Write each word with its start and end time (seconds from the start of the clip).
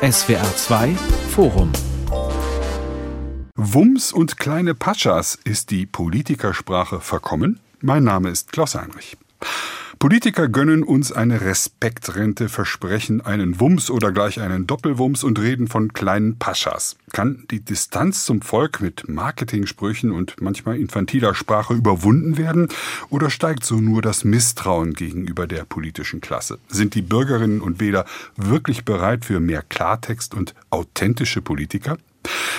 SWR 0.00 0.54
2 0.54 0.94
Forum 1.30 1.72
Wumms 3.56 4.12
und 4.12 4.36
kleine 4.38 4.76
Paschas 4.76 5.36
ist 5.42 5.72
die 5.72 5.86
Politikersprache 5.86 7.00
verkommen? 7.00 7.58
Mein 7.80 8.04
Name 8.04 8.28
ist 8.28 8.52
Klaus 8.52 8.76
Heinrich. 8.76 9.16
Politiker 9.98 10.46
gönnen 10.46 10.84
uns 10.84 11.10
eine 11.10 11.40
Respektrente, 11.40 12.48
versprechen 12.48 13.20
einen 13.20 13.58
Wumms 13.58 13.90
oder 13.90 14.12
gleich 14.12 14.40
einen 14.40 14.68
Doppelwumms 14.68 15.24
und 15.24 15.40
reden 15.40 15.66
von 15.66 15.92
kleinen 15.92 16.38
Paschas. 16.38 16.96
Kann 17.12 17.44
die 17.50 17.64
Distanz 17.64 18.24
zum 18.24 18.40
Volk 18.40 18.80
mit 18.80 19.08
Marketingsprüchen 19.08 20.12
und 20.12 20.40
manchmal 20.40 20.78
infantiler 20.78 21.34
Sprache 21.34 21.74
überwunden 21.74 22.38
werden? 22.38 22.68
Oder 23.10 23.28
steigt 23.28 23.64
so 23.64 23.80
nur 23.80 24.00
das 24.00 24.22
Misstrauen 24.22 24.94
gegenüber 24.94 25.48
der 25.48 25.64
politischen 25.64 26.20
Klasse? 26.20 26.60
Sind 26.68 26.94
die 26.94 27.02
Bürgerinnen 27.02 27.60
und 27.60 27.80
Wähler 27.80 28.04
wirklich 28.36 28.84
bereit 28.84 29.24
für 29.24 29.40
mehr 29.40 29.62
Klartext 29.62 30.32
und 30.32 30.54
authentische 30.70 31.42
Politiker? 31.42 31.98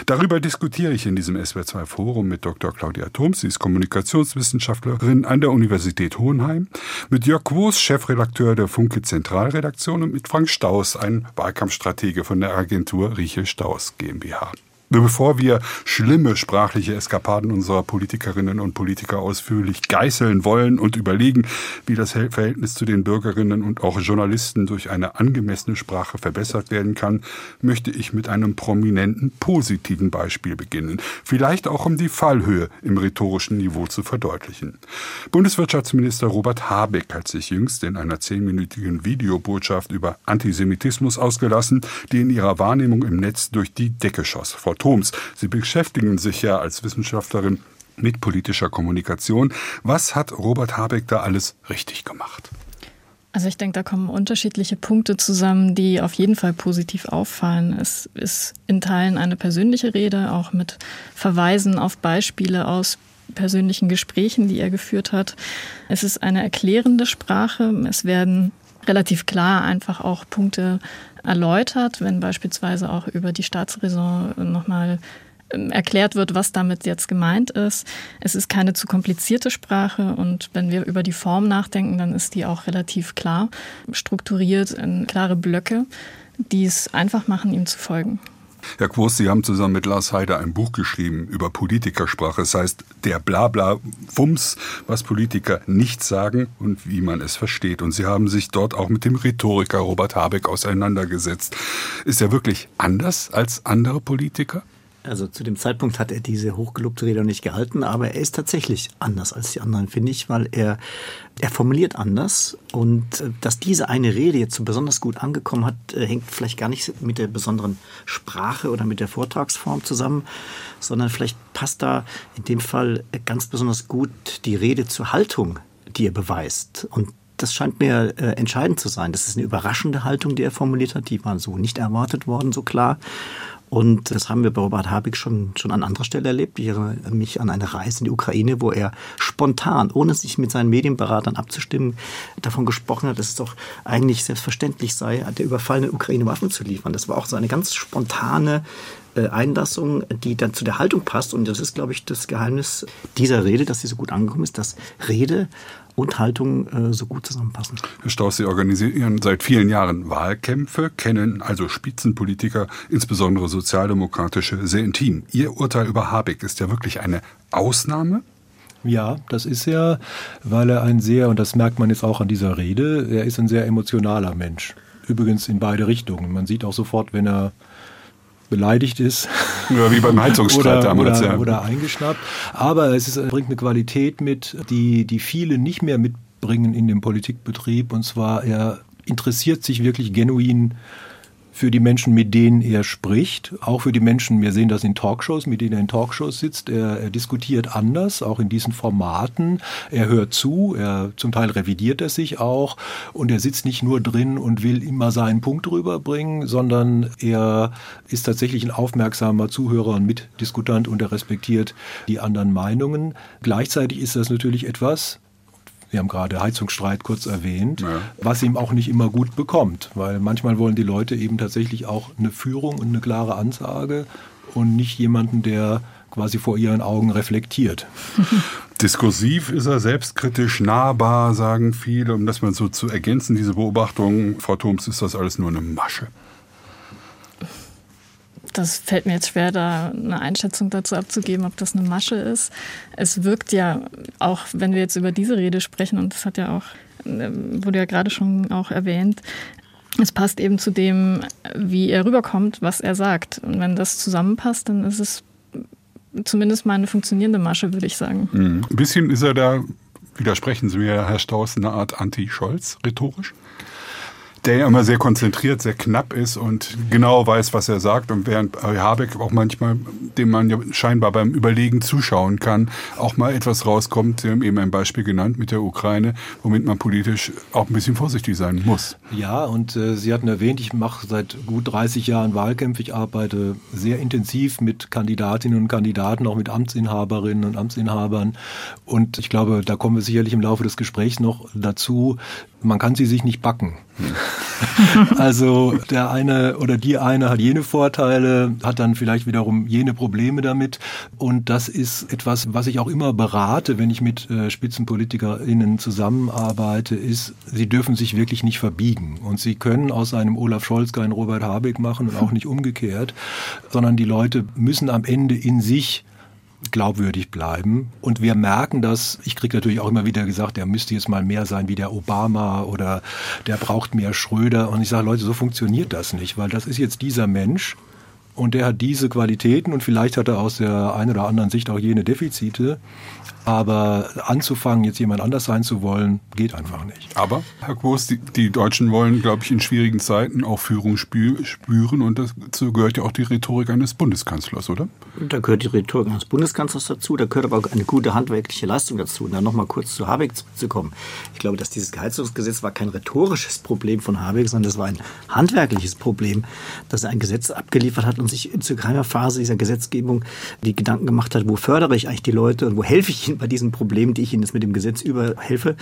Darüber 0.05 0.39
diskutiere 0.39 0.93
ich 0.93 1.05
in 1.05 1.15
diesem 1.15 1.35
SWR2 1.37 1.85
Forum 1.85 2.27
mit 2.27 2.45
Dr. 2.45 2.73
Claudia 2.73 3.09
Thoms, 3.09 3.41
sie 3.41 3.47
ist 3.47 3.59
Kommunikationswissenschaftlerin 3.59 5.25
an 5.25 5.41
der 5.41 5.51
Universität 5.51 6.17
Hohenheim, 6.17 6.67
mit 7.09 7.27
Jörg 7.27 7.43
Woos, 7.51 7.79
Chefredakteur 7.79 8.55
der 8.55 8.67
Funke 8.67 9.01
Zentralredaktion 9.01 10.03
und 10.03 10.13
mit 10.13 10.27
Frank 10.27 10.49
Staus, 10.49 10.95
ein 10.95 11.27
Wahlkampfstratege 11.35 12.23
von 12.23 12.39
der 12.39 12.57
Agentur 12.57 13.17
Riechel 13.17 13.45
Staus 13.45 13.95
GmbH. 13.97 14.51
Bevor 14.91 15.37
wir 15.37 15.59
schlimme 15.85 16.35
sprachliche 16.35 16.95
Eskapaden 16.95 17.51
unserer 17.51 17.83
Politikerinnen 17.83 18.59
und 18.59 18.73
Politiker 18.73 19.19
ausführlich 19.19 19.87
geißeln 19.87 20.43
wollen 20.45 20.79
und 20.79 20.95
überlegen, 20.95 21.43
wie 21.85 21.93
das 21.93 22.13
Verhältnis 22.13 22.73
zu 22.73 22.85
den 22.85 23.03
Bürgerinnen 23.03 23.61
und 23.61 23.83
auch 23.83 23.99
Journalisten 23.99 24.65
durch 24.65 24.89
eine 24.89 25.19
angemessene 25.19 25.75
Sprache 25.75 26.17
verbessert 26.17 26.71
werden 26.71 26.95
kann, 26.95 27.21
möchte 27.61 27.91
ich 27.91 28.13
mit 28.13 28.29
einem 28.29 28.55
prominenten 28.55 29.31
positiven 29.39 30.09
Beispiel 30.09 30.55
beginnen. 30.55 30.99
Vielleicht 31.23 31.67
auch 31.67 31.85
um 31.85 31.97
die 31.97 32.09
Fallhöhe 32.09 32.69
im 32.81 32.97
rhetorischen 32.97 33.59
Niveau 33.59 33.85
zu 33.85 34.01
verdeutlichen. 34.01 34.79
Bundeswirtschaftsminister 35.29 36.25
Robert 36.25 36.71
Habeck 36.71 37.13
hat 37.13 37.27
sich 37.27 37.51
jüngst 37.51 37.83
in 37.83 37.95
einer 37.95 38.19
zehnminütigen 38.19 39.05
Videobotschaft 39.05 39.91
über 39.91 40.17
Antisemitismus 40.25 41.19
ausgelassen, 41.19 41.81
die 42.11 42.21
in 42.21 42.31
ihrer 42.31 42.57
Wahrnehmung 42.57 43.03
im 43.03 43.17
Netz 43.17 43.51
durch 43.51 43.71
die 43.71 43.91
Decke 43.91 44.25
schoss. 44.25 44.53
Thoms. 44.79 45.11
Sie 45.35 45.47
beschäftigen 45.47 46.17
sich 46.17 46.41
ja 46.41 46.57
als 46.57 46.83
Wissenschaftlerin 46.83 47.59
mit 47.95 48.21
politischer 48.21 48.69
Kommunikation. 48.69 49.53
Was 49.83 50.15
hat 50.15 50.31
Robert 50.31 50.77
Habeck 50.77 51.07
da 51.07 51.19
alles 51.19 51.55
richtig 51.69 52.05
gemacht? 52.05 52.49
Also 53.31 53.47
ich 53.47 53.57
denke, 53.57 53.73
da 53.73 53.83
kommen 53.83 54.09
unterschiedliche 54.09 54.75
Punkte 54.75 55.15
zusammen, 55.15 55.75
die 55.75 56.01
auf 56.01 56.13
jeden 56.13 56.35
Fall 56.35 56.53
positiv 56.53 57.05
auffallen. 57.05 57.77
Es 57.79 58.09
ist 58.15 58.53
in 58.65 58.81
Teilen 58.81 59.19
eine 59.19 59.35
persönliche 59.35 59.93
Rede, 59.93 60.31
auch 60.31 60.51
mit 60.51 60.79
Verweisen 61.13 61.77
auf 61.77 61.97
Beispiele 61.97 62.67
aus 62.67 62.97
persönlichen 63.35 63.87
Gesprächen, 63.87 64.47
die 64.47 64.59
er 64.59 64.71
geführt 64.71 65.11
hat. 65.11 65.35
Es 65.89 66.03
ist 66.03 66.23
eine 66.23 66.41
erklärende 66.41 67.05
Sprache. 67.05 67.65
Es 67.87 68.03
werden 68.03 68.51
relativ 68.89 69.25
klar 69.25 69.63
einfach 69.63 70.01
auch 70.01 70.25
Punkte 70.29 70.79
erläutert, 71.23 72.01
wenn 72.01 72.19
beispielsweise 72.19 72.89
auch 72.89 73.07
über 73.07 73.31
die 73.31 73.43
Staatsräson 73.43 74.33
nochmal 74.51 74.99
ähm, 75.51 75.71
erklärt 75.71 76.15
wird, 76.15 76.35
was 76.35 76.51
damit 76.51 76.85
jetzt 76.85 77.07
gemeint 77.07 77.51
ist. 77.51 77.87
Es 78.19 78.35
ist 78.35 78.49
keine 78.49 78.73
zu 78.73 78.87
komplizierte 78.87 79.51
Sprache 79.51 80.13
und 80.15 80.49
wenn 80.53 80.71
wir 80.71 80.85
über 80.85 81.03
die 81.03 81.11
Form 81.11 81.47
nachdenken, 81.47 81.97
dann 81.97 82.13
ist 82.13 82.35
die 82.35 82.45
auch 82.45 82.67
relativ 82.67 83.15
klar 83.15 83.49
strukturiert 83.91 84.71
in 84.71 85.07
klare 85.07 85.35
Blöcke, 85.35 85.85
die 86.37 86.65
es 86.65 86.93
einfach 86.93 87.27
machen, 87.27 87.53
ihm 87.53 87.65
zu 87.65 87.77
folgen. 87.77 88.19
Herr 88.77 88.89
Quos, 88.89 89.17
Sie 89.17 89.29
haben 89.29 89.43
zusammen 89.43 89.73
mit 89.73 89.85
Lars 89.85 90.13
Heider 90.13 90.39
ein 90.39 90.53
Buch 90.53 90.71
geschrieben 90.71 91.27
über 91.27 91.49
Politikersprache. 91.49 92.41
Das 92.41 92.53
heißt, 92.53 92.83
der 93.03 93.19
Blabla-Wumms, 93.19 94.55
was 94.87 95.03
Politiker 95.03 95.61
nicht 95.67 96.03
sagen 96.03 96.47
und 96.59 96.87
wie 96.89 97.01
man 97.01 97.21
es 97.21 97.35
versteht. 97.35 97.81
Und 97.81 97.91
Sie 97.91 98.05
haben 98.05 98.27
sich 98.27 98.49
dort 98.49 98.73
auch 98.73 98.89
mit 98.89 99.05
dem 99.05 99.15
Rhetoriker 99.15 99.79
Robert 99.79 100.15
Habeck 100.15 100.47
auseinandergesetzt. 100.47 101.55
Ist 102.05 102.21
er 102.21 102.31
wirklich 102.31 102.69
anders 102.77 103.31
als 103.31 103.65
andere 103.65 104.01
Politiker? 104.01 104.63
Also 105.09 105.27
zu 105.27 105.43
dem 105.43 105.55
Zeitpunkt 105.55 105.97
hat 105.97 106.11
er 106.11 106.19
diese 106.19 106.55
hochgelobte 106.55 107.05
Rede 107.05 107.19
noch 107.19 107.25
nicht 107.25 107.41
gehalten, 107.41 107.83
aber 107.83 108.11
er 108.11 108.21
ist 108.21 108.35
tatsächlich 108.35 108.89
anders 108.99 109.33
als 109.33 109.53
die 109.53 109.61
anderen, 109.61 109.87
finde 109.87 110.11
ich, 110.11 110.29
weil 110.29 110.47
er, 110.51 110.77
er 111.39 111.49
formuliert 111.49 111.95
anders 111.95 112.57
und 112.73 113.19
äh, 113.19 113.31
dass 113.41 113.59
diese 113.59 113.89
eine 113.89 114.13
Rede 114.13 114.37
jetzt 114.37 114.55
so 114.55 114.63
besonders 114.63 115.01
gut 115.01 115.17
angekommen 115.17 115.65
hat, 115.65 115.75
äh, 115.93 116.05
hängt 116.05 116.29
vielleicht 116.29 116.57
gar 116.57 116.69
nicht 116.69 117.01
mit 117.01 117.17
der 117.17 117.27
besonderen 117.27 117.79
Sprache 118.05 118.69
oder 118.69 118.85
mit 118.85 118.99
der 118.99 119.07
Vortragsform 119.07 119.83
zusammen, 119.83 120.25
sondern 120.79 121.09
vielleicht 121.09 121.37
passt 121.53 121.81
da 121.81 122.05
in 122.37 122.43
dem 122.43 122.59
Fall 122.59 123.03
ganz 123.25 123.47
besonders 123.47 123.87
gut 123.87 124.11
die 124.45 124.55
Rede 124.55 124.85
zur 124.85 125.11
Haltung, 125.11 125.59
die 125.97 126.05
er 126.05 126.11
beweist. 126.11 126.87
Und 126.91 127.09
das 127.41 127.53
scheint 127.53 127.79
mir 127.79 128.13
äh, 128.17 128.33
entscheidend 128.37 128.79
zu 128.79 128.89
sein. 128.89 129.11
Das 129.11 129.27
ist 129.27 129.37
eine 129.37 129.45
überraschende 129.45 130.03
Haltung, 130.03 130.35
die 130.35 130.43
er 130.43 130.51
formuliert 130.51 130.95
hat. 130.95 131.09
Die 131.09 131.23
war 131.23 131.39
so 131.39 131.57
nicht 131.57 131.77
erwartet 131.77 132.27
worden, 132.27 132.51
so 132.51 132.61
klar. 132.61 132.97
Und 133.69 134.09
das 134.09 134.29
haben 134.29 134.43
wir 134.43 134.51
bei 134.51 134.61
Robert 134.61 134.89
Habeck 134.89 135.15
schon, 135.15 135.51
schon 135.55 135.71
an 135.71 135.83
anderer 135.83 136.03
Stelle 136.03 136.29
erlebt. 136.29 136.57
Ich 136.57 136.67
erinnere 136.67 137.11
mich 137.11 137.39
an 137.39 137.51
eine 137.51 137.71
Reise 137.71 137.99
in 137.99 138.05
die 138.05 138.11
Ukraine, 138.11 138.59
wo 138.61 138.71
er 138.71 138.91
spontan, 139.17 139.91
ohne 139.91 140.15
sich 140.15 140.39
mit 140.39 140.49
seinen 140.49 140.69
Medienberatern 140.69 141.35
abzustimmen, 141.35 141.95
davon 142.41 142.65
gesprochen 142.65 143.09
hat, 143.09 143.19
dass 143.19 143.29
es 143.29 143.35
doch 143.35 143.55
eigentlich 143.85 144.23
selbstverständlich 144.23 144.95
sei, 144.95 145.23
der 145.37 145.45
überfallenen 145.45 145.91
Ukraine 145.91 146.25
Waffen 146.25 146.49
zu 146.49 146.63
liefern. 146.63 146.93
Das 146.93 147.07
war 147.07 147.17
auch 147.17 147.27
so 147.27 147.35
eine 147.35 147.47
ganz 147.47 147.75
spontane 147.75 148.63
äh, 149.15 149.27
Einlassung, 149.27 150.03
die 150.23 150.35
dann 150.35 150.55
zu 150.55 150.63
der 150.63 150.79
Haltung 150.79 151.01
passt. 151.01 151.35
Und 151.35 151.45
das 151.45 151.59
ist, 151.59 151.75
glaube 151.75 151.93
ich, 151.93 152.05
das 152.05 152.27
Geheimnis 152.27 152.87
dieser 153.17 153.45
Rede, 153.45 153.65
dass 153.65 153.81
sie 153.81 153.87
so 153.87 153.95
gut 153.95 154.11
angekommen 154.11 154.43
ist, 154.43 154.57
dass 154.57 154.77
Rede 155.07 155.47
und 155.99 156.19
Haltung 156.19 156.67
äh, 156.67 156.93
so 156.93 157.05
gut 157.05 157.25
zusammenpassen. 157.25 157.79
Herr 158.01 158.09
Strauß, 158.09 158.37
Sie 158.37 158.45
organisieren 158.45 159.21
seit 159.21 159.43
vielen 159.43 159.69
Jahren 159.69 160.09
Wahlkämpfe, 160.09 160.89
kennen 160.95 161.41
also 161.41 161.67
Spitzenpolitiker, 161.67 162.67
insbesondere 162.89 163.49
sozialdemokratische, 163.49 164.65
sehr 164.67 164.83
intim. 164.83 165.23
Ihr 165.31 165.57
Urteil 165.57 165.87
über 165.87 166.11
Habeck 166.11 166.43
ist 166.43 166.59
ja 166.59 166.69
wirklich 166.69 167.01
eine 167.01 167.21
Ausnahme? 167.51 168.21
Ja, 168.83 169.17
das 169.29 169.45
ist 169.45 169.67
er, 169.67 169.99
weil 170.43 170.69
er 170.69 170.83
ein 170.83 171.01
sehr, 171.01 171.27
und 171.27 171.37
das 171.37 171.55
merkt 171.55 171.79
man 171.79 171.89
jetzt 171.89 172.03
auch 172.03 172.21
an 172.21 172.29
dieser 172.29 172.57
Rede, 172.57 173.07
er 173.09 173.25
ist 173.25 173.37
ein 173.39 173.49
sehr 173.49 173.65
emotionaler 173.65 174.35
Mensch. 174.35 174.73
Übrigens 175.07 175.49
in 175.49 175.59
beide 175.59 175.87
Richtungen. 175.87 176.31
Man 176.31 176.45
sieht 176.45 176.63
auch 176.63 176.73
sofort, 176.73 177.13
wenn 177.13 177.27
er 177.27 177.51
beleidigt 178.49 178.99
ist. 178.99 179.27
Ja, 179.69 179.91
wie 179.91 179.99
beim 179.99 180.19
Heizungsstreit 180.21 180.79
oder, 180.79 180.81
damals. 180.81 181.19
Oder, 181.19 181.29
ja. 181.29 181.37
oder 181.37 181.61
eingeschnappt. 181.61 182.19
Aber 182.53 182.95
es 182.95 183.07
ist, 183.07 183.29
bringt 183.29 183.47
eine 183.47 183.55
Qualität 183.55 184.21
mit, 184.21 184.57
die, 184.69 185.05
die 185.05 185.19
viele 185.19 185.57
nicht 185.57 185.81
mehr 185.81 185.97
mitbringen 185.97 186.73
in 186.73 186.87
dem 186.87 187.01
Politikbetrieb. 187.01 187.93
Und 187.93 188.03
zwar, 188.03 188.43
er 188.43 188.79
interessiert 189.05 189.63
sich 189.63 189.83
wirklich 189.83 190.13
genuin 190.13 190.75
für 191.59 191.71
die 191.71 191.81
Menschen, 191.81 192.13
mit 192.13 192.33
denen 192.33 192.61
er 192.61 192.85
spricht, 192.85 193.53
auch 193.59 193.81
für 193.81 193.91
die 193.91 193.99
Menschen, 193.99 194.41
wir 194.41 194.53
sehen 194.53 194.69
das 194.69 194.85
in 194.85 194.95
Talkshows, 194.95 195.45
mit 195.45 195.59
denen 195.59 195.73
er 195.73 195.81
in 195.81 195.89
Talkshows 195.89 196.39
sitzt. 196.39 196.69
Er, 196.69 197.01
er 197.01 197.09
diskutiert 197.09 197.75
anders, 197.75 198.23
auch 198.23 198.39
in 198.39 198.47
diesen 198.47 198.71
Formaten. 198.71 199.59
Er 199.91 200.07
hört 200.07 200.33
zu, 200.33 200.73
er 200.79 201.11
zum 201.17 201.33
Teil 201.33 201.51
revidiert 201.51 201.99
er 201.99 202.07
sich 202.07 202.39
auch 202.39 202.77
und 203.11 203.29
er 203.29 203.41
sitzt 203.41 203.65
nicht 203.65 203.83
nur 203.83 203.99
drin 203.99 204.37
und 204.37 204.63
will 204.63 204.81
immer 204.81 205.11
seinen 205.11 205.41
Punkt 205.41 205.69
rüberbringen, 205.69 206.47
sondern 206.47 207.09
er 207.19 207.73
ist 208.07 208.23
tatsächlich 208.23 208.63
ein 208.63 208.71
aufmerksamer 208.71 209.49
Zuhörer 209.49 209.95
und 209.95 210.05
Mitdiskutant 210.05 210.87
und 210.87 211.01
er 211.01 211.11
respektiert 211.11 211.75
die 212.07 212.21
anderen 212.21 212.53
Meinungen. 212.53 213.15
Gleichzeitig 213.43 213.99
ist 213.99 214.15
das 214.15 214.29
natürlich 214.29 214.65
etwas, 214.65 215.19
Sie 215.91 215.97
haben 215.97 216.07
gerade 216.07 216.39
Heizungsstreit 216.39 217.03
kurz 217.03 217.25
erwähnt, 217.25 217.81
ja. 217.81 218.01
was 218.21 218.43
ihm 218.43 218.57
auch 218.57 218.71
nicht 218.73 218.89
immer 218.89 219.09
gut 219.09 219.35
bekommt, 219.35 219.89
weil 219.95 220.19
manchmal 220.19 220.57
wollen 220.57 220.75
die 220.75 220.83
Leute 220.83 221.15
eben 221.15 221.37
tatsächlich 221.37 221.87
auch 221.87 222.11
eine 222.17 222.29
Führung 222.29 222.77
und 222.77 222.87
eine 222.89 222.99
klare 222.99 223.35
Ansage 223.35 224.05
und 224.53 224.75
nicht 224.75 224.99
jemanden, 224.99 225.41
der 225.41 225.81
quasi 226.11 226.37
vor 226.37 226.57
ihren 226.57 226.81
Augen 226.81 227.11
reflektiert. 227.11 227.87
Diskursiv 228.81 229.49
ist 229.49 229.65
er, 229.65 229.79
selbstkritisch, 229.79 230.61
nahbar, 230.61 231.33
sagen 231.33 231.73
viele. 231.73 232.13
Um 232.13 232.25
das 232.25 232.41
mal 232.41 232.53
so 232.53 232.69
zu 232.69 232.87
ergänzen, 232.87 233.35
diese 233.35 233.55
Beobachtung, 233.55 234.39
Frau 234.39 234.55
Thoms, 234.55 234.87
ist 234.87 235.01
das 235.01 235.15
alles 235.15 235.37
nur 235.37 235.49
eine 235.49 235.61
Masche 235.61 236.07
das 238.59 238.77
fällt 238.77 239.05
mir 239.05 239.13
jetzt 239.13 239.29
schwer, 239.29 239.51
da 239.51 239.91
eine 239.91 240.19
Einschätzung 240.19 240.69
dazu 240.69 240.95
abzugeben, 240.95 241.45
ob 241.45 241.57
das 241.57 241.75
eine 241.75 241.87
Masche 241.87 242.15
ist. 242.15 242.51
Es 242.95 243.23
wirkt 243.23 243.51
ja, 243.51 243.81
auch 244.19 244.41
wenn 244.53 244.73
wir 244.73 244.79
jetzt 244.79 244.95
über 244.95 245.11
diese 245.11 245.37
Rede 245.37 245.61
sprechen, 245.61 245.97
und 245.97 246.13
das 246.13 246.25
hat 246.25 246.37
ja 246.37 246.55
auch, 246.55 246.63
ähm, 247.05 247.65
wurde 247.65 247.79
ja 247.79 247.85
gerade 247.85 248.09
schon 248.09 248.51
auch 248.51 248.71
erwähnt, 248.71 249.21
es 250.01 250.11
passt 250.11 250.39
eben 250.39 250.59
zu 250.59 250.71
dem, 250.71 251.21
wie 251.55 251.89
er 251.89 252.05
rüberkommt, 252.05 252.61
was 252.61 252.79
er 252.79 252.95
sagt. 252.95 253.39
Und 253.39 253.59
wenn 253.59 253.75
das 253.75 253.97
zusammenpasst, 253.97 254.69
dann 254.69 254.83
ist 254.83 254.99
es 254.99 255.23
zumindest 256.23 256.65
mal 256.65 256.75
eine 256.75 256.87
funktionierende 256.87 257.39
Masche, 257.39 257.73
würde 257.73 257.85
ich 257.85 257.97
sagen. 257.97 258.29
Mhm. 258.31 258.65
Ein 258.69 258.75
bisschen 258.75 259.09
ist 259.09 259.23
er 259.23 259.33
da, 259.33 259.63
widersprechen 260.15 260.69
Sie 260.69 260.77
mir, 260.77 261.07
Herr 261.07 261.19
Strauß, 261.19 261.57
eine 261.57 261.71
Art 261.71 261.99
Anti-Scholz 261.99 262.77
rhetorisch? 262.85 263.33
Der 264.45 264.57
ja 264.57 264.67
immer 264.67 264.83
sehr 264.83 264.97
konzentriert, 264.97 265.61
sehr 265.61 265.73
knapp 265.73 266.13
ist 266.13 266.37
und 266.37 266.77
genau 266.89 267.25
weiß, 267.25 267.53
was 267.53 267.69
er 267.69 267.79
sagt. 267.79 268.11
Und 268.11 268.27
während 268.27 268.61
Habeck 268.61 269.19
auch 269.19 269.31
manchmal, 269.31 269.77
dem 270.17 270.29
man 270.29 270.49
ja 270.49 270.57
scheinbar 270.71 271.11
beim 271.11 271.31
Überlegen 271.31 271.81
zuschauen 271.81 272.39
kann, 272.39 272.69
auch 272.97 273.17
mal 273.17 273.33
etwas 273.33 273.65
rauskommt, 273.65 274.21
Sie 274.21 274.29
haben 274.29 274.43
eben 274.43 274.57
ein 274.57 274.71
Beispiel 274.71 275.03
genannt 275.03 275.37
mit 275.37 275.51
der 275.51 275.61
Ukraine, 275.61 276.13
womit 276.43 276.65
man 276.65 276.77
politisch 276.77 277.31
auch 277.51 277.67
ein 277.67 277.73
bisschen 277.73 277.95
vorsichtig 277.95 278.37
sein 278.37 278.61
muss. 278.65 278.97
Ja, 279.11 279.45
und 279.45 279.75
äh, 279.75 279.95
Sie 279.95 280.13
hatten 280.13 280.27
erwähnt, 280.27 280.59
ich 280.59 280.73
mache 280.73 281.07
seit 281.07 281.37
gut 281.45 281.71
30 281.71 282.07
Jahren 282.07 282.33
Wahlkämpfe. 282.33 282.81
Ich 282.81 282.93
arbeite 282.93 283.55
sehr 283.73 283.99
intensiv 283.99 284.61
mit 284.61 284.91
Kandidatinnen 284.91 285.57
und 285.57 285.67
Kandidaten, 285.67 286.27
auch 286.27 286.35
mit 286.35 286.49
Amtsinhaberinnen 286.49 287.45
und 287.45 287.57
Amtsinhabern. 287.57 288.37
Und 288.85 289.17
ich 289.17 289.29
glaube, 289.29 289.61
da 289.65 289.75
kommen 289.75 289.95
wir 289.95 290.01
sicherlich 290.01 290.33
im 290.33 290.41
Laufe 290.41 290.63
des 290.63 290.77
Gesprächs 290.77 291.19
noch 291.19 291.49
dazu, 291.53 292.17
man 292.61 292.79
kann 292.79 292.95
sie 292.95 293.05
sich 293.05 293.23
nicht 293.23 293.41
backen. 293.41 293.77
also 295.17 295.73
der 295.89 296.11
eine 296.11 296.57
oder 296.57 296.77
die 296.77 296.97
eine 296.97 297.29
hat 297.29 297.39
jene 297.39 297.63
Vorteile, 297.63 298.55
hat 298.63 298.79
dann 298.79 298.95
vielleicht 298.95 299.27
wiederum 299.27 299.67
jene 299.67 299.93
Probleme 299.93 300.41
damit. 300.41 300.79
Und 301.17 301.49
das 301.49 301.67
ist 301.67 302.11
etwas, 302.11 302.53
was 302.53 302.67
ich 302.67 302.79
auch 302.79 302.87
immer 302.87 303.13
berate, 303.13 303.77
wenn 303.77 303.89
ich 303.89 304.01
mit 304.01 304.29
äh, 304.29 304.49
SpitzenpolitikerInnen 304.49 305.79
zusammenarbeite, 305.79 306.95
ist, 306.95 307.33
sie 307.45 307.67
dürfen 307.67 307.95
sich 307.95 308.15
wirklich 308.15 308.43
nicht 308.43 308.59
verbiegen. 308.59 309.19
Und 309.23 309.39
sie 309.39 309.55
können 309.55 309.91
aus 309.91 310.13
einem 310.13 310.37
Olaf 310.37 310.65
Scholz 310.65 310.91
keinen 310.91 311.11
Robert 311.11 311.43
Habeck 311.43 311.79
machen 311.79 312.09
und 312.09 312.15
auch 312.17 312.31
nicht 312.31 312.45
umgekehrt, 312.45 313.13
sondern 313.69 313.95
die 313.95 314.05
Leute 314.05 314.45
müssen 314.55 314.89
am 314.89 315.03
Ende 315.05 315.35
in 315.35 315.61
sich 315.61 316.03
glaubwürdig 316.71 317.31
bleiben. 317.31 317.91
Und 318.01 318.21
wir 318.21 318.35
merken 318.35 318.81
das, 318.81 319.19
ich 319.23 319.35
kriege 319.35 319.57
natürlich 319.57 319.79
auch 319.79 319.87
immer 319.89 320.05
wieder 320.05 320.25
gesagt, 320.25 320.57
der 320.57 320.65
müsste 320.65 320.93
jetzt 320.93 321.09
mal 321.09 321.23
mehr 321.23 321.45
sein 321.45 321.67
wie 321.67 321.75
der 321.75 321.93
Obama 321.93 322.63
oder 322.63 323.01
der 323.47 323.57
braucht 323.57 323.95
mehr 323.95 324.13
Schröder. 324.13 324.69
Und 324.69 324.81
ich 324.81 324.89
sage, 324.89 325.05
Leute, 325.05 325.23
so 325.23 325.33
funktioniert 325.33 325.93
das 325.93 326.13
nicht, 326.13 326.37
weil 326.37 326.49
das 326.49 326.65
ist 326.65 326.77
jetzt 326.77 327.01
dieser 327.01 327.27
Mensch 327.27 327.75
und 328.35 328.53
der 328.53 328.67
hat 328.67 328.81
diese 328.81 329.09
Qualitäten 329.09 329.73
und 329.73 329.83
vielleicht 329.83 330.17
hat 330.17 330.27
er 330.27 330.39
aus 330.39 330.57
der 330.57 330.95
einen 330.95 331.11
oder 331.11 331.27
anderen 331.27 331.49
Sicht 331.49 331.69
auch 331.69 331.79
jene 331.79 332.03
Defizite. 332.03 332.79
Aber 333.45 334.09
anzufangen, 334.25 334.83
jetzt 334.83 334.99
jemand 334.99 335.21
anders 335.21 335.45
sein 335.45 335.63
zu 335.63 335.81
wollen, 335.81 336.19
geht 336.35 336.53
einfach 336.53 336.85
nicht. 336.85 337.15
Aber, 337.15 337.43
Herr 337.61 337.75
Groß, 337.75 338.07
die, 338.07 338.17
die 338.17 338.51
Deutschen 338.51 338.91
wollen, 338.91 339.21
glaube 339.21 339.43
ich, 339.43 339.51
in 339.51 339.59
schwierigen 339.59 339.99
Zeiten 339.99 340.43
auch 340.43 340.59
Führung 340.59 340.97
spüren 340.97 342.01
und 342.01 342.19
dazu 342.19 342.71
gehört 342.71 342.97
ja 342.97 343.03
auch 343.03 343.11
die 343.11 343.23
Rhetorik 343.23 343.69
eines 343.69 343.93
Bundeskanzlers, 343.93 344.69
oder? 344.69 344.87
Da 345.19 345.39
gehört 345.39 345.63
die 345.63 345.67
Rhetorik 345.67 346.07
eines 346.07 346.25
Bundeskanzlers 346.25 346.85
dazu, 346.85 347.17
da 347.17 347.25
gehört 347.25 347.45
aber 347.45 347.57
auch 347.57 347.71
eine 347.71 347.83
gute 347.83 348.13
handwerkliche 348.13 348.65
Leistung 348.65 348.97
dazu. 348.97 349.25
Und 349.25 349.33
dann 349.33 349.43
nochmal 349.43 349.65
kurz 349.65 349.95
zu 349.95 350.07
Habeck 350.07 350.35
zurückzukommen. 350.35 350.93
Ich 351.33 351.39
glaube, 351.39 351.57
dass 351.57 351.69
dieses 351.69 351.91
Geheizungsgesetz 351.91 352.63
war 352.63 352.71
kein 352.71 352.89
rhetorisches 352.89 353.59
Problem 353.59 353.99
von 353.99 354.21
Habeck, 354.21 354.49
sondern 354.49 354.69
das 354.69 354.77
war 354.77 354.87
ein 354.87 354.97
handwerkliches 355.27 355.95
Problem, 355.95 356.43
dass 356.89 357.03
er 357.03 357.09
ein 357.09 357.19
Gesetz 357.19 357.51
abgeliefert 357.51 358.05
hat 358.05 358.19
und 358.19 358.29
sich 358.29 358.51
zu 358.59 358.75
keiner 358.75 359.03
Phase 359.03 359.39
dieser 359.39 359.55
Gesetzgebung 359.55 360.23
die 360.63 360.75
Gedanken 360.75 361.05
gemacht 361.05 361.35
hat, 361.35 361.47
wo 361.47 361.55
fördere 361.55 361.95
ich 361.95 362.07
eigentlich 362.07 362.23
die 362.23 362.31
Leute 362.31 362.67
und 362.67 362.77
wo 362.77 362.83
helfe 362.83 363.11
ich 363.11 363.28
ihnen 363.29 363.37
bei 363.37 363.47
diesen 363.47 363.71
Problemen, 363.71 364.13
die 364.13 364.23
ich 364.23 364.33
Ihnen 364.33 364.43
jetzt 364.43 364.53
mit 364.53 364.63
dem 364.63 364.73
Gesetz 364.73 365.01
überhelfe. 365.01 365.75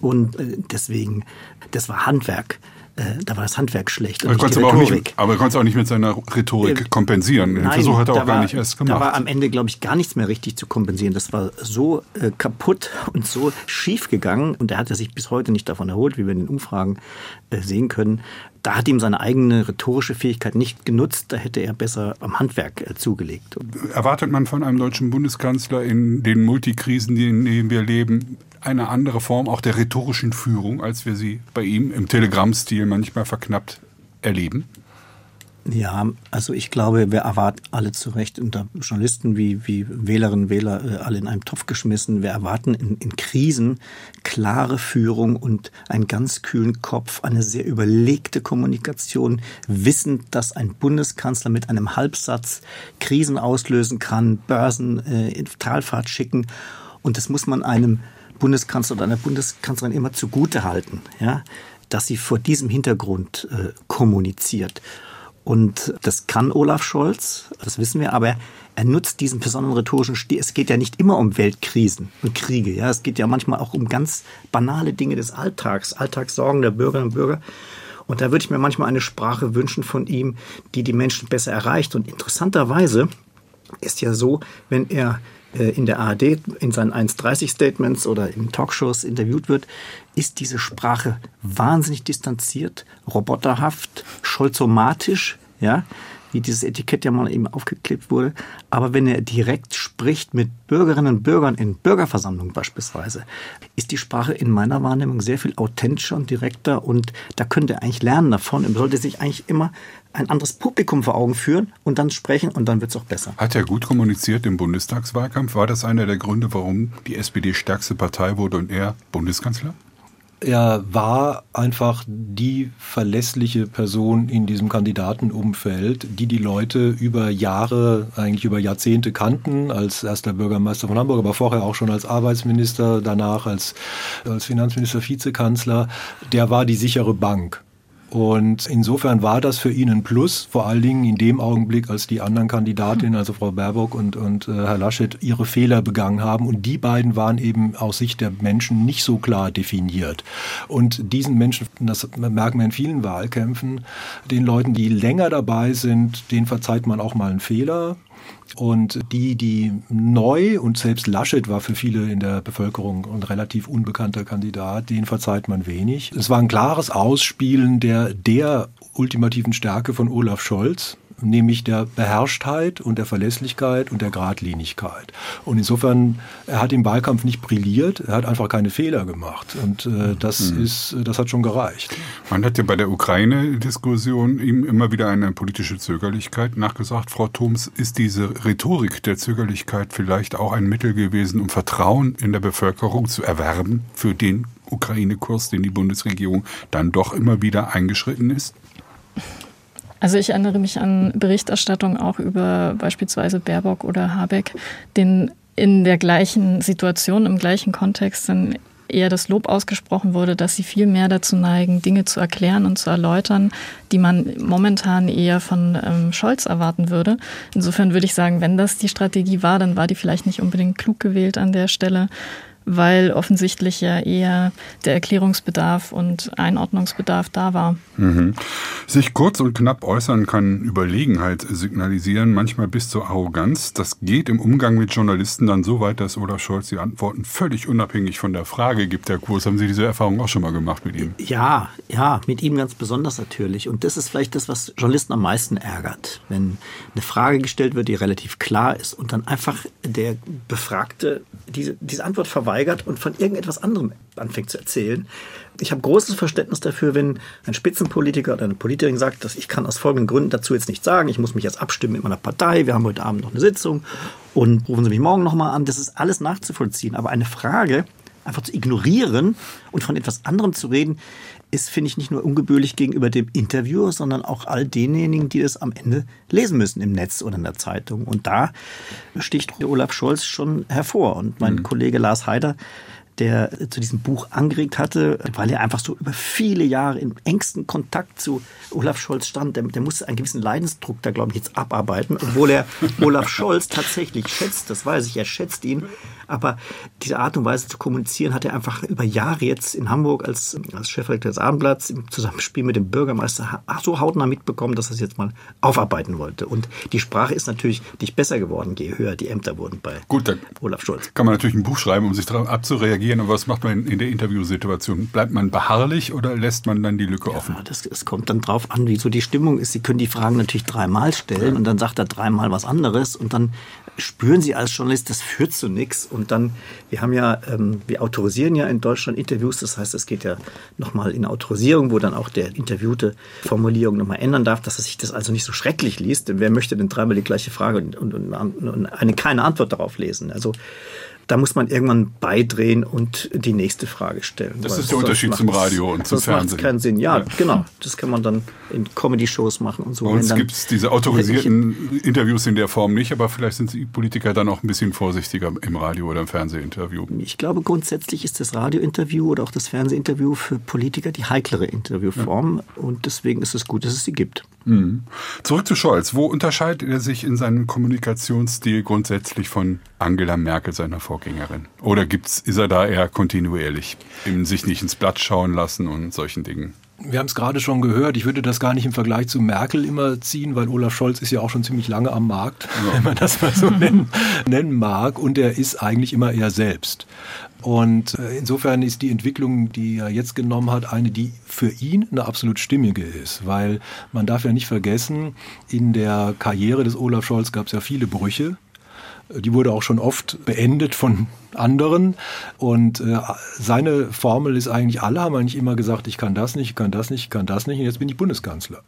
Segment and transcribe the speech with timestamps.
[0.00, 1.24] Und äh, deswegen,
[1.70, 2.58] das war Handwerk.
[2.94, 4.26] Äh, da war das Handwerk schlecht.
[4.26, 7.54] Aber, konnte aber, nicht, aber er konnte es auch nicht mit seiner Rhetorik äh, kompensieren.
[7.54, 8.94] Den Nein, Versuch hat er auch war, gar nicht erst gemacht.
[8.94, 11.14] Da war am Ende, glaube ich, gar nichts mehr richtig zu kompensieren.
[11.14, 14.54] Das war so äh, kaputt und so schief gegangen.
[14.56, 16.98] Und er hat sich bis heute nicht davon erholt, wie wir in den Umfragen
[17.48, 18.20] äh, sehen können.
[18.62, 21.26] Da hat ihm seine eigene rhetorische Fähigkeit nicht genutzt.
[21.28, 23.56] Da hätte er besser am Handwerk äh, zugelegt.
[23.92, 29.20] Erwartet man von einem deutschen Bundeskanzler in den Multikrisen, in denen wir leben, eine andere
[29.20, 33.80] Form auch der rhetorischen Führung, als wir sie bei ihm im Telegram-Stil manchmal verknappt
[34.22, 34.64] erleben?
[35.70, 40.50] Ja, also ich glaube, wir erwarten alle zu Recht unter Journalisten wie, wie Wählerinnen und
[40.50, 42.22] Wähler äh, alle in einem Topf geschmissen.
[42.22, 43.78] Wir erwarten in, in Krisen
[44.24, 51.50] klare Führung und einen ganz kühlen Kopf, eine sehr überlegte Kommunikation, wissend, dass ein Bundeskanzler
[51.50, 52.62] mit einem Halbsatz
[52.98, 56.48] Krisen auslösen kann, Börsen äh, in Talfahrt schicken.
[57.02, 58.00] Und das muss man einem
[58.40, 61.44] Bundeskanzler oder einer Bundeskanzlerin immer zugute halten, ja,
[61.88, 64.82] dass sie vor diesem Hintergrund äh, kommuniziert.
[65.44, 68.36] Und das kann Olaf Scholz, das wissen wir, aber
[68.74, 70.38] er nutzt diesen besonderen rhetorischen Stil.
[70.38, 73.74] Es geht ja nicht immer um Weltkrisen und Kriege, ja, es geht ja manchmal auch
[73.74, 77.40] um ganz banale Dinge des Alltags, Alltagssorgen der Bürgerinnen und Bürger.
[78.06, 80.36] Und da würde ich mir manchmal eine Sprache wünschen von ihm,
[80.74, 81.94] die die Menschen besser erreicht.
[81.94, 83.08] Und interessanterweise
[83.80, 85.20] ist ja so, wenn er
[85.54, 89.66] äh, in der ARD in seinen 1.30 Statements oder in Talkshows interviewt wird,
[90.14, 95.84] ist diese Sprache wahnsinnig distanziert, roboterhaft, scholzomatisch, ja,
[96.32, 98.32] wie dieses Etikett ja mal eben aufgeklebt wurde.
[98.70, 103.24] Aber wenn er direkt spricht mit Bürgerinnen und Bürgern in Bürgerversammlungen beispielsweise,
[103.76, 107.82] ist die Sprache in meiner Wahrnehmung sehr viel authentischer und direkter und da könnte er
[107.82, 108.64] eigentlich lernen davon.
[108.64, 109.72] Er sollte sich eigentlich immer
[110.14, 113.34] ein anderes Publikum vor Augen führen und dann sprechen und dann wird es auch besser.
[113.36, 115.54] Hat er gut kommuniziert im Bundestagswahlkampf?
[115.54, 119.74] War das einer der Gründe, warum die SPD stärkste Partei wurde und er Bundeskanzler?
[120.44, 128.44] Er war einfach die verlässliche Person in diesem Kandidatenumfeld, die die Leute über Jahre, eigentlich
[128.44, 133.46] über Jahrzehnte kannten, als erster Bürgermeister von Hamburg, aber vorher auch schon als Arbeitsminister, danach
[133.46, 133.74] als,
[134.24, 135.88] als Finanzminister, Vizekanzler.
[136.32, 137.62] Der war die sichere Bank.
[138.12, 142.06] Und insofern war das für ihn ein Plus, vor allen Dingen in dem Augenblick, als
[142.06, 146.46] die anderen Kandidatinnen, also Frau Baerbock und, und äh, Herr Laschet, ihre Fehler begangen haben.
[146.46, 150.24] Und die beiden waren eben aus Sicht der Menschen nicht so klar definiert.
[150.68, 153.86] Und diesen Menschen, das merken wir in vielen Wahlkämpfen,
[154.30, 157.96] den Leuten, die länger dabei sind, denen verzeiht man auch mal einen Fehler.
[158.56, 163.68] Und die, die neu und selbst Laschet war für viele in der Bevölkerung ein relativ
[163.68, 166.12] unbekannter Kandidat, den verzeiht man wenig.
[166.16, 172.80] Es war ein klares Ausspielen der, der ultimativen Stärke von Olaf Scholz nämlich der Beherrschtheit
[172.80, 175.12] und der Verlässlichkeit und der Gradlinigkeit.
[175.44, 179.56] Und insofern, er hat im Wahlkampf nicht brilliert, er hat einfach keine Fehler gemacht.
[179.62, 180.62] Und äh, das mhm.
[180.62, 181.96] ist, das hat schon gereicht.
[182.30, 187.10] Man hat ja bei der Ukraine-Diskussion ihm immer wieder eine politische Zögerlichkeit nachgesagt.
[187.10, 192.32] Frau Thoms, ist diese Rhetorik der Zögerlichkeit vielleicht auch ein Mittel gewesen, um Vertrauen in
[192.32, 198.30] der Bevölkerung zu erwerben für den Ukraine-Kurs, den die Bundesregierung dann doch immer wieder eingeschritten
[198.30, 198.54] ist?
[200.02, 204.52] Also ich erinnere mich an Berichterstattung auch über beispielsweise Baerbock oder Habeck,
[204.96, 208.56] denen in der gleichen Situation, im gleichen Kontext dann
[208.88, 212.80] eher das Lob ausgesprochen wurde, dass sie viel mehr dazu neigen, Dinge zu erklären und
[212.80, 213.52] zu erläutern,
[213.92, 217.16] die man momentan eher von ähm, Scholz erwarten würde.
[217.54, 220.78] Insofern würde ich sagen, wenn das die Strategie war, dann war die vielleicht nicht unbedingt
[220.78, 222.08] klug gewählt an der Stelle
[222.64, 224.52] weil offensichtlich ja eher
[224.84, 227.76] der Erklärungsbedarf und Einordnungsbedarf da war.
[227.96, 228.34] Mhm.
[228.86, 233.72] Sich kurz und knapp äußern kann Überlegenheit signalisieren, manchmal bis zur Arroganz.
[233.72, 237.68] Das geht im Umgang mit Journalisten dann so weit, dass Olaf Scholz die Antworten völlig
[237.68, 239.08] unabhängig von der Frage gibt.
[239.08, 241.14] Herr Kurs, haben Sie diese Erfahrung auch schon mal gemacht mit ihm?
[241.18, 243.68] Ja, ja, mit ihm ganz besonders natürlich.
[243.68, 246.20] Und das ist vielleicht das, was Journalisten am meisten ärgert.
[246.28, 246.58] Wenn
[246.94, 250.16] eine Frage gestellt wird, die relativ klar ist und dann einfach der
[250.48, 255.06] Befragte diese, diese Antwort verweigert verweigert und von irgendetwas anderem anfängt zu erzählen.
[255.60, 259.66] Ich habe großes Verständnis dafür, wenn ein Spitzenpolitiker oder eine Politikerin sagt, dass ich kann
[259.66, 261.08] aus folgenden Gründen dazu jetzt nichts sagen.
[261.08, 262.66] Ich muss mich jetzt abstimmen mit meiner Partei.
[262.66, 263.84] Wir haben heute Abend noch eine Sitzung
[264.34, 265.64] und rufen Sie mich morgen nochmal an.
[265.64, 266.94] Das ist alles nachzuvollziehen.
[266.94, 267.84] Aber eine Frage
[268.24, 269.34] einfach zu ignorieren
[269.70, 270.98] und von etwas anderem zu reden,
[271.52, 275.56] ist, finde ich, nicht nur ungebührlich gegenüber dem Interviewer, sondern auch all denjenigen, die das
[275.58, 278.04] am Ende lesen müssen im Netz oder in der Zeitung.
[278.04, 278.52] Und da
[279.16, 281.16] sticht Olaf Scholz schon hervor.
[281.16, 281.62] Und mein mhm.
[281.62, 282.56] Kollege Lars Heider
[283.18, 287.66] der zu diesem Buch angeregt hatte, weil er einfach so über viele Jahre im engsten
[287.66, 289.56] Kontakt zu Olaf Scholz stand.
[289.56, 292.66] Der, der musste einen gewissen Leidensdruck da, glaube ich, jetzt abarbeiten, obwohl er
[293.00, 294.70] Olaf Scholz tatsächlich schätzt.
[294.70, 295.84] Das weiß ich, er schätzt ihn.
[296.32, 296.56] Aber
[297.02, 300.58] diese Art und Weise zu kommunizieren hat er einfach über Jahre jetzt in Hamburg als,
[300.72, 305.00] als Chefredakteur des Abendblatts im Zusammenspiel mit dem Bürgermeister so hautnah mitbekommen, dass er es
[305.00, 306.46] jetzt mal aufarbeiten wollte.
[306.46, 310.36] Und die Sprache ist natürlich nicht besser geworden, je höher die Ämter wurden bei Gut,
[310.60, 311.12] Olaf Scholz.
[311.14, 313.20] Kann man natürlich ein Buch schreiben, um sich darauf abzureagieren.
[313.20, 315.08] Und was macht man in der Interviewsituation?
[315.08, 317.56] Bleibt man beharrlich oder lässt man dann die Lücke ja, offen?
[317.64, 319.72] Das, das kommt dann drauf an, wie so die Stimmung ist.
[319.72, 321.56] Sie können die Fragen natürlich dreimal stellen ja.
[321.56, 323.50] und dann sagt er dreimal was anderes und dann
[323.98, 326.06] spüren Sie als Journalist, das führt zu nichts.
[326.06, 326.52] Und dann,
[326.90, 330.36] wir haben ja, ähm, wir autorisieren ja in Deutschland Interviews, das heißt, es geht ja
[330.78, 334.98] nochmal in Autorisierung, wo dann auch der interviewte Formulierung nochmal ändern darf, dass er sich
[334.98, 336.28] das also nicht so schrecklich liest.
[336.28, 339.98] Denn wer möchte denn dreimal die gleiche Frage und, und, und eine keine Antwort darauf
[339.98, 340.30] lesen?
[340.32, 340.52] Also
[341.26, 344.56] da muss man irgendwann beidrehen und die nächste Frage stellen.
[344.60, 346.46] Das ist der Unterschied zum Radio und zum Fernsehen.
[346.46, 346.98] Das macht keinen Sinn.
[346.98, 347.64] Ja, ja, genau.
[347.80, 350.06] Das kann man dann in Comedy-Shows machen und so.
[350.06, 354.34] Und es gibt diese autorisierten Interviews in der Form nicht, aber vielleicht sind die Politiker
[354.34, 357.06] dann auch ein bisschen vorsichtiger im Radio- oder im Fernsehinterview.
[357.18, 362.58] Ich glaube, grundsätzlich ist das Radiointerview oder auch das Fernsehinterview für Politiker die heiklere Interviewform.
[362.58, 362.82] Ja.
[362.82, 364.44] Und deswegen ist es gut, dass es sie gibt.
[364.64, 365.02] Mhm.
[365.42, 366.14] Zurück zu Scholz.
[366.14, 371.21] Wo unterscheidet er sich in seinem Kommunikationsstil grundsätzlich von Angela Merkel, seiner Vorgängerin?
[371.80, 376.12] Oder gibt's, ist er da eher kontinuierlich, in sich nicht ins Blatt schauen lassen und
[376.12, 376.74] solchen Dingen?
[377.04, 379.84] Wir haben es gerade schon gehört, ich würde das gar nicht im Vergleich zu Merkel
[379.84, 382.94] immer ziehen, weil Olaf Scholz ist ja auch schon ziemlich lange am Markt, ja.
[382.94, 384.08] wenn man das mal so nennen,
[384.48, 385.18] nennen mag.
[385.18, 387.06] Und er ist eigentlich immer er selbst.
[387.62, 392.06] Und äh, insofern ist die Entwicklung, die er jetzt genommen hat, eine, die für ihn
[392.10, 393.46] eine absolut stimmige ist.
[393.46, 393.80] Weil
[394.12, 395.34] man darf ja nicht vergessen,
[395.68, 398.56] in der Karriere des Olaf Scholz gab es ja viele Brüche.
[399.40, 402.14] Die wurde auch schon oft beendet von anderen.
[402.58, 403.18] Und äh,
[403.58, 406.90] seine Formel ist eigentlich, alle haben eigentlich immer gesagt, ich kann das nicht, ich kann
[406.90, 408.80] das nicht, ich kann das nicht und jetzt bin ich Bundeskanzler.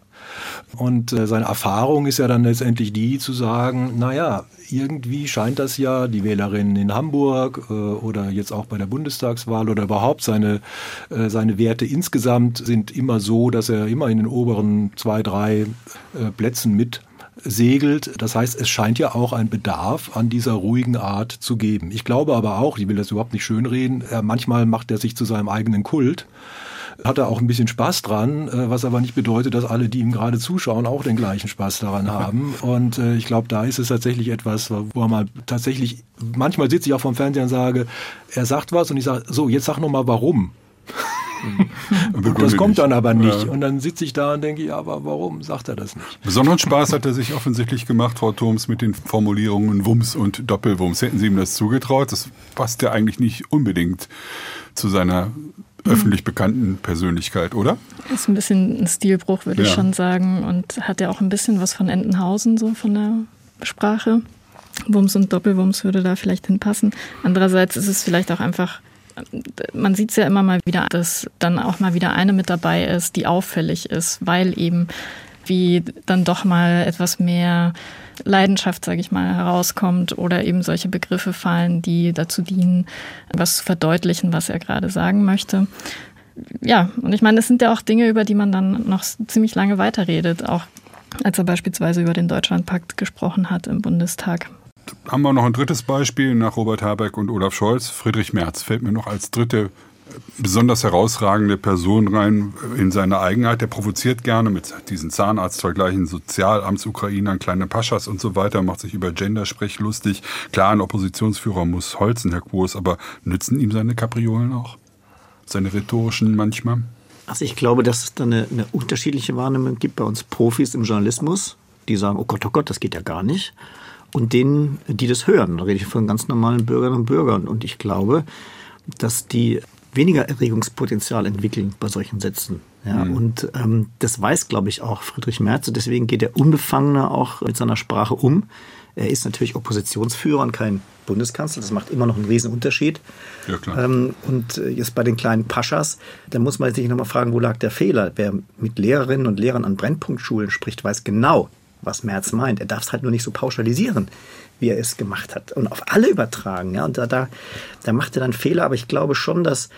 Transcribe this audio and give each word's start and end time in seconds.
Und 0.76 1.12
äh, 1.12 1.26
seine 1.26 1.44
Erfahrung 1.44 2.06
ist 2.06 2.18
ja 2.18 2.28
dann 2.28 2.44
letztendlich 2.44 2.92
die 2.92 3.18
zu 3.18 3.32
sagen, 3.32 3.98
naja, 3.98 4.44
irgendwie 4.70 5.28
scheint 5.28 5.58
das 5.58 5.76
ja 5.76 6.08
die 6.08 6.24
Wählerinnen 6.24 6.76
in 6.76 6.94
Hamburg 6.94 7.66
äh, 7.68 7.72
oder 7.72 8.30
jetzt 8.30 8.52
auch 8.52 8.66
bei 8.66 8.78
der 8.78 8.86
Bundestagswahl 8.86 9.68
oder 9.68 9.84
überhaupt 9.84 10.22
seine, 10.22 10.60
äh, 11.10 11.28
seine 11.28 11.58
Werte 11.58 11.84
insgesamt 11.84 12.58
sind 12.58 12.90
immer 12.90 13.20
so, 13.20 13.50
dass 13.50 13.68
er 13.68 13.86
immer 13.86 14.08
in 14.08 14.18
den 14.18 14.26
oberen 14.26 14.92
zwei, 14.96 15.22
drei 15.22 15.66
äh, 16.14 16.30
Plätzen 16.36 16.74
mit 16.74 17.02
segelt. 17.42 18.12
Das 18.18 18.34
heißt, 18.34 18.60
es 18.60 18.68
scheint 18.68 18.98
ja 18.98 19.14
auch 19.14 19.32
ein 19.32 19.48
Bedarf 19.48 20.16
an 20.16 20.28
dieser 20.28 20.52
ruhigen 20.52 20.96
Art 20.96 21.32
zu 21.32 21.56
geben. 21.56 21.90
Ich 21.90 22.04
glaube 22.04 22.34
aber 22.36 22.58
auch, 22.58 22.78
ich 22.78 22.88
will 22.88 22.96
das 22.96 23.10
überhaupt 23.10 23.32
nicht 23.32 23.44
schönreden, 23.44 24.04
manchmal 24.22 24.66
macht 24.66 24.90
er 24.90 24.98
sich 24.98 25.16
zu 25.16 25.24
seinem 25.24 25.48
eigenen 25.48 25.82
Kult 25.82 26.26
hat 27.02 27.18
er 27.18 27.28
auch 27.28 27.40
ein 27.40 27.46
bisschen 27.46 27.66
Spaß 27.66 28.02
dran, 28.02 28.48
äh, 28.48 28.70
was 28.70 28.84
aber 28.84 29.00
nicht 29.00 29.14
bedeutet, 29.14 29.54
dass 29.54 29.64
alle, 29.64 29.88
die 29.88 30.00
ihm 30.00 30.12
gerade 30.12 30.38
zuschauen, 30.38 30.86
auch 30.86 31.02
den 31.02 31.16
gleichen 31.16 31.48
Spaß 31.48 31.80
daran 31.80 32.10
haben. 32.10 32.54
Und 32.60 32.98
äh, 32.98 33.16
ich 33.16 33.26
glaube, 33.26 33.48
da 33.48 33.64
ist 33.64 33.78
es 33.78 33.88
tatsächlich 33.88 34.28
etwas, 34.28 34.70
wo 34.70 35.02
er 35.02 35.08
mal 35.08 35.26
tatsächlich, 35.46 36.04
manchmal 36.36 36.70
sitze 36.70 36.88
ich 36.88 36.94
auch 36.94 37.00
vom 37.00 37.14
Fernseher 37.14 37.44
und 37.44 37.48
sage, 37.48 37.86
er 38.32 38.46
sagt 38.46 38.72
was 38.72 38.90
und 38.90 38.96
ich 38.96 39.04
sage, 39.04 39.24
so, 39.28 39.48
jetzt 39.48 39.64
sag 39.64 39.78
noch 39.78 39.88
mal 39.88 40.06
warum. 40.06 40.52
Und 42.12 42.40
das 42.40 42.56
kommt 42.56 42.78
dann 42.78 42.92
aber 42.92 43.14
nicht. 43.14 43.44
Ja. 43.44 43.50
Und 43.50 43.60
dann 43.60 43.80
sitze 43.80 44.04
ich 44.04 44.12
da 44.12 44.34
und 44.34 44.42
denke, 44.42 44.62
ja, 44.62 44.76
aber 44.76 45.04
warum 45.04 45.42
sagt 45.42 45.68
er 45.68 45.76
das 45.76 45.96
nicht? 45.96 46.20
Besonderen 46.22 46.58
Spaß 46.58 46.92
hat 46.92 47.04
er 47.06 47.12
sich 47.12 47.34
offensichtlich 47.34 47.86
gemacht, 47.86 48.18
Frau 48.18 48.32
Thoms, 48.32 48.68
mit 48.68 48.82
den 48.82 48.94
Formulierungen 48.94 49.84
Wumms 49.86 50.16
und 50.16 50.50
Doppelwumms. 50.50 51.02
Hätten 51.02 51.18
Sie 51.18 51.26
ihm 51.26 51.36
das 51.36 51.54
zugetraut? 51.54 52.12
Das 52.12 52.28
passt 52.54 52.82
ja 52.82 52.92
eigentlich 52.92 53.18
nicht 53.18 53.50
unbedingt 53.50 54.08
zu 54.74 54.88
seiner 54.88 55.30
öffentlich 55.86 56.24
bekannten 56.24 56.78
Persönlichkeit, 56.78 57.54
oder? 57.54 57.76
Ist 58.12 58.28
ein 58.28 58.34
bisschen 58.34 58.80
ein 58.80 58.86
Stilbruch, 58.86 59.44
würde 59.46 59.62
ja. 59.62 59.68
ich 59.68 59.74
schon 59.74 59.92
sagen. 59.92 60.42
Und 60.44 60.80
hat 60.80 61.00
ja 61.00 61.10
auch 61.10 61.20
ein 61.20 61.28
bisschen 61.28 61.60
was 61.60 61.74
von 61.74 61.88
Entenhausen, 61.88 62.56
so 62.56 62.74
von 62.74 62.94
der 62.94 63.12
Sprache. 63.62 64.22
Wumms 64.86 65.14
und 65.14 65.32
Doppelwumms 65.32 65.84
würde 65.84 66.02
da 66.02 66.16
vielleicht 66.16 66.46
hinpassen. 66.46 66.92
Andererseits 67.22 67.76
ist 67.76 67.86
es 67.86 68.02
vielleicht 68.02 68.32
auch 68.32 68.40
einfach 68.40 68.80
man 69.72 69.94
sieht 69.94 70.10
es 70.10 70.16
ja 70.16 70.26
immer 70.26 70.42
mal 70.42 70.60
wieder, 70.64 70.86
dass 70.90 71.30
dann 71.38 71.58
auch 71.58 71.80
mal 71.80 71.94
wieder 71.94 72.14
eine 72.14 72.32
mit 72.32 72.50
dabei 72.50 72.84
ist, 72.84 73.16
die 73.16 73.26
auffällig 73.26 73.90
ist, 73.90 74.18
weil 74.24 74.58
eben 74.58 74.88
wie 75.46 75.84
dann 76.06 76.24
doch 76.24 76.44
mal 76.44 76.84
etwas 76.86 77.18
mehr 77.18 77.74
Leidenschaft, 78.24 78.84
sage 78.84 79.00
ich 79.00 79.12
mal, 79.12 79.34
herauskommt 79.34 80.16
oder 80.16 80.44
eben 80.44 80.62
solche 80.62 80.88
Begriffe 80.88 81.32
fallen, 81.32 81.82
die 81.82 82.12
dazu 82.12 82.42
dienen, 82.42 82.86
was 83.32 83.58
zu 83.58 83.64
verdeutlichen, 83.64 84.32
was 84.32 84.48
er 84.48 84.58
gerade 84.58 84.88
sagen 84.88 85.24
möchte. 85.24 85.66
Ja, 86.60 86.90
und 87.00 87.12
ich 87.12 87.22
meine, 87.22 87.40
es 87.40 87.48
sind 87.48 87.62
ja 87.62 87.72
auch 87.72 87.82
Dinge, 87.82 88.08
über 88.08 88.24
die 88.24 88.34
man 88.34 88.52
dann 88.52 88.88
noch 88.88 89.02
ziemlich 89.02 89.54
lange 89.54 89.78
weiterredet, 89.78 90.48
auch 90.48 90.62
als 91.22 91.38
er 91.38 91.44
beispielsweise 91.44 92.02
über 92.02 92.12
den 92.12 92.28
Deutschlandpakt 92.28 92.96
gesprochen 92.96 93.50
hat 93.50 93.66
im 93.66 93.82
Bundestag. 93.82 94.50
Haben 95.08 95.22
wir 95.22 95.32
noch 95.32 95.44
ein 95.44 95.52
drittes 95.52 95.82
Beispiel 95.82 96.34
nach 96.34 96.56
Robert 96.56 96.82
Habeck 96.82 97.16
und 97.16 97.30
Olaf 97.30 97.54
Scholz. 97.54 97.88
Friedrich 97.88 98.32
Merz 98.32 98.62
fällt 98.62 98.82
mir 98.82 98.92
noch 98.92 99.06
als 99.06 99.30
dritte 99.30 99.70
besonders 100.38 100.84
herausragende 100.84 101.56
Person 101.56 102.14
rein 102.14 102.54
in 102.76 102.90
seine 102.90 103.20
Eigenheit. 103.20 103.60
Der 103.60 103.66
provoziert 103.66 104.22
gerne 104.22 104.50
mit 104.50 104.72
diesen 104.88 105.10
Zahnarztvergleichen, 105.10 106.06
Sozialamtsukrainern, 106.06 107.38
kleine 107.38 107.66
Paschas 107.66 108.08
und 108.08 108.20
so 108.20 108.36
weiter, 108.36 108.62
macht 108.62 108.80
sich 108.80 108.94
über 108.94 109.12
Gendersprech 109.12 109.78
lustig. 109.78 110.22
Klar, 110.52 110.72
ein 110.72 110.80
Oppositionsführer 110.80 111.64
muss 111.64 111.98
holzen, 112.00 112.32
Herr 112.32 112.42
Quos, 112.42 112.76
aber 112.76 112.98
nützen 113.24 113.58
ihm 113.58 113.70
seine 113.70 113.94
Kapriolen 113.94 114.52
auch? 114.52 114.76
Seine 115.46 115.72
rhetorischen 115.72 116.36
manchmal? 116.36 116.82
Also 117.26 117.44
ich 117.44 117.56
glaube, 117.56 117.82
dass 117.82 118.04
es 118.04 118.14
da 118.14 118.24
eine, 118.24 118.46
eine 118.50 118.66
unterschiedliche 118.72 119.36
Wahrnehmung 119.36 119.78
gibt 119.78 119.96
bei 119.96 120.04
uns 120.04 120.22
Profis 120.22 120.74
im 120.74 120.84
Journalismus, 120.84 121.56
die 121.88 121.96
sagen, 121.96 122.18
oh 122.18 122.24
Gott, 122.24 122.44
oh 122.44 122.50
Gott, 122.50 122.68
das 122.70 122.80
geht 122.80 122.94
ja 122.94 123.00
gar 123.00 123.22
nicht. 123.22 123.54
Und 124.14 124.32
denen, 124.32 124.78
die 124.86 125.08
das 125.08 125.26
hören, 125.26 125.58
da 125.58 125.64
rede 125.64 125.76
ich 125.76 125.86
von 125.86 126.06
ganz 126.06 126.28
normalen 126.28 126.64
Bürgerinnen 126.64 127.00
und 127.00 127.06
Bürgern. 127.06 127.48
Und 127.48 127.64
ich 127.64 127.78
glaube, 127.78 128.24
dass 128.98 129.26
die 129.26 129.60
weniger 129.92 130.28
Erregungspotenzial 130.28 131.26
entwickeln 131.26 131.74
bei 131.80 131.88
solchen 131.88 132.20
Sätzen. 132.20 132.60
Ja, 132.84 133.04
mhm. 133.04 133.16
Und 133.16 133.48
ähm, 133.54 133.88
das 133.98 134.20
weiß, 134.20 134.48
glaube 134.48 134.68
ich, 134.68 134.82
auch 134.82 135.02
Friedrich 135.02 135.40
Merz. 135.40 135.66
Und 135.66 135.76
deswegen 135.76 136.06
geht 136.06 136.22
er 136.22 136.36
unbefangener 136.36 137.10
auch 137.10 137.40
mit 137.40 137.56
seiner 137.56 137.76
Sprache 137.76 138.14
um. 138.14 138.44
Er 138.94 139.10
ist 139.10 139.24
natürlich 139.24 139.56
Oppositionsführer 139.56 140.42
und 140.42 140.52
kein 140.52 140.80
Bundeskanzler. 141.06 141.62
Das 141.62 141.72
macht 141.72 141.90
immer 141.90 142.06
noch 142.06 142.16
einen 142.16 142.26
riesen 142.26 142.52
Unterschied. 142.52 143.00
Ja, 143.48 143.56
klar. 143.56 143.84
Ähm, 143.84 144.14
und 144.28 144.58
jetzt 144.58 144.94
bei 144.94 145.02
den 145.02 145.16
kleinen 145.16 145.44
Paschas, 145.46 145.98
da 146.30 146.38
muss 146.38 146.60
man 146.60 146.72
sich 146.72 146.86
nochmal 146.88 147.06
fragen, 147.06 147.32
wo 147.32 147.40
lag 147.40 147.56
der 147.56 147.72
Fehler? 147.72 148.12
Wer 148.14 148.34
mit 148.58 148.78
Lehrerinnen 148.78 149.26
und 149.26 149.40
Lehrern 149.40 149.64
an 149.64 149.76
Brennpunktschulen 149.76 150.50
spricht, 150.50 150.84
weiß 150.84 151.02
genau, 151.02 151.48
was 151.84 152.04
Merz 152.04 152.32
meint. 152.32 152.60
Er 152.60 152.66
darf 152.66 152.82
es 152.82 152.92
halt 152.92 153.02
nur 153.02 153.10
nicht 153.10 153.22
so 153.22 153.30
pauschalisieren, 153.30 154.08
wie 154.60 154.68
er 154.68 154.78
es 154.78 154.96
gemacht 154.96 155.34
hat. 155.34 155.52
Und 155.52 155.66
auf 155.66 155.82
alle 155.86 156.08
übertragen. 156.08 156.74
Ja? 156.74 156.84
Und 156.84 156.98
da, 156.98 157.06
da, 157.06 157.28
da 157.82 157.92
macht 157.92 158.16
er 158.16 158.20
dann 158.20 158.32
Fehler. 158.32 158.64
Aber 158.64 158.74
ich 158.74 158.88
glaube 158.88 159.14
schon, 159.14 159.44
dass, 159.44 159.68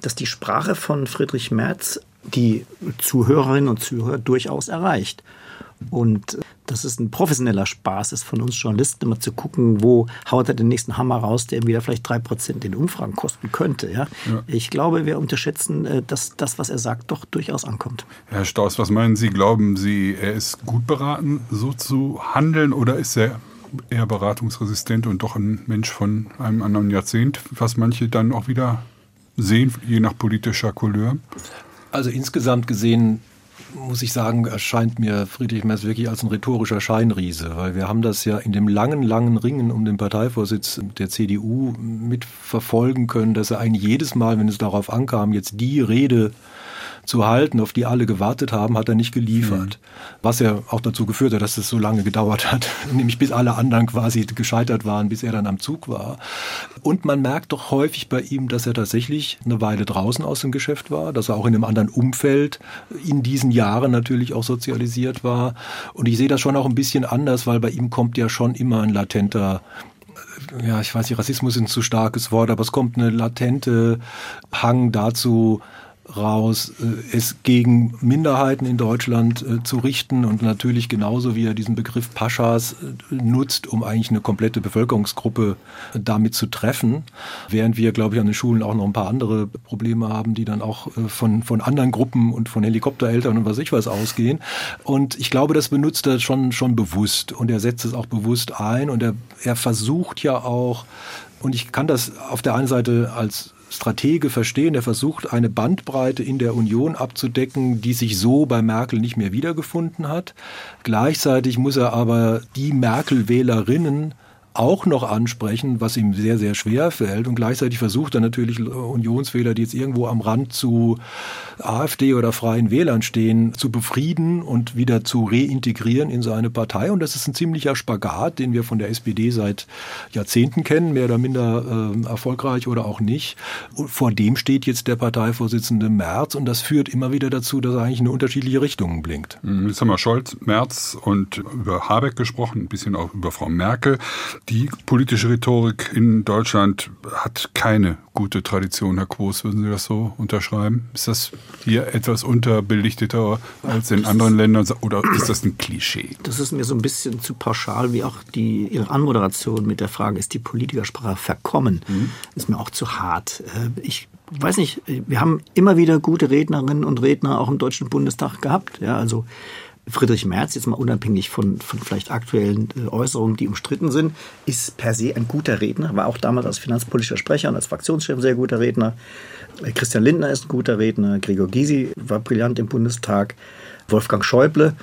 dass 0.00 0.14
die 0.14 0.26
Sprache 0.26 0.74
von 0.74 1.06
Friedrich 1.06 1.50
Merz 1.50 2.00
die 2.22 2.66
Zuhörerinnen 2.98 3.68
und 3.68 3.82
Zuhörer 3.82 4.18
durchaus 4.18 4.68
erreicht. 4.68 5.22
Und 5.90 6.38
dass 6.66 6.84
es 6.84 6.98
ein 6.98 7.10
professioneller 7.10 7.66
Spaß 7.66 8.12
ist 8.12 8.22
von 8.22 8.40
uns 8.40 8.60
Journalisten, 8.60 9.04
immer 9.04 9.20
zu 9.20 9.32
gucken, 9.32 9.82
wo 9.82 10.06
haut 10.30 10.48
er 10.48 10.54
den 10.54 10.68
nächsten 10.68 10.96
Hammer 10.96 11.16
raus, 11.16 11.46
der 11.46 11.62
wieder 11.64 11.80
vielleicht 11.80 12.08
drei 12.08 12.18
Prozent 12.18 12.64
in 12.64 12.74
Umfragen 12.74 13.14
kosten 13.14 13.52
könnte. 13.52 13.90
Ja? 13.90 14.06
ja? 14.26 14.42
Ich 14.46 14.70
glaube, 14.70 15.06
wir 15.06 15.18
unterschätzen, 15.18 15.86
äh, 15.86 16.02
dass 16.06 16.36
das, 16.36 16.58
was 16.58 16.70
er 16.70 16.78
sagt, 16.78 17.10
doch 17.10 17.24
durchaus 17.24 17.64
ankommt. 17.64 18.06
Herr 18.26 18.44
Staus, 18.44 18.78
was 18.78 18.90
meinen 18.90 19.16
Sie? 19.16 19.28
Glauben 19.28 19.76
Sie, 19.76 20.16
er 20.20 20.32
ist 20.32 20.64
gut 20.66 20.86
beraten, 20.86 21.40
so 21.50 21.72
zu 21.72 22.20
handeln 22.34 22.72
oder 22.72 22.96
ist 22.96 23.16
er 23.16 23.40
eher 23.90 24.06
beratungsresistent 24.06 25.06
und 25.06 25.22
doch 25.22 25.36
ein 25.36 25.62
Mensch 25.66 25.90
von 25.90 26.28
einem 26.38 26.62
anderen 26.62 26.90
Jahrzehnt, 26.90 27.40
was 27.50 27.76
manche 27.76 28.08
dann 28.08 28.32
auch 28.32 28.48
wieder 28.48 28.82
sehen, 29.36 29.74
je 29.86 30.00
nach 30.00 30.16
politischer 30.16 30.72
Couleur? 30.72 31.16
Also 31.92 32.10
insgesamt 32.10 32.66
gesehen 32.66 33.20
muss 33.74 34.02
ich 34.02 34.12
sagen, 34.12 34.46
erscheint 34.46 34.98
mir 34.98 35.26
Friedrich 35.26 35.64
Merz 35.64 35.84
wirklich 35.84 36.08
als 36.08 36.22
ein 36.22 36.28
rhetorischer 36.28 36.80
Scheinriese, 36.80 37.56
weil 37.56 37.74
wir 37.74 37.88
haben 37.88 38.02
das 38.02 38.24
ja 38.24 38.38
in 38.38 38.52
dem 38.52 38.68
langen, 38.68 39.02
langen 39.02 39.36
Ringen 39.36 39.70
um 39.70 39.84
den 39.84 39.96
Parteivorsitz 39.96 40.80
der 40.98 41.08
CDU 41.08 41.72
mitverfolgen 41.78 43.06
können, 43.06 43.34
dass 43.34 43.50
er 43.50 43.58
eigentlich 43.58 43.82
jedes 43.82 44.14
Mal, 44.14 44.38
wenn 44.38 44.48
es 44.48 44.58
darauf 44.58 44.92
ankam, 44.92 45.32
jetzt 45.32 45.60
die 45.60 45.80
Rede 45.80 46.32
zu 47.06 47.26
halten, 47.26 47.60
auf 47.60 47.72
die 47.72 47.86
alle 47.86 48.04
gewartet 48.04 48.52
haben, 48.52 48.76
hat 48.76 48.88
er 48.88 48.94
nicht 48.94 49.12
geliefert. 49.12 49.78
Mhm. 49.80 50.16
Was 50.22 50.40
ja 50.40 50.58
auch 50.68 50.80
dazu 50.80 51.06
geführt 51.06 51.32
hat, 51.32 51.42
dass 51.42 51.56
es 51.56 51.68
so 51.68 51.78
lange 51.78 52.02
gedauert 52.02 52.52
hat, 52.52 52.68
nämlich 52.92 53.18
bis 53.18 53.32
alle 53.32 53.54
anderen 53.54 53.86
quasi 53.86 54.26
gescheitert 54.26 54.84
waren, 54.84 55.08
bis 55.08 55.22
er 55.22 55.32
dann 55.32 55.46
am 55.46 55.60
Zug 55.60 55.88
war. 55.88 56.18
Und 56.82 57.04
man 57.04 57.22
merkt 57.22 57.52
doch 57.52 57.70
häufig 57.70 58.08
bei 58.08 58.20
ihm, 58.20 58.48
dass 58.48 58.66
er 58.66 58.74
tatsächlich 58.74 59.38
eine 59.44 59.60
Weile 59.60 59.84
draußen 59.84 60.24
aus 60.24 60.40
dem 60.40 60.52
Geschäft 60.52 60.90
war, 60.90 61.12
dass 61.12 61.28
er 61.28 61.36
auch 61.36 61.46
in 61.46 61.54
einem 61.54 61.64
anderen 61.64 61.88
Umfeld 61.88 62.58
in 63.04 63.22
diesen 63.22 63.50
Jahren 63.50 63.92
natürlich 63.92 64.34
auch 64.34 64.44
sozialisiert 64.44 65.24
war. 65.24 65.54
Und 65.94 66.08
ich 66.08 66.16
sehe 66.16 66.28
das 66.28 66.40
schon 66.40 66.56
auch 66.56 66.66
ein 66.66 66.74
bisschen 66.74 67.04
anders, 67.04 67.46
weil 67.46 67.60
bei 67.60 67.70
ihm 67.70 67.90
kommt 67.90 68.18
ja 68.18 68.28
schon 68.28 68.54
immer 68.54 68.82
ein 68.82 68.90
latenter 68.90 69.62
ja, 70.64 70.80
ich 70.80 70.94
weiß 70.94 71.08
nicht, 71.08 71.18
Rassismus 71.18 71.56
ist 71.56 71.62
ein 71.62 71.66
zu 71.66 71.82
starkes 71.82 72.30
Wort, 72.32 72.50
aber 72.50 72.62
es 72.62 72.72
kommt 72.72 72.96
eine 72.96 73.10
latente 73.10 73.98
Hang 74.52 74.92
dazu, 74.92 75.60
raus, 76.14 76.72
äh, 76.80 77.16
es 77.16 77.36
gegen 77.42 77.94
Minderheiten 78.00 78.66
in 78.66 78.76
Deutschland 78.76 79.42
äh, 79.42 79.62
zu 79.62 79.78
richten 79.78 80.24
und 80.24 80.42
natürlich 80.42 80.88
genauso 80.88 81.34
wie 81.34 81.46
er 81.46 81.54
diesen 81.54 81.74
Begriff 81.74 82.12
Paschas 82.14 82.74
äh, 82.74 83.14
nutzt, 83.14 83.66
um 83.66 83.82
eigentlich 83.82 84.10
eine 84.10 84.20
komplette 84.20 84.60
Bevölkerungsgruppe 84.60 85.56
damit 85.94 86.34
zu 86.34 86.46
treffen, 86.46 87.04
während 87.48 87.76
wir, 87.76 87.92
glaube 87.92 88.14
ich, 88.14 88.20
an 88.20 88.26
den 88.26 88.34
Schulen 88.34 88.62
auch 88.62 88.74
noch 88.74 88.84
ein 88.84 88.92
paar 88.92 89.08
andere 89.08 89.46
Probleme 89.46 90.08
haben, 90.08 90.34
die 90.34 90.44
dann 90.44 90.62
auch 90.62 90.88
von, 91.08 91.42
von 91.42 91.60
anderen 91.60 91.90
Gruppen 91.90 92.32
und 92.32 92.48
von 92.48 92.62
Helikoptereltern 92.62 93.38
und 93.38 93.44
was 93.44 93.58
ich 93.58 93.72
was 93.72 93.88
ausgehen. 93.88 94.40
Und 94.84 95.18
ich 95.18 95.30
glaube, 95.30 95.54
das 95.54 95.68
benutzt 95.68 96.06
er 96.06 96.20
schon, 96.20 96.52
schon 96.52 96.76
bewusst 96.76 97.32
und 97.32 97.50
er 97.50 97.60
setzt 97.60 97.84
es 97.84 97.94
auch 97.94 98.06
bewusst 98.06 98.60
ein 98.60 98.90
und 98.90 99.02
er, 99.02 99.14
er 99.42 99.56
versucht 99.56 100.22
ja 100.22 100.36
auch, 100.36 100.84
und 101.40 101.54
ich 101.54 101.72
kann 101.72 101.86
das 101.86 102.16
auf 102.18 102.42
der 102.42 102.54
einen 102.54 102.66
Seite 102.66 103.12
als 103.14 103.54
Stratege 103.70 104.30
verstehen, 104.30 104.72
der 104.72 104.82
versucht, 104.82 105.32
eine 105.32 105.50
Bandbreite 105.50 106.22
in 106.22 106.38
der 106.38 106.54
Union 106.54 106.94
abzudecken, 106.94 107.80
die 107.80 107.94
sich 107.94 108.18
so 108.18 108.46
bei 108.46 108.62
Merkel 108.62 109.00
nicht 109.00 109.16
mehr 109.16 109.32
wiedergefunden 109.32 110.08
hat. 110.08 110.34
Gleichzeitig 110.82 111.58
muss 111.58 111.76
er 111.76 111.92
aber 111.92 112.42
die 112.54 112.72
Merkel-Wählerinnen 112.72 114.14
auch 114.58 114.86
noch 114.86 115.02
ansprechen, 115.02 115.80
was 115.80 115.96
ihm 115.96 116.14
sehr, 116.14 116.38
sehr 116.38 116.54
schwer 116.54 116.90
fällt. 116.90 117.26
Und 117.28 117.34
gleichzeitig 117.34 117.78
versucht 117.78 118.14
er 118.14 118.20
natürlich 118.20 118.60
Unionswähler, 118.60 119.54
die 119.54 119.62
jetzt 119.62 119.74
irgendwo 119.74 120.06
am 120.06 120.20
Rand 120.20 120.52
zu 120.52 120.98
AfD 121.58 122.14
oder 122.14 122.32
Freien 122.32 122.70
Wählern 122.70 123.02
stehen, 123.02 123.54
zu 123.54 123.70
befrieden 123.70 124.42
und 124.42 124.76
wieder 124.76 125.04
zu 125.04 125.24
reintegrieren 125.24 126.10
in 126.10 126.22
seine 126.22 126.50
Partei. 126.50 126.90
Und 126.92 127.00
das 127.00 127.16
ist 127.16 127.26
ein 127.26 127.34
ziemlicher 127.34 127.76
Spagat, 127.76 128.38
den 128.38 128.52
wir 128.52 128.64
von 128.64 128.78
der 128.78 128.90
SPD 128.90 129.30
seit 129.30 129.66
Jahrzehnten 130.12 130.64
kennen, 130.64 130.92
mehr 130.92 131.06
oder 131.06 131.18
minder 131.18 131.92
äh, 131.94 132.08
erfolgreich 132.08 132.68
oder 132.68 132.84
auch 132.84 133.00
nicht. 133.00 133.36
Und 133.74 133.90
vor 133.90 134.12
dem 134.12 134.36
steht 134.36 134.66
jetzt 134.66 134.86
der 134.88 134.96
Parteivorsitzende 134.96 135.88
Merz 135.88 136.34
und 136.34 136.46
das 136.46 136.60
führt 136.60 136.88
immer 136.88 137.12
wieder 137.12 137.30
dazu, 137.30 137.60
dass 137.60 137.74
er 137.74 137.82
eigentlich 137.82 138.00
in 138.00 138.08
unterschiedliche 138.08 138.60
Richtungen 138.60 139.02
blinkt. 139.02 139.38
Mhm, 139.42 139.68
jetzt 139.68 139.80
haben 139.80 139.88
wir 139.88 139.98
Scholz, 139.98 140.36
Merz 140.40 140.96
und 141.00 141.38
über 141.38 141.88
Habeck 141.88 142.16
gesprochen, 142.16 142.62
ein 142.62 142.68
bisschen 142.68 142.96
auch 142.96 143.12
über 143.14 143.30
Frau 143.32 143.48
Merkel. 143.48 143.98
Die 144.48 144.70
politische 144.86 145.28
Rhetorik 145.28 145.90
in 145.92 146.24
Deutschland 146.24 146.90
hat 147.12 147.50
keine 147.54 147.98
gute 148.14 148.44
Tradition, 148.44 148.96
Herr 148.96 149.06
Quos. 149.06 149.42
Würden 149.42 149.64
Sie 149.64 149.70
das 149.70 149.84
so 149.84 150.12
unterschreiben? 150.18 150.88
Ist 150.94 151.08
das 151.08 151.32
hier 151.64 151.92
etwas 151.94 152.22
unterbelichteter 152.22 153.40
als 153.64 153.90
in 153.90 154.04
anderen 154.04 154.36
Ländern 154.36 154.64
oder 154.82 155.02
ist 155.16 155.28
das 155.28 155.44
ein 155.44 155.58
Klischee? 155.58 156.10
Das 156.22 156.38
ist 156.38 156.52
mir 156.52 156.62
so 156.62 156.76
ein 156.76 156.82
bisschen 156.82 157.20
zu 157.20 157.34
pauschal, 157.34 157.92
wie 157.92 158.04
auch 158.04 158.22
die, 158.36 158.68
Ihre 158.68 158.88
Anmoderation 158.88 159.66
mit 159.66 159.80
der 159.80 159.88
Frage, 159.88 160.20
ist 160.20 160.32
die 160.32 160.38
Politikersprache 160.38 161.16
verkommen? 161.16 161.80
Mhm. 161.88 162.10
Ist 162.36 162.48
mir 162.48 162.60
auch 162.60 162.70
zu 162.70 163.00
hart. 163.00 163.42
Äh, 163.46 163.80
ich 163.80 164.06
weiß 164.30 164.58
nicht, 164.58 164.80
wir 164.86 165.20
haben 165.20 165.40
immer 165.54 165.76
wieder 165.76 165.98
gute 165.98 166.30
Rednerinnen 166.30 166.84
und 166.84 167.02
Redner 167.02 167.40
auch 167.40 167.48
im 167.48 167.58
Deutschen 167.58 167.88
Bundestag 167.88 168.40
gehabt. 168.40 168.80
Ja, 168.80 168.96
also 168.96 169.24
Friedrich 169.88 170.24
Merz, 170.24 170.54
jetzt 170.56 170.66
mal 170.66 170.76
unabhängig 170.76 171.30
von, 171.30 171.58
von 171.58 171.78
vielleicht 171.78 172.10
aktuellen 172.10 172.68
äh, 172.76 172.88
Äußerungen, 172.88 173.36
die 173.36 173.46
umstritten 173.46 173.92
sind, 173.92 174.14
ist 174.44 174.76
per 174.76 174.94
se 174.94 175.14
ein 175.14 175.28
guter 175.28 175.60
Redner, 175.60 175.94
war 175.94 176.06
auch 176.06 176.18
damals 176.18 176.46
als 176.46 176.58
finanzpolitischer 176.58 177.16
Sprecher 177.16 177.48
und 177.48 177.54
als 177.54 177.66
Fraktionschef 177.66 178.20
sehr 178.20 178.34
guter 178.34 178.58
Redner. 178.58 178.94
Äh, 179.62 179.70
Christian 179.72 180.02
Lindner 180.02 180.30
ist 180.30 180.46
ein 180.46 180.48
guter 180.48 180.78
Redner, 180.78 181.20
Gregor 181.20 181.48
Gysi 181.48 181.92
war 181.96 182.18
brillant 182.18 182.58
im 182.58 182.66
Bundestag, 182.66 183.36
Wolfgang 183.88 184.24
Schäuble 184.24 184.74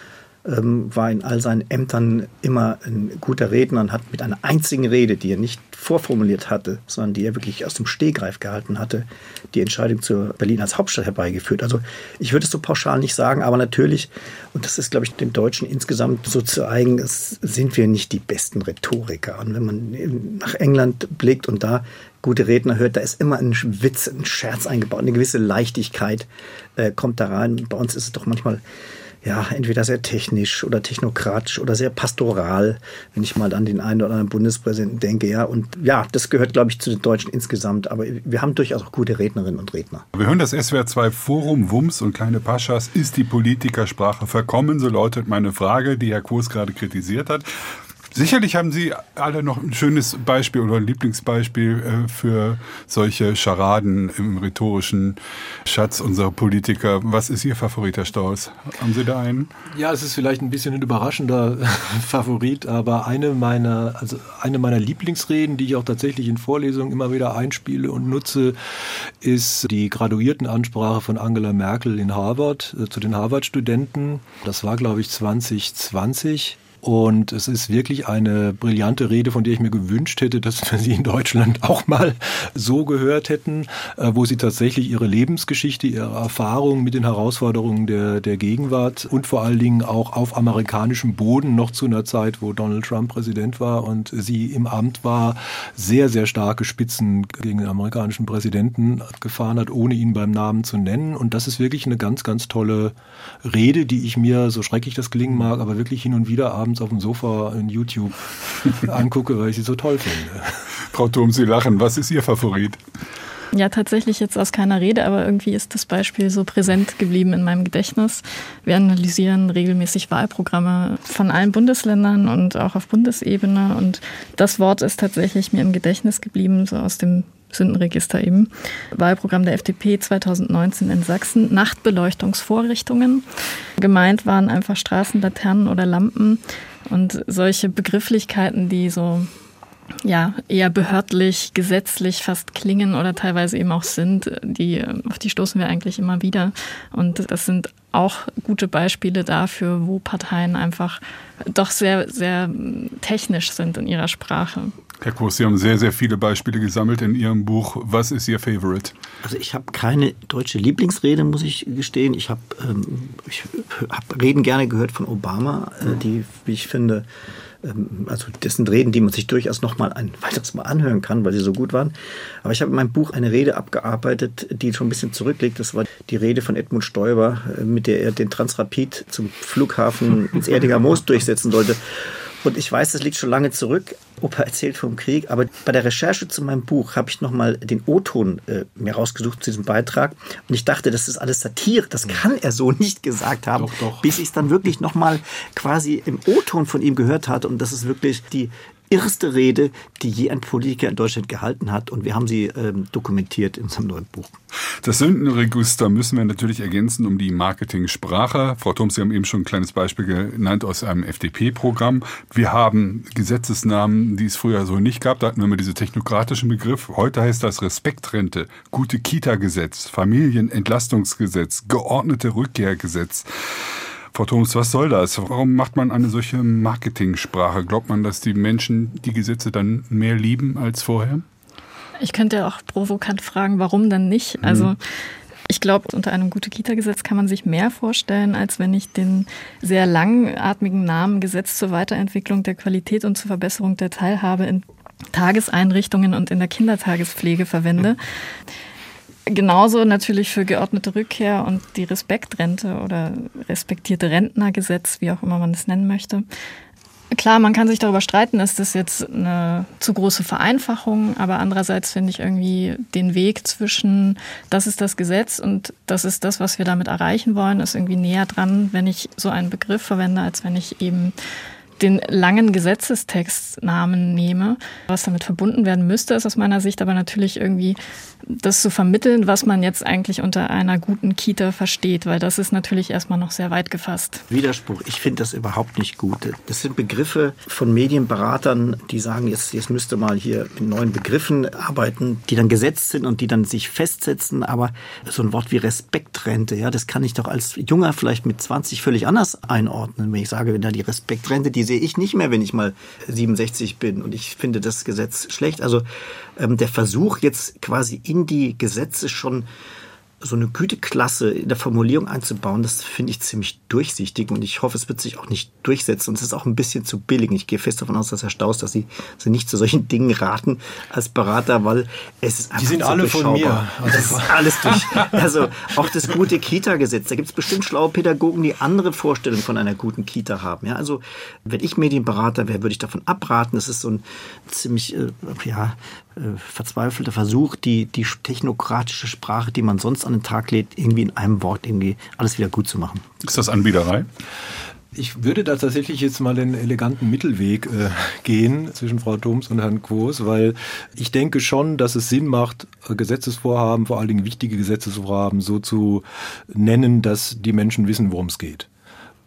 ähm, 0.46 0.94
war 0.94 1.10
in 1.10 1.24
all 1.24 1.40
seinen 1.40 1.70
Ämtern 1.70 2.28
immer 2.42 2.78
ein 2.86 3.12
guter 3.22 3.52
Redner 3.52 3.82
und 3.82 3.92
hat 3.92 4.02
mit 4.12 4.22
einer 4.22 4.38
einzigen 4.42 4.86
Rede, 4.88 5.16
die 5.16 5.32
er 5.32 5.38
nicht 5.38 5.62
vorformuliert 5.72 6.50
hatte, 6.50 6.80
sondern 6.88 7.14
die 7.14 7.26
er 7.26 7.36
wirklich 7.36 7.66
aus 7.66 7.74
dem 7.74 7.86
Stehgreif 7.86 8.40
gehalten 8.40 8.80
hatte, 8.80 9.06
die 9.54 9.62
Entscheidung 9.62 10.02
zur 10.02 10.34
Berlin 10.34 10.62
als 10.62 10.78
Hauptstadt 10.78 11.06
herbeigeführt. 11.06 11.64
Also 11.64 11.80
ich 12.20 12.34
würde 12.34 12.46
es 12.46 12.52
so 12.52 12.60
pauschal 12.60 13.00
nicht 13.00 13.16
sagen, 13.16 13.42
aber 13.42 13.58
natürlich, 13.58 14.10
und 14.54 14.66
das 14.66 14.78
ist, 14.78 14.92
glaube 14.92 15.06
ich, 15.06 15.14
den 15.14 15.34
Deutschen 15.34 15.70
insgesamt 15.70 16.26
so 16.26 16.42
zu 16.42 16.68
eigen, 16.68 17.02
sind 17.06 17.78
wir 17.78 17.88
nicht 17.88 18.12
die 18.12 18.20
besten 18.20 18.62
Rhetoriker. 18.62 19.40
Und 19.40 19.54
wenn 19.54 19.66
man 19.66 20.38
nach 20.40 20.56
England 20.56 21.08
blickt 21.18 21.48
und 21.48 21.64
da 21.64 21.86
gute 22.22 22.48
Redner 22.48 22.78
hört, 22.78 22.96
da 22.96 23.02
ist 23.02 23.20
immer 23.20 23.38
ein 23.38 23.56
Witz, 23.64 24.08
ein 24.08 24.26
Scherz 24.26 24.68
eingebaut, 24.68 25.02
eine 25.02 25.12
gewisse 25.12 25.38
Leichtigkeit 25.38 26.28
äh, 26.76 26.92
kommt 26.92 27.20
da 27.20 27.28
rein. 27.28 27.66
Bei 27.70 27.78
uns 27.78 27.96
ist 27.96 28.06
es 28.06 28.12
doch 28.14 28.26
manchmal 28.26 28.62
ja, 29.26 29.46
entweder 29.52 29.84
sehr 29.84 30.02
technisch 30.02 30.64
oder 30.64 30.82
technokratisch 30.82 31.60
oder 31.60 31.76
sehr 31.76 31.90
pastoral, 31.90 32.78
wenn 33.14 33.24
ich 33.24 33.36
mal 33.36 33.54
an 33.54 33.66
den 33.66 33.80
einen 33.80 34.02
oder 34.02 34.12
anderen 34.12 34.30
Bundespräsidenten 34.30 35.00
denke, 35.00 35.28
ja. 35.28 35.44
Und 35.44 35.78
ja, 35.82 36.06
das 36.12 36.30
gehört, 36.30 36.54
glaube 36.54 36.72
ich, 36.72 36.80
zu 36.80 36.90
den 36.90 37.02
Deutschen 37.02 37.32
insgesamt. 37.32 37.90
Aber 37.90 38.06
wir 38.06 38.42
haben 38.42 38.56
durchaus 38.56 38.84
auch 38.84 38.92
gute 38.92 39.20
Rednerinnen 39.20 39.60
und 39.60 39.74
Redner. 39.74 40.06
Wir 40.18 40.28
hören 40.28 40.40
das 40.40 40.52
SWR 40.52 40.86
2 40.86 41.12
Forum 41.12 41.72
Wums 41.72 42.02
und 42.02 42.14
kleine 42.14 42.40
Paschas. 42.40 42.90
Ist 42.94 43.18
die 43.18 43.24
Politikersprache 43.24 44.28
verkommen? 44.28 44.80
So 44.80 44.90
lautet 44.90 45.28
meine 45.28 45.54
Frage, 45.54 45.98
die 45.98 46.12
Herr 46.12 46.22
Kurs 46.22 46.50
gerade 46.50 46.74
kritisiert 46.74 47.30
hat. 47.30 47.44
Sicherlich 48.16 48.56
haben 48.56 48.72
Sie 48.72 48.94
alle 49.16 49.42
noch 49.42 49.58
ein 49.58 49.74
schönes 49.74 50.16
Beispiel 50.24 50.62
oder 50.62 50.76
ein 50.76 50.86
Lieblingsbeispiel 50.86 52.06
äh, 52.06 52.08
für 52.08 52.58
solche 52.86 53.36
Scharaden 53.36 54.12
im 54.18 54.38
rhetorischen 54.38 55.16
Schatz 55.66 56.00
unserer 56.00 56.30
Politiker. 56.30 57.00
Was 57.04 57.32
ist 57.32 57.44
Ihr 57.44 57.56
Favorit, 57.56 57.98
Herr 57.98 58.06
Staus? 58.06 58.52
Haben 58.80 58.94
Sie 58.94 59.04
da 59.04 59.20
einen? 59.20 59.50
Ja, 59.78 59.92
es 59.92 60.04
ist 60.04 60.14
vielleicht 60.14 60.44
ein 60.44 60.52
bisschen 60.52 60.76
ein 60.76 60.84
überraschender 60.84 61.58
Favorit, 62.08 62.68
aber 62.68 63.08
eine 63.08 63.32
meiner, 63.32 63.96
also 64.00 64.20
eine 64.42 64.60
meiner 64.60 64.80
Lieblingsreden, 64.80 65.58
die 65.58 65.66
ich 65.66 65.76
auch 65.76 65.84
tatsächlich 65.84 66.28
in 66.28 66.38
Vorlesungen 66.38 66.92
immer 66.92 67.12
wieder 67.12 67.36
einspiele 67.36 67.92
und 67.92 68.08
nutze, 68.08 68.54
ist 69.22 69.72
die 69.72 69.90
Graduiertenansprache 69.90 71.02
von 71.02 71.18
Angela 71.18 71.52
Merkel 71.52 71.98
in 71.98 72.14
Harvard 72.14 72.76
äh, 72.80 72.88
zu 72.88 73.00
den 73.00 73.16
Harvard-Studenten. 73.16 74.20
Das 74.46 74.64
war, 74.64 74.76
glaube 74.76 75.02
ich, 75.02 75.10
2020. 75.10 76.60
Und 76.84 77.32
es 77.32 77.48
ist 77.48 77.70
wirklich 77.70 78.10
eine 78.10 78.52
brillante 78.52 79.10
Rede, 79.10 79.32
von 79.32 79.46
der 79.46 79.54
ich 79.54 79.62
mir 79.62 79.70
gewünscht 79.70 80.20
hätte, 80.20 80.42
dass 80.42 80.70
wir 80.70 80.78
sie 80.78 80.92
in 80.92 81.04
Deutschland 81.04 81.64
auch 81.64 81.88
mal 81.88 82.14
so 82.56 82.84
gehört 82.84 83.30
hätten, 83.30 83.68
äh, 83.96 84.12
wo 84.14 84.26
sie 84.26 84.36
tatsächlich 84.36 84.92
ihre 84.92 85.08
Lebensgeschichte, 85.08 85.88
ihre 85.88 86.14
Erfahrungen 86.14 86.84
mit 86.84 86.94
den 86.94 87.04
Herausforderungen 87.04 87.88
der, 87.88 88.20
der 88.20 88.36
Gegenwart 88.36 89.06
und 89.06 89.28
vor 89.28 89.44
allen 89.44 89.60
Dingen 89.60 89.82
auch 89.82 90.12
auf 90.12 90.36
amerikanischem 90.36 91.16
Boden 91.16 91.56
noch 91.56 91.72
zu 91.72 91.86
einer 91.86 92.04
Zeit, 92.04 92.42
wo 92.42 92.52
Donald 92.52 92.84
Trump 92.84 93.14
Präsident 93.14 93.62
war 93.62 93.86
und 93.86 94.12
sie 94.14 94.48
im 94.48 94.68
Amt 94.68 95.06
war, 95.06 95.38
sehr, 95.76 96.10
sehr 96.10 96.26
starke 96.26 96.66
Spitzen 96.66 97.30
gegen 97.30 97.60
den 97.60 97.68
amerikanischen 97.68 98.26
Präsidenten 98.26 99.02
gefahren 99.22 99.58
hat, 99.58 99.72
ohne 99.72 99.94
ihn 99.94 100.12
beim 100.12 100.32
Namen 100.32 100.66
zu 100.66 100.78
nennen. 100.78 101.16
Und 101.16 101.34
das 101.34 101.48
ist 101.48 101.62
wirklich 101.62 101.86
eine 101.86 101.96
ganz, 101.96 102.26
ganz 102.26 102.50
tolle 102.50 102.92
Rede, 103.46 103.86
die 103.86 104.06
ich 104.06 104.18
mir, 104.18 104.52
so 104.52 104.64
schrecklich 104.64 104.96
das 104.96 105.12
klingen 105.12 105.38
mag, 105.38 105.62
aber 105.62 105.78
wirklich 105.78 106.04
hin 106.04 106.14
und 106.14 106.28
wieder 106.28 106.54
abends 106.54 106.73
abends 106.74 106.82
auf 106.82 106.90
dem 106.90 107.00
Sofa 107.00 107.54
in 107.54 107.70
YouTube 107.70 108.14
angucke, 108.88 109.38
weil 109.38 109.50
ich 109.50 109.58
sie 109.58 109.62
so 109.62 109.76
toll 109.76 109.98
finde. 109.98 110.44
Frau 110.92 111.08
Thom, 111.08 111.32
Sie 111.32 111.46
lachen. 111.46 111.80
Was 111.80 111.98
ist 111.98 112.12
Ihr 112.12 112.24
Favorit? 112.24 112.78
Ja, 113.56 113.70
tatsächlich 113.70 114.20
jetzt 114.20 114.36
aus 114.36 114.52
keiner 114.52 114.82
Rede, 114.82 115.06
aber 115.06 115.26
irgendwie 115.26 115.54
ist 115.54 115.76
das 115.76 115.86
Beispiel 115.86 116.32
so 116.32 116.44
präsent 116.44 116.98
geblieben 116.98 117.34
in 117.34 117.44
meinem 117.44 117.64
Gedächtnis. 117.64 118.24
Wir 118.66 118.78
analysieren 118.78 119.52
regelmäßig 119.52 120.10
Wahlprogramme 120.10 120.98
von 121.04 121.30
allen 121.30 121.52
Bundesländern 121.52 122.28
und 122.28 122.58
auch 122.58 122.76
auf 122.76 122.88
Bundesebene. 122.88 123.76
Und 123.78 124.02
das 124.38 124.60
Wort 124.60 124.82
ist 124.82 125.00
tatsächlich 125.00 125.54
mir 125.54 125.62
im 125.62 125.72
Gedächtnis 125.72 126.20
geblieben, 126.22 126.66
so 126.66 126.78
aus 126.78 126.98
dem 126.98 127.24
Sündenregister 127.56 128.24
eben. 128.26 128.50
Wahlprogramm 128.92 129.44
der 129.46 129.54
FDP 129.54 130.00
2019 130.00 130.90
in 130.90 131.04
Sachsen. 131.04 131.54
Nachtbeleuchtungsvorrichtungen. 131.54 133.24
Gemeint 133.80 134.26
waren 134.26 134.50
einfach 134.50 134.76
Straßenlaternen 134.76 135.68
oder 135.68 135.86
Lampen 135.86 136.40
und 136.90 137.24
solche 137.28 137.70
Begrifflichkeiten, 137.70 138.70
die 138.70 138.90
so 138.90 139.26
ja, 140.04 140.34
eher 140.48 140.70
behördlich, 140.70 141.54
gesetzlich 141.54 142.24
fast 142.24 142.54
klingen 142.54 142.96
oder 142.96 143.16
teilweise 143.16 143.58
eben 143.58 143.72
auch 143.72 143.84
sind, 143.84 144.32
die, 144.44 144.84
auf 145.10 145.20
die 145.20 145.30
stoßen 145.30 145.60
wir 145.60 145.68
eigentlich 145.68 146.00
immer 146.00 146.22
wieder. 146.22 146.52
Und 146.92 147.32
das 147.32 147.46
sind 147.46 147.70
auch 147.92 148.28
gute 148.44 148.68
Beispiele 148.68 149.24
dafür, 149.24 149.88
wo 149.88 150.00
Parteien 150.00 150.56
einfach 150.56 151.00
doch 151.46 151.72
sehr, 151.72 152.10
sehr 152.10 152.50
technisch 153.02 153.52
sind 153.52 153.78
in 153.78 153.88
ihrer 153.88 154.08
Sprache. 154.08 154.72
Herr 155.04 155.12
Kurs, 155.12 155.36
Sie 155.36 155.44
haben 155.44 155.58
sehr, 155.58 155.78
sehr 155.78 155.92
viele 155.92 156.16
Beispiele 156.16 156.62
gesammelt 156.62 157.02
in 157.02 157.14
Ihrem 157.14 157.44
Buch. 157.44 157.76
Was 157.84 158.12
ist 158.12 158.30
Ihr 158.30 158.40
Favorite? 158.40 158.92
Also 159.22 159.36
ich 159.36 159.54
habe 159.54 159.66
keine 159.74 160.14
deutsche 160.30 160.58
Lieblingsrede, 160.58 161.26
muss 161.26 161.44
ich 161.44 161.66
gestehen. 161.68 162.14
Ich 162.14 162.30
habe 162.30 162.40
ähm, 162.62 163.10
hab 163.90 164.22
Reden 164.22 164.44
gerne 164.44 164.70
gehört 164.70 164.94
von 164.94 165.06
Obama, 165.06 165.74
äh, 165.82 165.98
die, 166.02 166.24
wie 166.46 166.54
ich 166.54 166.68
finde, 166.68 167.04
ähm, 167.66 168.08
also 168.08 168.28
das 168.40 168.56
sind 168.56 168.72
Reden, 168.72 168.94
die 168.94 169.02
man 169.02 169.12
sich 169.12 169.28
durchaus 169.28 169.62
noch 169.62 169.78
mal 169.78 169.92
ein 169.92 170.12
weiteres 170.22 170.54
Mal 170.54 170.64
anhören 170.64 171.02
kann, 171.02 171.26
weil 171.26 171.34
sie 171.34 171.40
so 171.40 171.52
gut 171.52 171.74
waren. 171.74 171.92
Aber 172.44 172.54
ich 172.54 172.62
habe 172.62 172.70
in 172.70 172.76
meinem 172.76 172.94
Buch 172.94 173.12
eine 173.12 173.30
Rede 173.30 173.58
abgearbeitet, 173.58 174.48
die 174.52 174.72
schon 174.72 174.88
ein 174.88 174.90
bisschen 174.90 175.12
zurückliegt. 175.12 175.60
Das 175.60 175.76
war 175.76 175.84
die 176.10 176.16
Rede 176.16 176.42
von 176.42 176.56
Edmund 176.56 176.86
Stoiber, 176.86 177.42
äh, 177.58 177.66
mit 177.66 177.88
der 177.88 178.02
er 178.02 178.14
den 178.14 178.30
Transrapid 178.30 179.04
zum 179.10 179.30
Flughafen 179.30 180.30
ins 180.32 180.48
Erdinger 180.48 180.80
Moos 180.80 181.04
durchsetzen 181.04 181.52
sollte. 181.52 181.76
Und 182.44 182.58
ich 182.58 182.72
weiß, 182.72 182.92
das 182.92 183.04
liegt 183.04 183.18
schon 183.18 183.30
lange 183.30 183.52
zurück. 183.52 183.96
Opa 184.22 184.44
erzählt 184.44 184.78
vom 184.78 184.96
Krieg, 184.96 185.30
aber 185.32 185.46
bei 185.66 185.72
der 185.72 185.84
Recherche 185.84 186.28
zu 186.28 186.44
meinem 186.44 186.64
Buch 186.64 186.96
habe 186.96 187.10
ich 187.10 187.20
nochmal 187.22 187.58
den 187.58 187.84
O-Ton 187.86 188.42
äh, 188.48 188.66
mir 188.76 188.96
rausgesucht 188.96 189.44
zu 189.44 189.52
diesem 189.52 189.66
Beitrag. 189.66 190.12
Und 190.48 190.56
ich 190.56 190.64
dachte, 190.64 190.92
das 190.92 191.08
ist 191.08 191.18
alles 191.18 191.42
Satire. 191.42 191.88
Das 191.90 192.08
kann 192.08 192.38
er 192.38 192.52
so 192.52 192.72
nicht 192.72 193.04
gesagt 193.04 193.48
haben. 193.48 193.66
Doch, 193.66 193.74
doch. 193.80 194.02
Bis 194.02 194.20
ich 194.20 194.26
es 194.26 194.32
dann 194.32 194.50
wirklich 194.50 194.80
nochmal 194.80 195.20
quasi 195.56 196.02
im 196.06 196.20
O-Ton 196.26 196.66
von 196.66 196.82
ihm 196.82 196.96
gehört 196.96 197.28
hatte. 197.28 197.48
Und 197.48 197.58
das 197.60 197.74
ist 197.74 197.86
wirklich 197.86 198.24
die 198.32 198.50
irrste 198.94 199.34
Rede, 199.34 199.72
die 200.04 200.10
je 200.10 200.30
ein 200.30 200.40
Politiker 200.40 200.88
in 200.88 200.96
Deutschland 200.96 201.28
gehalten 201.28 201.72
hat. 201.72 201.90
Und 201.90 202.06
wir 202.06 202.14
haben 202.14 202.28
sie 202.28 202.46
ähm, 202.46 202.86
dokumentiert 202.92 203.58
in 203.58 203.64
unserem 203.64 203.88
neuen 203.88 204.06
Buch. 204.06 204.30
Das 204.84 205.00
Sündenregister 205.00 205.90
müssen 205.90 206.18
wir 206.18 206.26
natürlich 206.26 206.60
ergänzen 206.60 207.08
um 207.08 207.18
die 207.18 207.32
Marketing-Sprache. 207.32 208.56
Frau 208.60 208.74
Thoms, 208.74 208.94
Sie 208.96 209.02
haben 209.02 209.12
eben 209.12 209.26
schon 209.26 209.42
ein 209.42 209.46
kleines 209.46 209.72
Beispiel 209.72 210.06
genannt 210.06 210.64
aus 210.64 210.84
einem 210.84 211.04
FDP-Programm. 211.04 212.04
Wir 212.32 212.54
haben 212.54 213.06
Gesetzesnamen, 213.16 214.16
die 214.16 214.26
es 214.26 214.36
früher 214.36 214.68
so 214.68 214.80
nicht 214.80 215.02
gab. 215.02 215.20
Da 215.20 215.28
hatten 215.28 215.38
wir 215.38 215.46
immer 215.46 215.58
diese 215.58 215.74
technokratischen 215.74 216.50
Begriff. 216.50 216.90
Heute 216.90 217.22
heißt 217.22 217.42
das 217.42 217.64
Respektrente, 217.64 218.48
gute 218.70 219.00
Kita-Gesetz, 219.00 219.90
Familienentlastungsgesetz, 219.90 221.64
geordnete 221.68 222.36
Rückkehrgesetz. 222.36 223.26
Frau 224.16 224.26
Thomas, 224.26 224.54
was 224.54 224.70
soll 224.70 224.90
das? 224.90 225.18
Warum 225.18 225.56
macht 225.56 225.76
man 225.76 225.90
eine 225.90 226.08
solche 226.08 226.38
Marketingsprache? 226.38 227.66
Glaubt 227.66 227.90
man, 227.90 228.04
dass 228.04 228.22
die 228.22 228.36
Menschen 228.36 228.92
die 229.04 229.12
Gesetze 229.12 229.52
dann 229.52 229.86
mehr 229.90 230.16
lieben 230.16 230.56
als 230.56 230.84
vorher? 230.84 231.22
Ich 232.00 232.14
könnte 232.14 232.46
auch 232.46 232.60
provokant 232.66 233.22
fragen, 233.22 233.58
warum 233.58 233.90
dann 233.90 234.10
nicht? 234.10 234.38
Mhm. 234.38 234.46
Also 234.46 234.76
ich 235.48 235.60
glaube, 235.60 235.88
unter 235.94 236.12
einem 236.12 236.30
Gute-Kita-Gesetz 236.30 237.02
kann 237.02 237.18
man 237.18 237.28
sich 237.28 237.46
mehr 237.46 237.72
vorstellen, 237.72 238.36
als 238.36 238.60
wenn 238.60 238.76
ich 238.76 238.92
den 238.92 239.26
sehr 239.62 239.88
langatmigen 239.88 240.86
Namen 240.86 241.20
Gesetz 241.20 241.58
zur 241.58 241.72
Weiterentwicklung 241.72 242.44
der 242.44 242.54
Qualität 242.54 243.06
und 243.06 243.18
zur 243.18 243.30
Verbesserung 243.30 243.78
der 243.78 243.90
Teilhabe 243.90 244.46
in 244.46 244.64
Tageseinrichtungen 245.12 246.14
und 246.14 246.30
in 246.30 246.38
der 246.38 246.48
Kindertagespflege 246.48 247.48
verwende. 247.48 247.98
Genauso 249.26 249.86
natürlich 249.86 250.30
für 250.32 250.44
geordnete 250.44 250.96
Rückkehr 250.96 251.46
und 251.48 251.62
die 251.78 251.86
Respektrente 251.86 252.80
oder 252.84 253.14
respektierte 253.48 254.10
Rentnergesetz, 254.10 255.00
wie 255.00 255.12
auch 255.12 255.24
immer 255.24 255.40
man 255.40 255.52
es 255.52 255.68
nennen 255.68 255.88
möchte. 255.88 256.24
Klar, 257.16 257.40
man 257.40 257.54
kann 257.54 257.68
sich 257.68 257.80
darüber 257.80 258.02
streiten, 258.02 258.40
ist 258.40 258.60
das 258.60 258.74
jetzt 258.74 259.08
eine 259.08 259.66
zu 259.80 259.94
große 259.94 260.24
Vereinfachung, 260.24 261.16
aber 261.18 261.40
andererseits 261.40 261.92
finde 261.92 262.10
ich 262.10 262.20
irgendwie 262.20 262.76
den 262.96 263.14
Weg 263.14 263.48
zwischen, 263.48 264.18
das 264.50 264.68
ist 264.68 264.82
das 264.82 264.98
Gesetz 264.98 265.40
und 265.40 265.74
das 265.86 266.06
ist 266.06 266.24
das, 266.24 266.40
was 266.40 266.58
wir 266.58 266.66
damit 266.66 266.88
erreichen 266.88 267.36
wollen, 267.36 267.60
ist 267.60 267.76
irgendwie 267.76 267.98
näher 267.98 268.26
dran, 268.26 268.70
wenn 268.72 268.88
ich 268.88 269.10
so 269.16 269.30
einen 269.30 269.50
Begriff 269.50 269.82
verwende, 269.82 270.22
als 270.22 270.44
wenn 270.44 270.56
ich 270.56 270.82
eben 270.82 271.14
den 271.84 272.02
langen 272.08 272.54
Gesetzestextnamen 272.54 274.16
nehme. 274.16 274.58
Was 274.88 275.04
damit 275.04 275.24
verbunden 275.24 275.66
werden 275.66 275.86
müsste, 275.86 276.14
ist 276.14 276.26
aus 276.26 276.38
meiner 276.38 276.62
Sicht 276.62 276.82
aber 276.82 276.94
natürlich 276.94 277.40
irgendwie 277.40 277.76
das 278.28 278.62
zu 278.62 278.70
vermitteln, 278.70 279.28
was 279.28 279.46
man 279.46 279.64
jetzt 279.64 279.86
eigentlich 279.86 280.22
unter 280.22 280.50
einer 280.50 280.80
guten 280.80 281.16
Kita 281.16 281.52
versteht, 281.52 282.06
weil 282.06 282.20
das 282.20 282.40
ist 282.40 282.52
natürlich 282.54 282.90
erstmal 282.90 283.20
noch 283.20 283.32
sehr 283.32 283.52
weit 283.52 283.70
gefasst. 283.70 284.22
Widerspruch, 284.30 284.82
ich 284.86 285.02
finde 285.02 285.24
das 285.24 285.34
überhaupt 285.34 285.78
nicht 285.78 285.98
gut. 285.98 286.18
Das 286.46 286.62
sind 286.62 286.76
Begriffe 286.76 287.34
von 287.48 287.74
Medienberatern, 287.74 288.78
die 288.92 289.00
sagen, 289.00 289.28
jetzt, 289.28 289.54
jetzt 289.54 289.70
müsste 289.70 289.98
mal 289.98 290.16
hier 290.16 290.48
mit 290.56 290.70
neuen 290.70 290.94
Begriffen 290.94 291.54
arbeiten, 291.54 292.22
die 292.30 292.36
dann 292.36 292.48
gesetzt 292.48 292.90
sind 292.90 293.06
und 293.06 293.20
die 293.20 293.28
dann 293.28 293.44
sich 293.44 293.70
festsetzen. 293.70 294.44
Aber 294.44 294.72
so 295.10 295.22
ein 295.22 295.34
Wort 295.34 295.52
wie 295.52 295.58
Respektrente, 295.58 296.56
ja, 296.56 296.72
das 296.72 296.88
kann 296.88 297.04
ich 297.04 297.14
doch 297.14 297.28
als 297.28 297.56
Junger 297.68 297.92
vielleicht 297.92 298.26
mit 298.26 298.42
20 298.42 298.82
völlig 298.82 299.06
anders 299.06 299.44
einordnen. 299.44 300.14
Wenn 300.14 300.22
ich 300.22 300.30
sage, 300.30 300.54
wenn 300.54 300.62
da 300.62 300.72
die 300.72 300.82
Respektrente, 300.82 301.52
die 301.52 301.64
sehe 301.74 301.82
ich 301.82 301.98
nicht 301.98 302.14
mehr, 302.14 302.30
wenn 302.30 302.44
ich 302.44 302.54
mal 302.54 302.76
67 303.08 303.78
bin 303.78 304.04
und 304.04 304.14
ich 304.14 304.36
finde 304.36 304.62
das 304.62 304.86
Gesetz 304.86 305.34
schlecht. 305.34 305.64
Also 305.64 305.82
ähm, 306.38 306.56
der 306.56 306.68
Versuch 306.68 307.18
jetzt 307.18 307.64
quasi 307.64 308.00
in 308.04 308.28
die 308.28 308.56
Gesetze 308.56 309.10
schon 309.10 309.46
so 310.24 310.36
eine 310.36 310.48
Güteklasse 310.48 311.32
in 311.32 311.50
der 311.50 311.58
Formulierung 311.58 312.08
einzubauen, 312.08 312.64
das 312.64 312.84
finde 312.84 313.12
ich 313.12 313.20
ziemlich 313.20 313.60
durchsichtig 313.68 314.32
und 314.32 314.44
ich 314.44 314.62
hoffe, 314.62 314.78
es 314.78 314.88
wird 314.88 315.02
sich 315.02 315.18
auch 315.18 315.28
nicht 315.28 315.52
durchsetzen 315.64 316.12
und 316.12 316.16
es 316.16 316.22
ist 316.22 316.34
auch 316.34 316.46
ein 316.46 316.56
bisschen 316.56 316.86
zu 316.86 317.00
billig. 317.00 317.32
Ich 317.32 317.48
gehe 317.48 317.60
fest 317.60 317.82
davon 317.82 317.96
aus, 317.98 318.10
dass 318.10 318.24
Herr 318.24 318.30
Staus, 318.30 318.58
dass 318.58 318.72
Sie, 318.72 318.86
Sie 319.18 319.30
nicht 319.30 319.50
zu 319.50 319.58
solchen 319.58 319.88
Dingen 319.94 320.12
raten 320.12 320.60
als 320.90 321.10
Berater, 321.10 321.66
weil 321.66 321.88
es 322.22 322.40
ist 322.40 322.52
einfach 322.52 322.62
Die 322.62 322.66
sind 322.68 322.84
alle 322.84 323.08
von 323.08 323.34
mir. 323.34 323.68
Also 323.82 323.98
das 323.98 324.12
ist 324.12 324.32
alles 324.32 324.56
durch. 324.62 324.84
Also 325.12 325.48
auch 325.76 325.90
das 325.90 326.08
gute 326.08 326.40
Kita-Gesetz, 326.40 327.10
da 327.10 327.16
gibt 327.16 327.30
es 327.30 327.34
bestimmt 327.34 327.66
schlaue 327.66 327.90
Pädagogen, 327.90 328.44
die 328.44 328.56
andere 328.56 328.94
Vorstellungen 328.94 329.44
von 329.44 329.58
einer 329.58 329.76
guten 329.76 330.06
Kita 330.06 330.42
haben. 330.42 330.68
Ja, 330.68 330.76
also 330.76 331.02
wenn 331.44 331.62
ich 331.62 331.78
Medienberater 331.78 332.48
wäre, 332.48 332.62
würde 332.62 332.72
ich 332.72 332.80
davon 332.80 333.02
abraten. 333.06 333.58
Das 333.58 333.68
ist 333.68 333.82
so 333.82 333.90
ein 333.90 334.04
ziemlich 334.48 334.96
äh, 334.96 335.08
ja, 335.44 335.76
verzweifelter 336.38 337.12
Versuch, 337.12 337.56
die, 337.56 337.86
die 337.86 338.06
technokratische 338.24 339.08
Sprache, 339.08 339.52
die 339.52 339.62
man 339.62 339.80
sonst 339.80 340.06
an 340.06 340.14
den 340.14 340.24
Tag 340.24 340.52
legt, 340.52 340.78
irgendwie 340.78 341.04
in 341.04 341.18
einem 341.18 341.42
Wort 341.44 341.66
irgendwie 341.66 341.98
alles 342.18 342.38
wieder 342.38 342.50
gut 342.50 342.68
zu 342.68 342.78
machen. 342.78 343.02
Ist 343.26 343.38
das 343.38 343.50
Anbiederei? 343.50 344.06
Ich 344.96 345.24
würde 345.24 345.44
da 345.44 345.56
tatsächlich 345.56 346.02
jetzt 346.02 346.20
mal 346.20 346.36
den 346.36 346.54
eleganten 346.54 347.10
Mittelweg 347.10 347.66
äh, 347.66 347.90
gehen 348.24 348.72
zwischen 348.74 349.00
Frau 349.00 349.18
Thoms 349.18 349.48
und 349.48 349.60
Herrn 349.60 349.82
Quos, 349.82 350.26
weil 350.26 350.54
ich 350.96 351.12
denke 351.12 351.40
schon, 351.40 351.78
dass 351.78 351.96
es 351.96 352.10
Sinn 352.10 352.28
macht, 352.28 352.68
äh, 352.88 352.94
Gesetzesvorhaben, 352.94 353.88
vor 353.88 353.98
allen 353.98 354.08
Dingen 354.08 354.26
wichtige 354.26 354.56
Gesetzesvorhaben, 354.56 355.42
so 355.42 355.58
zu 355.58 356.04
nennen, 356.48 357.02
dass 357.02 357.38
die 357.40 357.54
Menschen 357.54 357.88
wissen, 357.88 358.12
worum 358.12 358.28
es 358.28 358.38
geht. 358.38 358.70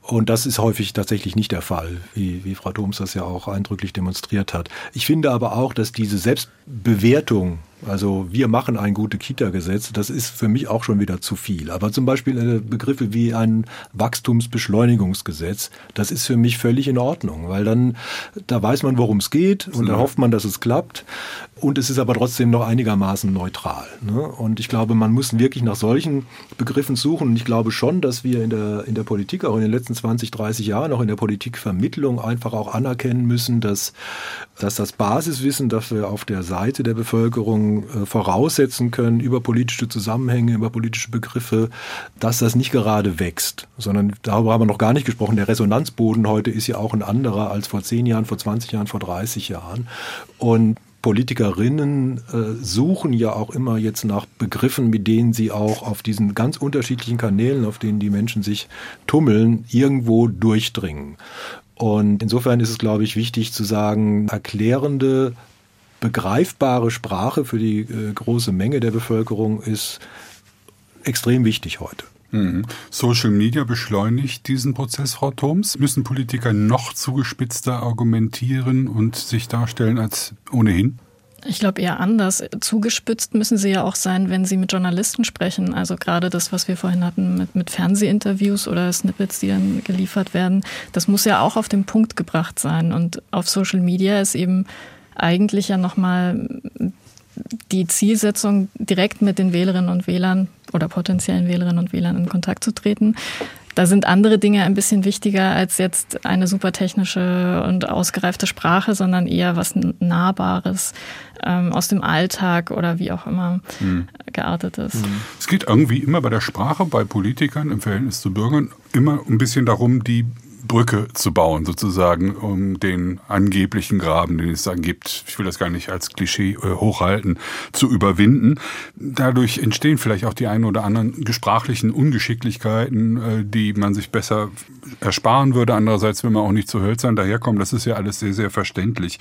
Und 0.07 0.29
das 0.29 0.47
ist 0.47 0.61
häufig 0.61 0.93
tatsächlich 0.93 1.35
nicht 1.35 1.51
der 1.51 1.63
Fall, 1.63 2.01
wie, 2.15 2.45
wie 2.45 2.55
Frau 2.55 2.71
Thoms 2.71 2.99
das 2.99 3.15
ja 3.15 3.23
auch 3.23 3.49
eindrücklich 3.49 3.93
demonstriert 3.93 4.55
hat. 4.55 4.69
Ich 4.93 5.05
finde 5.05 5.33
aber 5.33 5.57
auch, 5.57 5.75
dass 5.75 5.91
diese 5.91 6.17
Selbstbewertung 6.17 7.59
also 7.87 8.27
wir 8.31 8.49
machen 8.49 8.77
ein 8.77 8.95
gute 8.95 9.19
Kita-Gesetz, 9.19 9.93
das 9.93 10.09
ist 10.09 10.31
für 10.31 10.49
mich 10.49 10.69
auch 10.69 10.85
schon 10.85 10.99
wieder 10.99 11.21
zu 11.21 11.37
viel. 11.37 11.71
Aber 11.71 11.93
zum 11.93 12.07
Beispiel 12.07 12.39
äh, 12.39 12.59
Begriffe 12.61 13.13
wie 13.13 13.35
ein 13.35 13.67
Wachstumsbeschleunigungsgesetz, 13.93 15.71
das 15.95 16.11
ist 16.11 16.27
für 16.27 16.37
mich 16.37 16.59
völlig 16.59 16.89
in 16.89 16.99
Ordnung, 16.99 17.49
weil 17.49 17.65
dann, 17.65 17.97
da 18.47 18.63
weiß 18.63 18.83
man, 18.83 18.97
worum 18.97 19.19
es 19.19 19.31
geht 19.31 19.69
und 19.69 19.87
da 19.87 19.99
hofft 19.99 20.19
man, 20.19 20.31
dass 20.31 20.45
es 20.45 20.61
klappt. 20.61 21.05
Und 21.59 21.79
es 21.79 21.89
ist 21.89 21.99
aber 21.99 22.13
trotzdem 22.13 22.51
noch 22.51 22.67
einigermaßen 22.67 23.33
neutral. 23.33 23.87
Ne? 24.03 24.21
Und 24.21 24.61
ich 24.61 24.69
glaube, 24.69 24.95
man 24.95 25.13
muss 25.13 25.39
wirklich 25.39 25.65
nach 25.65 25.75
solchen 25.75 26.27
Begriffen 26.59 26.97
suchen. 26.97 27.29
Und 27.29 27.37
ich 27.37 27.47
glaube 27.47 27.73
schon, 27.73 28.03
dass 28.03 28.25
wir 28.25 28.45
in 28.45 28.51
der, 28.51 28.85
in 28.87 28.95
der 28.95 29.05
Politik, 29.05 29.43
auch 29.47 29.57
in 29.57 29.63
den 29.63 29.71
letzten 29.71 29.95
20, 29.95 30.31
30 30.31 30.67
Jahren, 30.67 30.93
auch 30.93 31.01
in 31.01 31.09
der 31.09 31.17
Politikvermittlung 31.17 32.21
einfach 32.21 32.53
auch 32.53 32.75
anerkennen 32.75 33.25
müssen, 33.25 33.63
dass, 33.63 33.95
dass 34.59 34.75
das 34.75 34.93
Basiswissen, 34.93 35.71
das 35.71 35.91
wir 35.91 36.11
auf 36.11 36.27
der 36.27 36.43
Seite 36.43 36.83
der 36.83 36.93
Bevölkerung 36.93 37.66
äh, 37.85 38.07
voraussetzen 38.07 38.91
können 38.91 39.21
über 39.21 39.41
politische 39.41 39.89
Zusammenhänge, 39.89 40.55
über 40.55 40.71
politische 40.71 41.11
Begriffe, 41.11 41.71
dass 42.21 42.39
das 42.39 42.57
nicht 42.57 42.73
gerade 42.73 43.19
wächst, 43.19 43.69
sondern 43.79 44.13
darüber 44.23 44.53
haben 44.53 44.63
wir 44.63 44.67
noch 44.67 44.79
gar 44.79 44.93
nicht 44.93 45.07
gesprochen. 45.07 45.37
Der 45.37 45.49
Resonanzboden 45.49 46.27
heute 46.27 46.51
ist 46.51 46.67
ja 46.67 46.79
auch 46.79 46.95
ein 46.95 47.03
anderer 47.03 47.51
als 47.51 47.67
vor 47.67 47.83
10 47.83 48.07
Jahren, 48.07 48.25
vor 48.25 48.39
20 48.39 48.73
Jahren, 48.73 48.87
vor 48.87 49.01
30 49.01 49.49
Jahren. 49.49 49.89
Und 50.39 50.77
Politikerinnen 51.07 52.19
äh, 52.33 52.65
suchen 52.65 53.13
ja 53.13 53.33
auch 53.33 53.51
immer 53.51 53.77
jetzt 53.77 54.05
nach 54.05 54.27
Begriffen, 54.27 54.91
mit 54.91 55.07
denen 55.07 55.33
sie 55.33 55.53
auch 55.53 55.87
auf 55.87 56.03
diesen 56.03 56.35
ganz 56.35 56.57
unterschiedlichen 56.57 57.17
Kanälen, 57.17 57.65
auf 57.65 57.79
denen 57.79 58.01
die 58.01 58.11
Menschen 58.11 58.43
sich 58.43 58.69
tummeln, 59.07 59.65
irgendwo 59.71 60.27
durchdringen. 60.27 61.17
Und 61.77 62.25
insofern 62.25 62.59
ist 62.59 62.71
es, 62.71 62.79
glaube 62.79 63.05
ich, 63.05 63.15
wichtig 63.15 63.53
zu 63.53 63.63
sagen, 63.63 64.27
erklärende, 64.29 65.35
begreifbare 66.01 66.91
Sprache 66.91 67.45
für 67.45 67.59
die 67.59 67.81
äh, 67.81 68.13
große 68.13 68.53
Menge 68.53 68.81
der 68.81 68.91
Bevölkerung 68.91 69.63
ist 69.63 70.01
extrem 71.05 71.45
wichtig 71.45 71.81
heute. 71.81 72.05
Mhm. 72.31 72.67
Social 72.91 73.31
Media 73.31 73.65
beschleunigt 73.65 74.49
diesen 74.49 74.75
Prozess, 74.75 75.15
Frau 75.15 75.31
Thoms. 75.31 75.79
Müssen 75.79 76.05
Politiker 76.05 76.53
noch 76.53 76.93
zugespitzter 76.93 77.83
argumentieren 77.83 78.89
und 78.89 79.17
sich 79.17 79.49
darstellen 79.49 79.99
als 79.99 80.35
ohnehin? 80.53 80.99
Ich 81.49 81.61
glaube 81.61 81.81
eher 81.81 82.01
anders. 82.01 82.43
Zugespitzt 82.61 83.35
müssen 83.35 83.57
sie 83.57 83.71
ja 83.71 83.85
auch 83.85 83.95
sein, 83.95 84.31
wenn 84.31 84.45
sie 84.45 84.57
mit 84.57 84.73
Journalisten 84.73 85.25
sprechen. 85.25 85.75
Also 85.75 85.97
gerade 85.97 86.29
das, 86.29 86.51
was 86.51 86.67
wir 86.67 86.77
vorhin 86.77 87.05
hatten 87.05 87.39
mit, 87.39 87.55
mit 87.55 87.71
Fernsehinterviews 87.71 88.67
oder 88.67 88.93
Snippets, 88.93 89.39
die 89.41 89.49
dann 89.49 89.83
geliefert 89.85 90.35
werden, 90.35 90.65
das 90.93 91.07
muss 91.07 91.25
ja 91.25 91.41
auch 91.41 91.57
auf 91.57 91.69
den 91.69 91.85
Punkt 91.85 92.17
gebracht 92.17 92.59
sein. 92.59 92.93
Und 92.93 93.23
auf 93.31 93.49
Social 93.49 93.81
Media 93.81 94.21
ist 94.21 94.35
eben 94.35 94.67
eigentlich 95.17 95.69
ja 95.69 95.77
nochmal 95.77 96.61
die 97.71 97.87
Zielsetzung, 97.87 98.69
direkt 98.75 99.23
mit 99.23 99.39
den 99.39 99.53
Wählerinnen 99.53 99.91
und 99.91 100.07
Wählern 100.07 100.49
oder 100.73 100.89
potenziellen 100.89 101.49
Wählerinnen 101.49 101.79
und 101.79 101.93
Wählern 101.93 102.17
in 102.17 102.29
Kontakt 102.29 102.65
zu 102.65 102.73
treten. 102.73 103.15
Da 103.75 103.85
sind 103.85 104.07
andere 104.07 104.39
Dinge 104.39 104.63
ein 104.63 104.73
bisschen 104.73 105.05
wichtiger 105.05 105.51
als 105.51 105.77
jetzt 105.77 106.25
eine 106.25 106.47
super 106.47 106.73
technische 106.73 107.63
und 107.69 107.87
ausgereifte 107.87 108.47
Sprache, 108.47 108.95
sondern 108.95 109.27
eher 109.27 109.55
was 109.55 109.75
Nahbares 110.01 110.95
ähm, 111.45 111.75
aus 111.75 111.89
dem 111.89 112.03
Alltag 112.03 112.71
oder 112.71 112.99
wie 112.99 113.13
auch 113.13 113.27
immer 113.27 113.61
hm. 113.79 114.09
geartet 114.33 114.79
ist. 114.79 114.95
Hm. 114.95 115.21
Es 115.39 115.47
geht 115.47 115.65
irgendwie 115.65 115.99
immer 115.99 116.23
bei 116.23 116.31
der 116.31 116.41
Sprache, 116.41 116.87
bei 116.87 117.05
Politikern 117.05 117.71
im 117.71 117.83
Verhältnis 117.83 118.23
zu 118.23 118.33
Bürgern, 118.33 118.71
immer 118.95 119.21
ein 119.29 119.37
bisschen 119.37 119.67
darum, 119.67 120.03
die 120.03 120.25
Brücke 120.67 121.09
zu 121.13 121.33
bauen, 121.33 121.65
sozusagen, 121.65 122.35
um 122.35 122.81
den 122.81 123.21
angeblichen 123.29 123.99
Graben, 123.99 124.39
den 124.39 124.51
es 124.51 124.63
da 124.63 124.75
gibt, 124.75 125.25
ich 125.27 125.39
will 125.39 125.47
das 125.47 125.59
gar 125.59 125.71
nicht 125.71 125.89
als 125.91 126.11
Klischee 126.11 126.53
äh, 126.53 126.75
hochhalten, 126.75 127.39
zu 127.73 127.91
überwinden. 127.91 128.57
Dadurch 128.95 129.59
entstehen 129.59 129.99
vielleicht 129.99 130.25
auch 130.25 130.35
die 130.35 130.47
einen 130.47 130.65
oder 130.65 130.85
anderen 130.85 131.25
gesprachlichen 131.25 131.91
Ungeschicklichkeiten, 131.91 133.17
äh, 133.17 133.45
die 133.45 133.73
man 133.73 133.95
sich 133.95 134.11
besser 134.11 134.51
ersparen 135.01 135.55
würde. 135.55 135.75
Andererseits 135.75 136.25
will 136.25 136.31
man 136.31 136.43
auch 136.43 136.53
nicht 136.53 136.69
zu 136.69 136.81
hölzern 136.81 137.17
daherkommen. 137.17 137.59
Das 137.59 137.73
ist 137.73 137.85
ja 137.85 137.95
alles 137.95 138.21
sehr, 138.21 138.33
sehr 138.33 138.51
verständlich. 138.51 139.19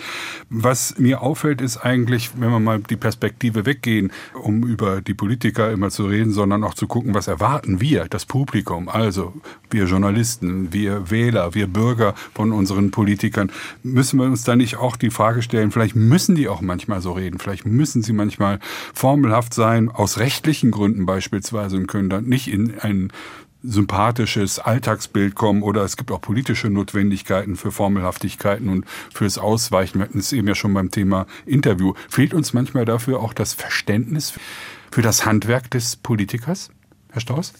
Was 0.49 0.97
mir 0.97 1.21
auffällt, 1.21 1.61
ist 1.61 1.77
eigentlich, 1.77 2.31
wenn 2.37 2.49
wir 2.49 2.59
mal 2.59 2.79
die 2.79 2.97
Perspektive 2.97 3.65
weggehen, 3.65 4.11
um 4.41 4.63
über 4.63 5.01
die 5.01 5.13
Politiker 5.13 5.71
immer 5.71 5.89
zu 5.89 6.05
reden, 6.05 6.31
sondern 6.31 6.63
auch 6.63 6.73
zu 6.73 6.87
gucken, 6.87 7.13
was 7.13 7.27
erwarten 7.27 7.81
wir, 7.81 8.05
das 8.05 8.25
Publikum, 8.25 8.89
also 8.89 9.33
wir 9.69 9.85
Journalisten, 9.85 10.73
wir 10.73 11.09
Wähler, 11.11 11.34
wir 11.53 11.67
Bürger 11.67 12.15
von 12.33 12.51
unseren 12.51 12.91
Politikern, 12.91 13.51
müssen 13.83 14.19
wir 14.19 14.25
uns 14.25 14.43
da 14.43 14.55
nicht 14.55 14.77
auch 14.77 14.95
die 14.95 15.09
Frage 15.09 15.41
stellen, 15.41 15.71
vielleicht 15.71 15.95
müssen 15.95 16.35
die 16.35 16.47
auch 16.47 16.61
manchmal 16.61 17.01
so 17.01 17.13
reden, 17.13 17.39
vielleicht 17.39 17.65
müssen 17.65 18.03
sie 18.03 18.13
manchmal 18.13 18.59
formelhaft 18.93 19.53
sein, 19.53 19.89
aus 19.89 20.17
rechtlichen 20.19 20.71
Gründen 20.71 21.05
beispielsweise 21.05 21.77
und 21.77 21.87
können 21.87 22.09
dann 22.09 22.25
nicht 22.25 22.47
in 22.47 22.79
ein 22.79 23.11
sympathisches 23.67 24.59
Alltagsbild 24.59 25.35
kommen 25.35 25.63
oder 25.63 25.83
es 25.83 25.97
gibt 25.97 26.11
auch 26.11 26.21
politische 26.21 26.69
Notwendigkeiten 26.69 27.55
für 27.55 27.71
Formelhaftigkeiten 27.71 28.69
und 28.69 28.85
fürs 29.13 29.37
Ausweichen. 29.37 29.99
Wir 29.99 30.05
hatten 30.05 30.19
es 30.19 30.31
eben 30.33 30.47
ja 30.47 30.55
schon 30.55 30.73
beim 30.73 30.91
Thema 30.91 31.25
Interview. 31.45 31.93
Fehlt 32.09 32.33
uns 32.33 32.53
manchmal 32.53 32.85
dafür 32.85 33.19
auch 33.19 33.33
das 33.33 33.53
Verständnis 33.53 34.33
für 34.91 35.01
das 35.01 35.25
Handwerk 35.25 35.71
des 35.71 35.95
Politikers, 35.95 36.69
Herr 37.11 37.21
Strauß? 37.21 37.53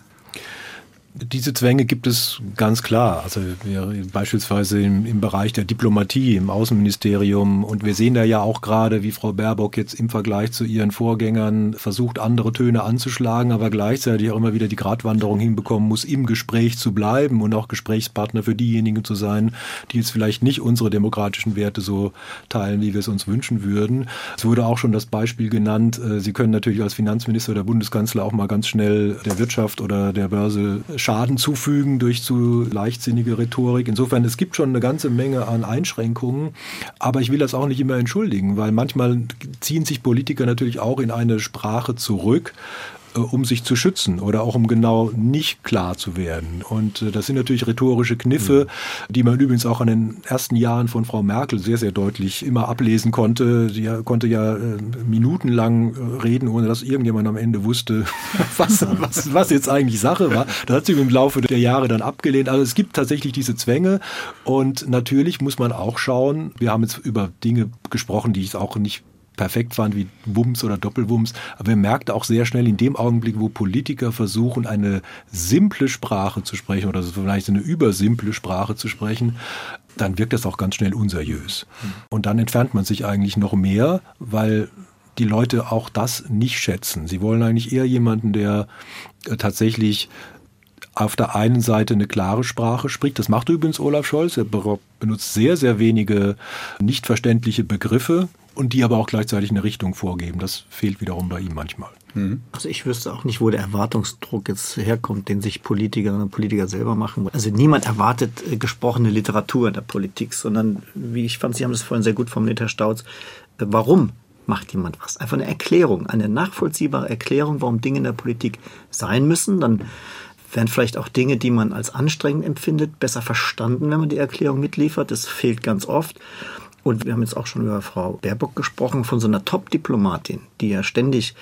Diese 1.18 1.54
Zwänge 1.54 1.86
gibt 1.86 2.08
es 2.08 2.42
ganz 2.58 2.84
klar. 2.84 3.22
Also 3.24 3.40
wir, 3.64 3.90
beispielsweise 4.12 4.82
im, 4.82 5.06
im, 5.06 5.22
Bereich 5.22 5.54
der 5.54 5.64
Diplomatie, 5.64 6.36
im 6.36 6.50
Außenministerium. 6.50 7.64
Und 7.64 7.86
wir 7.86 7.96
sehen 7.96 8.16
da 8.16 8.26
ja 8.26 8.42
auch 8.42 8.60
gerade, 8.60 9.02
wie 9.02 9.12
Frau 9.12 9.32
Baerbock 9.32 9.78
jetzt 9.78 9.94
im 9.94 10.10
Vergleich 10.10 10.52
zu 10.52 10.66
ihren 10.66 10.92
Vorgängern 10.92 11.74
versucht, 11.74 12.20
andere 12.20 12.52
Töne 12.52 12.84
anzuschlagen, 12.84 13.54
aber 13.54 13.70
gleichzeitig 13.70 14.30
auch 14.30 14.36
immer 14.36 14.54
wieder 14.54 14.68
die 14.68 14.76
Gratwanderung 14.76 15.40
hinbekommen 15.40 15.88
muss, 15.88 16.04
im 16.04 16.26
Gespräch 16.26 16.78
zu 16.78 16.94
bleiben 16.94 17.42
und 17.42 17.56
auch 17.56 17.70
Gesprächspartner 17.70 18.44
für 18.44 18.56
diejenigen 18.56 19.06
zu 19.06 19.16
sein, 19.16 19.56
die 19.94 19.98
jetzt 20.00 20.12
vielleicht 20.12 20.44
nicht 20.44 20.60
unsere 20.60 20.90
demokratischen 20.90 21.56
Werte 21.56 21.80
so 21.80 22.12
teilen, 22.50 22.82
wie 22.82 22.92
wir 22.92 23.00
es 23.00 23.08
uns 23.08 23.26
wünschen 23.26 23.64
würden. 23.64 24.10
Es 24.38 24.44
wurde 24.44 24.66
auch 24.66 24.78
schon 24.78 24.92
das 24.92 25.06
Beispiel 25.06 25.50
genannt. 25.50 25.98
Äh, 25.98 26.20
Sie 26.20 26.34
können 26.34 26.52
natürlich 26.52 26.82
als 26.82 26.94
Finanzminister 26.94 27.54
oder 27.54 27.64
Bundeskanzler 27.64 28.26
auch 28.26 28.34
mal 28.34 28.48
ganz 28.48 28.68
schnell 28.68 29.16
der 29.26 29.40
Wirtschaft 29.40 29.80
oder 29.80 30.12
der 30.12 30.28
Börse 30.28 30.84
Schaden 31.06 31.38
zufügen 31.38 32.00
durch 32.00 32.24
zu 32.24 32.64
leichtsinnige 32.64 33.38
Rhetorik. 33.38 33.88
Insofern, 33.88 34.26
es 34.26 34.38
gibt 34.38 34.56
schon 34.56 34.70
eine 34.70 34.80
ganze 34.80 35.12
Menge 35.12 35.48
an 35.48 35.64
Einschränkungen, 35.64 36.56
aber 36.98 37.22
ich 37.22 37.32
will 37.32 37.38
das 37.38 37.54
auch 37.54 37.68
nicht 37.68 37.80
immer 37.80 37.98
entschuldigen, 37.98 38.58
weil 38.58 38.72
manchmal 38.72 39.22
ziehen 39.60 39.86
sich 39.86 40.02
Politiker 40.02 40.48
natürlich 40.48 40.80
auch 40.80 41.00
in 41.00 41.12
eine 41.12 41.40
Sprache 41.40 41.94
zurück, 41.94 42.56
um 43.20 43.46
sich 43.46 43.64
zu 43.64 43.76
schützen 43.76 44.20
oder 44.20 44.44
auch 44.44 44.56
um 44.56 44.68
genau 44.68 45.12
nicht 45.16 45.64
klar 45.64 45.98
zu 45.98 46.18
werden. 46.18 46.64
Und 46.68 47.02
äh, 47.02 47.12
das 47.12 47.28
sind 47.28 47.36
natürlich 47.36 47.68
rhetorische 47.68 48.18
Kniffe, 48.18 48.68
mhm. 48.68 49.14
die 49.14 49.24
man 49.24 49.40
übrigens 49.40 49.66
auch 49.66 49.82
an 49.82 49.88
den 49.88 50.18
ersten 50.26 50.56
Jahren 50.56 50.88
von 50.88 51.06
Frau 51.06 51.24
Merkel 51.24 51.60
sehr, 51.60 51.78
sehr 51.78 51.92
deutlich 51.92 52.46
immer 52.46 52.68
ablesen 52.68 53.12
konnte. 53.12 53.70
Sie 53.70 53.90
konnte 54.04 54.28
ja 54.28 54.56
äh, 54.56 54.78
minutenlang 55.08 55.96
reden, 56.24 56.48
ohne 56.48 56.68
dass 56.68 56.84
irgendjemand 56.84 57.28
am 57.28 57.38
Ende 57.38 57.64
wusste, 57.64 58.06
was, 58.58 58.86
was, 59.00 59.34
was 59.34 59.50
jetzt 59.50 59.70
eigentlich 59.70 60.00
Sache 60.00 60.34
war. 60.34 60.46
Das 60.66 60.78
hat 60.78 60.86
sie 60.86 60.94
im 60.94 61.10
Laufe 61.10 61.42
der 61.42 61.60
Jahre 61.60 61.88
dann 61.88 62.02
abgelehnt. 62.02 62.50
Also 62.50 62.62
es 62.62 62.76
gibt 62.76 62.96
tatsächlich 62.96 63.34
diese 63.34 63.56
Zwänge 63.56 64.00
und 64.44 64.90
natürlich 64.90 65.42
muss 65.42 65.60
man 65.60 65.72
auch 65.72 65.98
schauen, 65.98 66.52
wir 66.58 66.72
haben 66.72 66.84
jetzt 66.84 66.98
über 66.98 67.30
Dinge 67.44 67.70
gesprochen, 67.90 68.34
die 68.34 68.42
ich 68.42 68.56
auch 68.56 68.76
nicht 68.78 69.04
perfekt 69.38 69.78
waren 69.78 69.96
wie 69.96 70.08
Wumms 70.26 70.64
oder 70.64 70.78
Doppelwumms. 70.78 71.34
Aber 71.58 71.70
wir 71.70 71.76
merkten 71.76 72.14
auch 72.14 72.24
sehr 72.24 72.46
schnell 72.46 72.68
in 72.68 72.78
dem 72.78 72.96
Augenblick, 72.96 73.40
wo 73.40 73.50
Politiker 73.50 74.12
versuchen, 74.12 74.66
eine 74.66 75.02
simple 75.32 75.88
Sprache 75.88 76.44
zu 76.44 76.56
sprechen 76.56 76.90
oder 76.90 77.04
vielleicht 77.04 77.50
eine 77.50 77.60
übersimple 77.60 78.34
Sprache 78.34 78.76
zu 78.76 78.88
sprechen, 78.88 79.38
dann 79.98 80.18
wirkt 80.18 80.34
das 80.34 80.46
auch 80.46 80.58
ganz 80.58 80.76
schnell 80.76 80.94
unseriös. 80.94 81.66
Und 82.10 82.26
dann 82.26 82.40
entfernt 82.40 82.74
man 82.74 82.84
sich 82.84 83.06
eigentlich 83.06 83.38
noch 83.38 83.54
mehr, 83.54 84.02
weil 84.20 84.70
die 85.18 85.24
Leute 85.24 85.72
auch 85.72 85.90
das 85.90 86.30
nicht 86.30 86.60
schätzen. 86.60 87.08
Sie 87.08 87.22
wollen 87.22 87.42
eigentlich 87.42 87.72
eher 87.72 87.86
jemanden, 87.86 88.34
der 88.34 88.68
äh, 89.26 89.38
tatsächlich 89.38 90.10
auf 90.94 91.16
der 91.16 91.36
einen 91.36 91.62
Seite 91.62 91.94
eine 91.94 92.08
klare 92.08 92.44
Sprache 92.44 92.90
spricht. 92.90 93.20
Das 93.20 93.30
macht 93.30 93.50
übrigens 93.50 93.80
Olaf 93.80 94.06
Scholz. 94.06 94.38
Er 94.38 94.46
benutzt 95.00 95.34
sehr, 95.34 95.58
sehr 95.58 95.78
wenige 95.78 96.38
nicht 96.80 97.06
verständliche 97.06 97.64
Begriffe 97.64 98.30
und 98.56 98.74
die 98.74 98.84
aber 98.84 98.98
auch 98.98 99.08
gleichzeitig 99.08 99.52
eine 99.52 99.64
Richtung 99.64 99.94
vorgeben. 99.94 100.40
Das 100.40 100.64
fehlt 100.70 101.02
wiederum 101.02 101.30
bei 101.30 101.40
ihm 101.40 101.54
manchmal. 101.54 101.92
Mhm. 102.14 102.42
Also 102.52 102.70
ich 102.70 102.86
wüsste 102.86 103.14
auch 103.14 103.24
nicht, 103.24 103.42
wo 103.42 103.50
der 103.50 103.60
Erwartungsdruck 103.60 104.48
jetzt 104.48 104.78
herkommt, 104.78 105.30
den 105.30 105.42
sich 105.42 105.62
Politikerinnen 105.62 106.24
und 106.24 106.32
Politiker 106.32 106.68
selber 106.68 106.96
machen. 106.96 107.30
Also 107.34 107.50
niemand 107.52 107.86
erwartet 107.86 108.44
äh, 108.50 108.58
gesprochene 108.58 109.10
Literatur 109.10 109.68
in 109.68 109.74
der 109.74 109.82
Politik, 109.82 110.34
sondern 110.34 110.82
wie 110.94 111.26
ich 111.26 111.38
fand, 111.38 111.56
Sie 111.56 111.64
haben 111.64 111.72
das 111.72 111.84
vorhin 111.84 112.04
sehr 112.04 112.14
gut 112.14 112.30
formuliert, 112.30 112.62
Herr 112.62 112.70
Stauz, 112.70 113.02
äh, 113.60 113.66
warum 113.68 114.12
macht 114.48 114.74
jemand 114.74 115.00
was? 115.02 115.18
Einfach 115.18 115.38
eine 115.38 115.48
Erklärung, 115.48 116.08
eine 116.08 116.30
nachvollziehbare 116.30 117.10
Erklärung, 117.10 117.62
warum 117.62 117.82
Dinge 117.82 117.98
in 117.98 118.04
der 118.04 118.14
Politik 118.14 118.60
sein 118.92 119.28
müssen. 119.28 119.60
Dann 119.60 119.82
werden 120.54 120.68
vielleicht 120.68 120.98
auch 120.98 121.08
Dinge, 121.08 121.38
die 121.38 121.52
man 121.52 121.74
als 121.74 121.94
anstrengend 121.94 122.46
empfindet, 122.46 123.00
besser 123.00 123.22
verstanden, 123.22 123.90
wenn 123.90 124.00
man 124.00 124.10
die 124.10 124.18
Erklärung 124.18 124.60
mitliefert. 124.60 125.12
Das 125.12 125.26
fehlt 125.26 125.64
ganz 125.64 125.86
oft. 125.86 126.20
Und 126.86 127.04
wir 127.04 127.14
haben 127.14 127.24
jetzt 127.24 127.36
auch 127.36 127.48
schon 127.48 127.64
über 127.64 127.82
Frau 127.82 128.20
Baerbock 128.22 128.56
gesprochen, 128.56 129.06
von 129.06 129.20
so 129.20 129.28
einer 129.28 129.44
Top-Diplomatin, 129.44 130.42
die 130.62 130.70
ja 130.70 130.84
ständig 130.84 131.34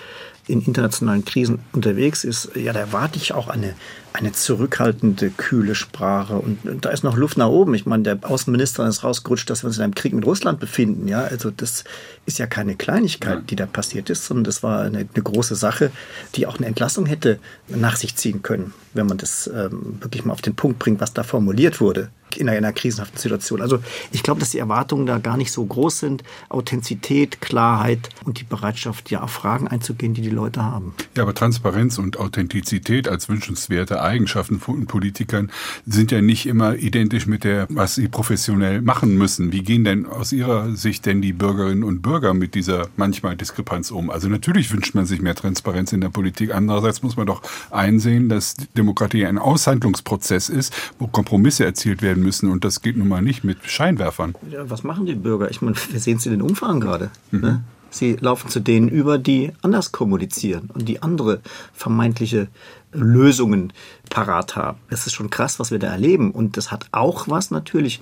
in 0.48 0.62
internationalen 0.62 1.26
Krisen 1.26 1.60
unterwegs 1.74 2.24
ist, 2.24 2.56
ja, 2.56 2.72
da 2.72 2.80
erwarte 2.80 3.18
ich 3.18 3.34
auch 3.34 3.50
eine, 3.50 3.76
eine 4.14 4.32
zurückhaltende, 4.32 5.32
kühle 5.32 5.74
Sprache. 5.74 6.36
Und, 6.36 6.66
und 6.66 6.86
da 6.86 6.92
ist 6.92 7.04
noch 7.04 7.18
Luft 7.18 7.38
nach 7.38 7.48
oben. 7.48 7.74
Ich 7.74 7.88
meine, 7.88 8.04
der 8.04 8.20
Außenminister 8.22 8.88
ist 8.88 9.04
rausgerutscht, 9.04 9.50
dass 9.50 9.64
wir 9.64 9.68
uns 9.68 9.78
in 9.78 9.84
einem 9.84 9.96
Krieg 9.96 10.14
mit 10.14 10.26
Russland 10.26 10.60
befinden. 10.60 11.08
Ja, 11.08 11.22
also 11.22 11.50
das 11.50 11.84
ist 12.28 12.38
ja 12.38 12.46
keine 12.46 12.76
Kleinigkeit, 12.76 13.40
ja. 13.40 13.42
die 13.42 13.56
da 13.56 13.66
passiert 13.66 14.12
ist, 14.12 14.26
sondern 14.26 14.44
das 14.44 14.62
war 14.62 14.82
eine, 14.82 15.00
eine, 15.00 15.24
große 15.24 15.56
Sache, 15.56 15.92
die 16.36 16.46
auch 16.46 16.58
eine 16.58 16.68
Entlassung 16.68 17.08
hätte 17.08 17.40
nach 17.68 17.96
sich 17.96 18.16
ziehen 18.16 18.44
können, 18.44 18.74
wenn 18.94 19.08
man 19.08 19.18
das 19.18 19.48
ähm, 19.48 19.98
wirklich 20.00 20.24
mal 20.26 20.34
auf 20.34 20.42
den 20.42 20.56
Punkt 20.56 20.78
bringt, 20.78 21.02
was 21.02 21.14
da 21.14 21.24
formuliert 21.24 21.82
wurde 21.82 22.10
in 22.38 22.48
einer, 22.50 22.58
in 22.58 22.66
einer 22.66 22.74
krisenhaften 22.74 23.18
Situation. 23.18 23.62
Also 23.62 23.80
ich 24.12 24.24
glaube, 24.24 24.40
dass 24.40 24.52
die 24.52 24.60
Erwartungen 24.60 25.06
da 25.06 25.20
gar 25.20 25.38
nicht 25.38 25.52
so 25.52 25.66
groß 25.66 26.00
sind. 26.00 26.24
Authentizität, 26.50 27.42
Klarheit 27.42 28.10
und 28.26 28.40
die 28.40 28.44
Bereitschaft, 28.44 29.12
ja 29.12 29.22
auf 29.22 29.32
Fragen 29.32 29.68
einzugehen, 29.68 30.14
die 30.14 30.22
die 30.22 30.30
Leute 30.30 30.64
haben. 30.64 30.94
Ja, 31.16 31.24
aber 31.24 31.34
Transparenz 31.34 31.98
und 31.98 32.18
Authentizität 32.18 33.08
als 33.08 33.30
wünschenswerte 33.30 34.02
Eigenschaften 34.04 34.60
von 34.60 34.86
Politikern 34.86 35.50
sind 35.86 36.12
ja 36.12 36.22
nicht 36.22 36.46
immer 36.46 36.76
identisch 36.76 37.28
mit 37.28 37.44
der, 37.44 37.68
was 37.70 37.96
sie 37.96 38.08
professionell 38.08 38.82
machen 38.82 39.18
müssen. 39.18 39.52
Wie 39.52 39.64
gehen 39.64 39.84
denn 39.84 40.06
aus 40.06 40.32
Ihrer 40.32 40.76
Sicht 40.76 41.06
denn 41.06 41.22
die 41.22 41.34
Bürgerinnen 41.34 41.84
und 41.84 42.02
Bürger 42.02 42.34
mit 42.34 42.56
dieser 42.56 42.88
manchmal 42.98 43.36
Diskrepanz 43.36 43.92
um? 43.92 44.10
Also 44.10 44.30
natürlich 44.30 44.72
wünscht 44.72 44.96
man 44.96 45.06
sich 45.06 45.22
mehr 45.22 45.36
Transparenz 45.36 45.94
in 45.94 46.02
der 46.02 46.10
Politik. 46.10 46.54
Andererseits 46.54 47.04
muss 47.04 47.18
man 47.18 47.28
doch 47.28 47.42
einsehen, 47.72 48.30
dass 48.30 48.56
Demokratie 48.78 49.26
ein 49.26 49.38
Aushandlungsprozess 49.38 50.50
ist, 50.50 50.74
wo 51.00 51.08
Kompromisse 51.08 51.66
erzielt 51.66 52.02
werden 52.02 52.24
müssen. 52.24 52.50
Und 52.50 52.64
das 52.64 52.82
geht 52.82 52.98
nun 52.98 53.08
mal 53.08 53.22
nicht 53.22 53.44
mit 53.44 53.58
Scheinwerfern. 53.64 54.36
Ja, 54.50 54.70
was 54.70 54.84
machen 54.84 55.06
die 55.06 55.16
Bürger? 55.16 55.50
Ich 55.50 55.62
meine, 55.62 55.76
wir 55.90 56.00
sehen 56.00 56.18
es 56.18 56.26
in 56.26 56.34
den 56.34 56.42
Umfragen 56.42 56.80
gerade. 56.80 57.10
Mhm. 57.32 57.42
Ne? 57.42 57.64
Sie 57.94 58.18
laufen 58.20 58.50
zu 58.50 58.60
denen 58.60 58.90
über, 58.90 59.20
die 59.20 59.52
anders 59.62 59.92
kommunizieren 59.92 60.70
und 60.74 60.90
die 60.90 61.04
andere 61.04 61.42
vermeintliche 61.74 62.48
Lösungen 62.94 63.74
parat 64.10 64.56
haben. 64.56 64.80
Das 64.90 65.08
ist 65.08 65.14
schon 65.14 65.30
krass, 65.30 65.60
was 65.60 65.72
wir 65.72 65.80
da 65.80 65.88
erleben. 65.88 66.32
Und 66.32 66.58
das 66.58 66.72
hat 66.72 66.88
auch 66.92 67.28
was 67.28 67.52
natürlich 67.52 68.02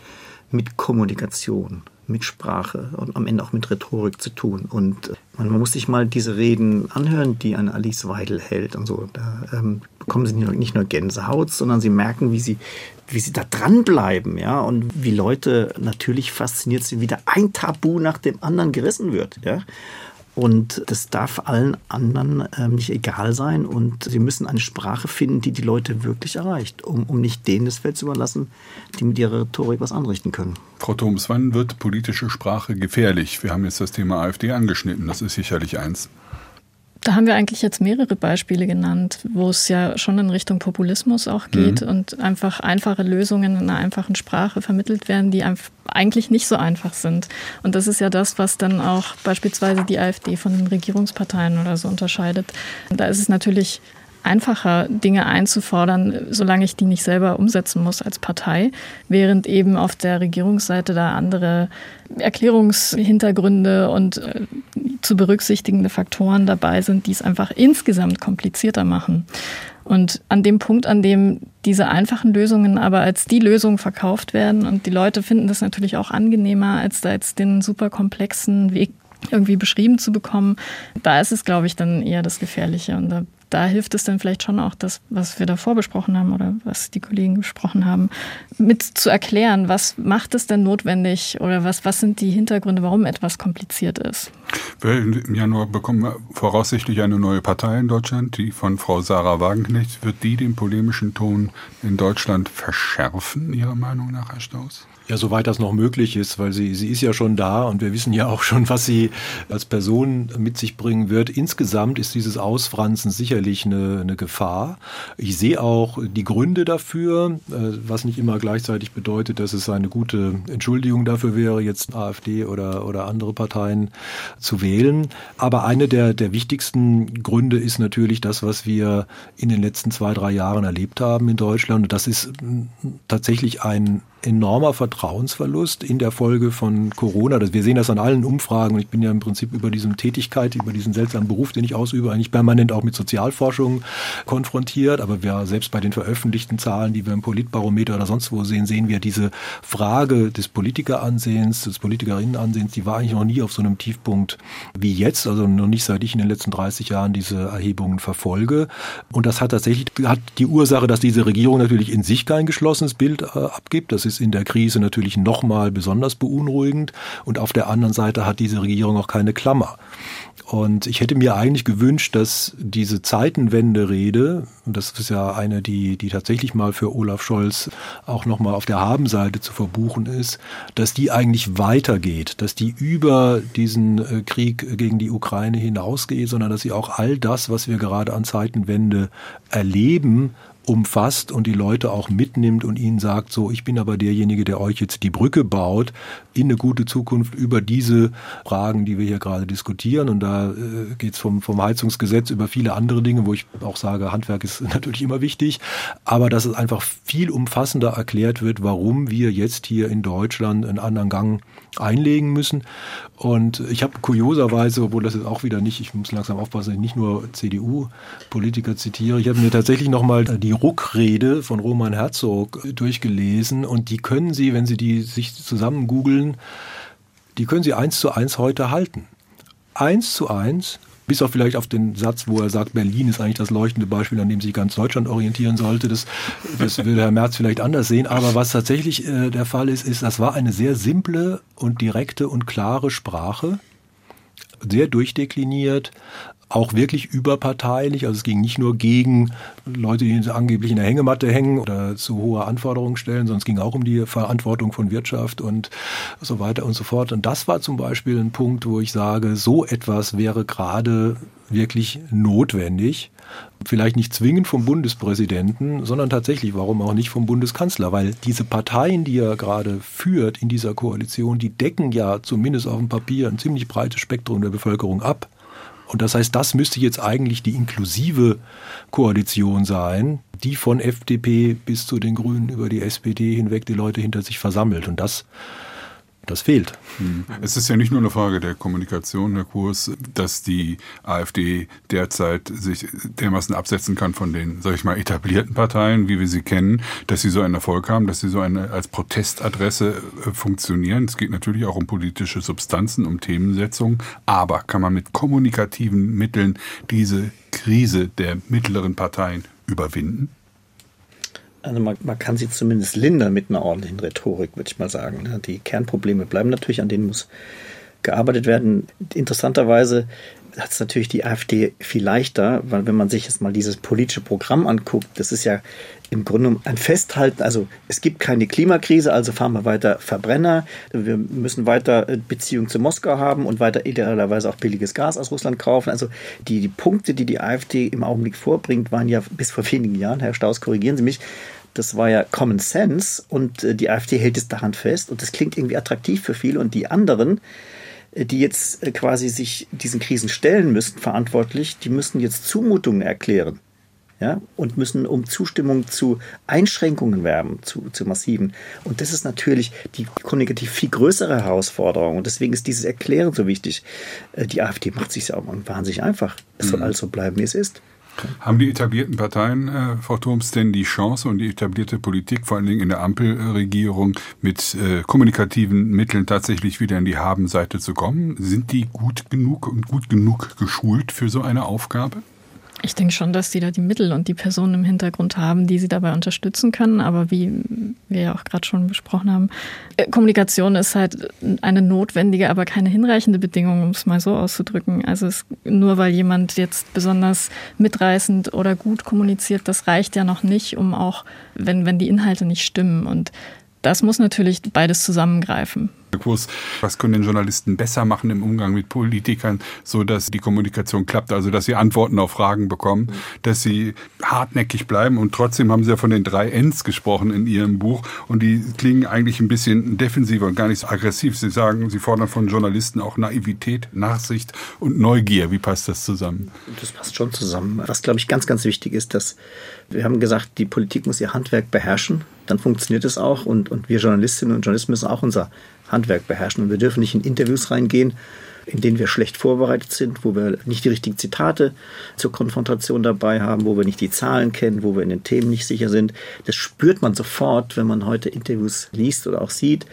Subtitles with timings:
[0.52, 4.66] mit Kommunikation, mit Sprache und am Ende auch mit Rhetorik zu tun.
[4.70, 9.08] Und man, muss sich mal diese Reden anhören, die eine Alice Weidel hält und so.
[9.14, 12.58] Da ähm, bekommen sie nicht nur, nicht nur Gänsehaut, sondern sie merken, wie sie
[13.14, 18.00] wie sie da dranbleiben, ja, und wie Leute natürlich fasziniert sind, wie da ein Tabu
[18.00, 19.64] nach dem anderen gerissen wird, ja.
[20.34, 23.66] Und das darf allen anderen ähm, nicht egal sein.
[23.66, 27.66] Und sie müssen eine Sprache finden, die die Leute wirklich erreicht, um, um nicht denen
[27.66, 28.50] das Feld zu überlassen,
[29.00, 30.54] die mit ihrer Rhetorik was anrichten können.
[30.80, 33.44] Frau Thoms, wann wird politische Sprache gefährlich?
[33.44, 35.08] Wir haben jetzt das Thema AfD angeschnitten.
[35.08, 36.10] Das ist sicherlich eins.
[37.04, 41.28] Da haben wir eigentlich jetzt mehrere Beispiele genannt, wo es ja schon in Richtung Populismus
[41.28, 41.88] auch geht mhm.
[41.88, 45.44] und einfach einfache Lösungen in einer einfachen Sprache vermittelt werden, die
[45.88, 47.28] eigentlich nicht so einfach sind.
[47.64, 51.76] Und das ist ja das, was dann auch beispielsweise die AfD von den Regierungsparteien oder
[51.76, 52.54] so unterscheidet.
[52.92, 53.82] Da ist es natürlich
[54.24, 58.72] einfacher, Dinge einzufordern, solange ich die nicht selber umsetzen muss als Partei,
[59.10, 61.70] während eben auf der Regierungsseite da andere
[62.18, 64.42] Erklärungshintergründe und äh,
[65.02, 69.26] zu berücksichtigende Faktoren dabei sind, die es einfach insgesamt komplizierter machen.
[69.84, 74.66] Und an dem Punkt, an dem diese einfachen Lösungen aber als die Lösung verkauft werden
[74.66, 78.92] und die Leute finden das natürlich auch angenehmer, als da jetzt den super komplexen Weg
[79.30, 80.56] irgendwie beschrieben zu bekommen,
[81.04, 82.96] da ist es, glaube ich, dann eher das Gefährliche.
[82.96, 86.34] Und da da hilft es dann vielleicht schon auch, das, was wir davor besprochen haben
[86.34, 88.10] oder was die Kollegen besprochen haben,
[88.58, 93.06] mit zu erklären, was macht es denn notwendig oder was, was sind die Hintergründe, warum
[93.06, 94.32] etwas kompliziert ist.
[94.82, 100.04] Im Januar bekommen wir voraussichtlich eine neue Partei in Deutschland, die von Frau Sarah Wagenknecht.
[100.04, 101.52] Wird die den polemischen Ton
[101.84, 104.88] in Deutschland verschärfen, Ihrer Meinung nach, Herr Staus?
[105.12, 107.92] Ja, soweit das noch möglich ist, weil sie, sie ist ja schon da und wir
[107.92, 109.10] wissen ja auch schon, was sie
[109.50, 111.30] als Person mit sich bringen wird.
[111.30, 114.78] Insgesamt ist dieses Ausfranzen sicherlich eine, eine Gefahr.
[115.18, 119.90] Ich sehe auch die Gründe dafür, äh, was nicht immer gleichzeitig bedeutet, dass es eine
[119.90, 123.90] gute Entschuldigung dafür wäre, jetzt AfD oder, oder andere Parteien
[124.40, 125.10] zu wählen.
[125.38, 130.14] Aber eine der, der wichtigsten Gründe ist natürlich das, was wir in den letzten zwei,
[130.14, 131.84] drei Jahren erlebt haben in Deutschland.
[131.84, 132.32] Und das ist
[133.10, 137.42] tatsächlich ein enormer Vertrauensverlust in der Folge von Corona.
[137.54, 140.56] Wir sehen das an allen Umfragen und ich bin ja im Prinzip über diesen Tätigkeit,
[140.56, 143.84] über diesen seltsamen Beruf, den ich ausübe, eigentlich permanent auch mit Sozialfragen Wahlforschung
[144.26, 148.44] konfrontiert, aber wir selbst bei den veröffentlichten Zahlen, die wir im Politbarometer oder sonst wo
[148.44, 149.32] sehen, sehen wir diese
[149.62, 154.38] Frage des Politikeransehens, des Politikerinnenansehens, die war eigentlich noch nie auf so einem Tiefpunkt
[154.78, 158.68] wie jetzt, also noch nicht seit ich in den letzten 30 Jahren diese Erhebungen verfolge.
[159.12, 162.94] Und das hat tatsächlich hat die Ursache, dass diese Regierung natürlich in sich kein geschlossenes
[162.94, 163.92] Bild äh, abgibt.
[163.92, 166.92] Das ist in der Krise natürlich nochmal besonders beunruhigend.
[167.26, 169.78] Und auf der anderen Seite hat diese Regierung auch keine Klammer.
[170.52, 175.96] Und ich hätte mir eigentlich gewünscht, dass diese Zeitenwende-Rede, und das ist ja eine, die,
[175.96, 177.70] die tatsächlich mal für Olaf Scholz
[178.06, 180.40] auch nochmal auf der Habenseite zu verbuchen ist,
[180.76, 186.50] dass die eigentlich weitergeht, dass die über diesen äh, Krieg gegen die Ukraine hinausgeht, sondern
[186.50, 189.10] dass sie auch all das, was wir gerade an Zeitenwende
[189.50, 190.36] erleben,
[190.66, 194.62] umfasst und die Leute auch mitnimmt und ihnen sagt, so, ich bin aber derjenige, der
[194.62, 195.92] euch jetzt die Brücke baut
[196.34, 198.12] in eine gute Zukunft über diese
[198.46, 200.10] Fragen, die wir hier gerade diskutieren.
[200.10, 203.76] Und da äh, geht es vom, vom Heizungsgesetz über viele andere Dinge, wo ich auch
[203.76, 205.60] sage, Handwerk ist natürlich immer wichtig,
[206.06, 210.80] aber dass es einfach viel umfassender erklärt wird, warum wir jetzt hier in Deutschland einen
[210.80, 211.42] anderen Gang
[211.78, 212.64] einlegen müssen.
[213.16, 216.80] Und ich habe kurioserweise, obwohl das ist auch wieder nicht, ich muss langsam aufpassen, ich
[216.80, 223.66] nicht nur CDU-Politiker zitiere, ich habe mir tatsächlich nochmal die Ruckrede von Roman Herzog durchgelesen
[223.66, 226.38] und die können Sie, wenn Sie die sich zusammen googeln,
[227.38, 229.08] die können Sie eins zu eins heute halten.
[229.74, 233.38] Eins zu eins bis auf vielleicht auf den Satz, wo er sagt, Berlin ist eigentlich
[233.38, 235.88] das leuchtende Beispiel, an dem sich ganz Deutschland orientieren sollte.
[235.88, 236.06] Das,
[236.58, 238.08] das will Herr Merz vielleicht anders sehen.
[238.08, 242.30] Aber was tatsächlich äh, der Fall ist, ist, das war eine sehr simple und direkte
[242.30, 243.60] und klare Sprache,
[244.68, 245.92] sehr durchdekliniert,
[246.52, 248.06] auch wirklich überparteilich.
[248.06, 249.32] Also es ging nicht nur gegen
[249.66, 253.60] Leute, die angeblich in der Hängematte hängen oder zu hohe Anforderungen stellen, sondern es ging
[253.60, 255.70] auch um die Verantwortung von Wirtschaft und
[256.20, 257.12] so weiter und so fort.
[257.12, 261.16] Und das war zum Beispiel ein Punkt, wo ich sage, so etwas wäre gerade
[261.50, 263.12] wirklich notwendig.
[263.66, 269.06] Vielleicht nicht zwingend vom Bundespräsidenten, sondern tatsächlich, warum auch nicht vom Bundeskanzler, weil diese Parteien,
[269.06, 273.38] die er gerade führt in dieser Koalition, die decken ja zumindest auf dem Papier ein
[273.38, 275.30] ziemlich breites Spektrum der Bevölkerung ab.
[275.92, 278.40] Und das heißt, das müsste jetzt eigentlich die inklusive
[278.92, 284.00] Koalition sein, die von FDP bis zu den Grünen über die SPD hinweg die Leute
[284.00, 284.88] hinter sich versammelt.
[284.88, 285.26] Und das
[286.26, 286.74] das fehlt.
[286.98, 287.26] Hm.
[287.42, 292.52] Es ist ja nicht nur eine Frage der Kommunikation, Herr Kurs, dass die AfD derzeit
[292.54, 292.88] sich
[293.20, 297.22] dermaßen absetzen kann von den, sag ich mal, etablierten Parteien, wie wir sie kennen, dass
[297.22, 301.06] sie so einen Erfolg haben, dass sie so eine als Protestadresse äh, funktionieren.
[301.06, 306.60] Es geht natürlich auch um politische Substanzen, um Themensetzung, aber kann man mit kommunikativen Mitteln
[306.92, 310.30] diese Krise der mittleren Parteien überwinden?
[311.64, 315.24] Also man, man, kann sie zumindest lindern mit einer ordentlichen Rhetorik, würde ich mal sagen.
[315.24, 315.40] Ne?
[315.46, 317.28] Die Kernprobleme bleiben natürlich, an denen muss
[318.04, 318.88] gearbeitet werden.
[319.14, 320.08] Interessanterweise
[320.58, 324.22] hat es natürlich die AfD viel leichter, weil wenn man sich jetzt mal dieses politische
[324.22, 325.62] Programm anguckt, das ist ja
[326.12, 331.16] im Grunde ein Festhalten, also es gibt keine Klimakrise, also fahren wir weiter Verbrenner, wir
[331.16, 335.58] müssen weiter äh, Beziehungen zu Moskau haben und weiter idealerweise auch billiges Gas aus Russland
[335.58, 335.90] kaufen.
[335.90, 336.10] Also
[336.50, 340.20] die, die Punkte, die die AfD im Augenblick vorbringt, waren ja bis vor wenigen Jahren,
[340.20, 341.22] Herr Staus, korrigieren Sie mich,
[341.74, 345.32] das war ja Common Sense und äh, die AfD hält es daran fest und das
[345.32, 347.40] klingt irgendwie attraktiv für viele und die anderen,
[348.12, 353.62] äh, die jetzt quasi sich diesen Krisen stellen müssen, verantwortlich, die müssen jetzt Zumutungen erklären
[354.22, 358.54] ja, und müssen um Zustimmung zu Einschränkungen werben, zu, zu massiven.
[358.84, 362.18] Und das ist natürlich die kommunikativ viel größere Herausforderung.
[362.18, 363.84] Und deswegen ist dieses Erklären so wichtig.
[364.34, 366.38] Äh, die AfD macht sich ja auch wahnsinnig einfach.
[366.60, 366.86] Es soll mhm.
[366.86, 367.82] also bleiben, wie es ist.
[368.42, 372.58] Haben die etablierten Parteien, äh, Frau Turms, denn die Chance und die etablierte Politik, vor
[372.58, 377.96] allen Dingen in der Ampelregierung, mit äh, kommunikativen Mitteln tatsächlich wieder in die Habenseite zu
[377.96, 378.36] kommen?
[378.38, 382.22] Sind die gut genug und gut genug geschult für so eine Aufgabe?
[382.84, 385.78] Ich denke schon, dass sie da die Mittel und die Personen im Hintergrund haben, die
[385.78, 387.00] sie dabei unterstützen können.
[387.00, 387.52] Aber wie
[388.10, 389.50] wir ja auch gerade schon besprochen haben,
[389.98, 391.28] äh, Kommunikation ist halt
[391.62, 395.06] eine notwendige, aber keine hinreichende Bedingung, um es mal so auszudrücken.
[395.06, 400.42] Also es, nur weil jemand jetzt besonders mitreißend oder gut kommuniziert, das reicht ja noch
[400.42, 401.24] nicht, um auch,
[401.54, 403.06] wenn, wenn die Inhalte nicht stimmen.
[403.06, 403.32] Und
[403.84, 405.90] das muss natürlich beides zusammengreifen.
[406.82, 411.32] Was können denn Journalisten besser machen im Umgang mit Politikern, so dass die Kommunikation klappt,
[411.32, 415.92] also dass sie Antworten auf Fragen bekommen, dass sie hartnäckig bleiben und trotzdem haben sie
[415.92, 419.98] ja von den drei Ns gesprochen in ihrem Buch und die klingen eigentlich ein bisschen
[419.98, 421.38] defensiver und gar nicht so aggressiv.
[421.38, 425.52] Sie sagen, sie fordern von Journalisten auch Naivität, Nachsicht und Neugier.
[425.52, 426.52] Wie passt das zusammen?
[426.80, 427.82] Das passt schon zusammen.
[427.86, 429.36] Was glaube ich ganz, ganz wichtig ist, dass
[429.90, 433.90] wir haben gesagt, die Politik muss ihr Handwerk beherrschen, dann funktioniert es auch und, und
[433.90, 435.52] wir Journalistinnen und Journalisten müssen auch unser
[435.92, 436.64] Handwerk beherrschen.
[436.64, 438.14] Und wir dürfen nicht in Interviews reingehen
[438.66, 441.74] in denen wir schlecht vorbereitet sind, wo wir nicht die richtigen Zitate
[442.16, 445.50] zur Konfrontation dabei haben, wo wir nicht die Zahlen kennen, wo wir in den Themen
[445.50, 446.14] nicht sicher sind.
[446.46, 449.86] Das spürt man sofort, wenn man heute Interviews liest oder auch sieht.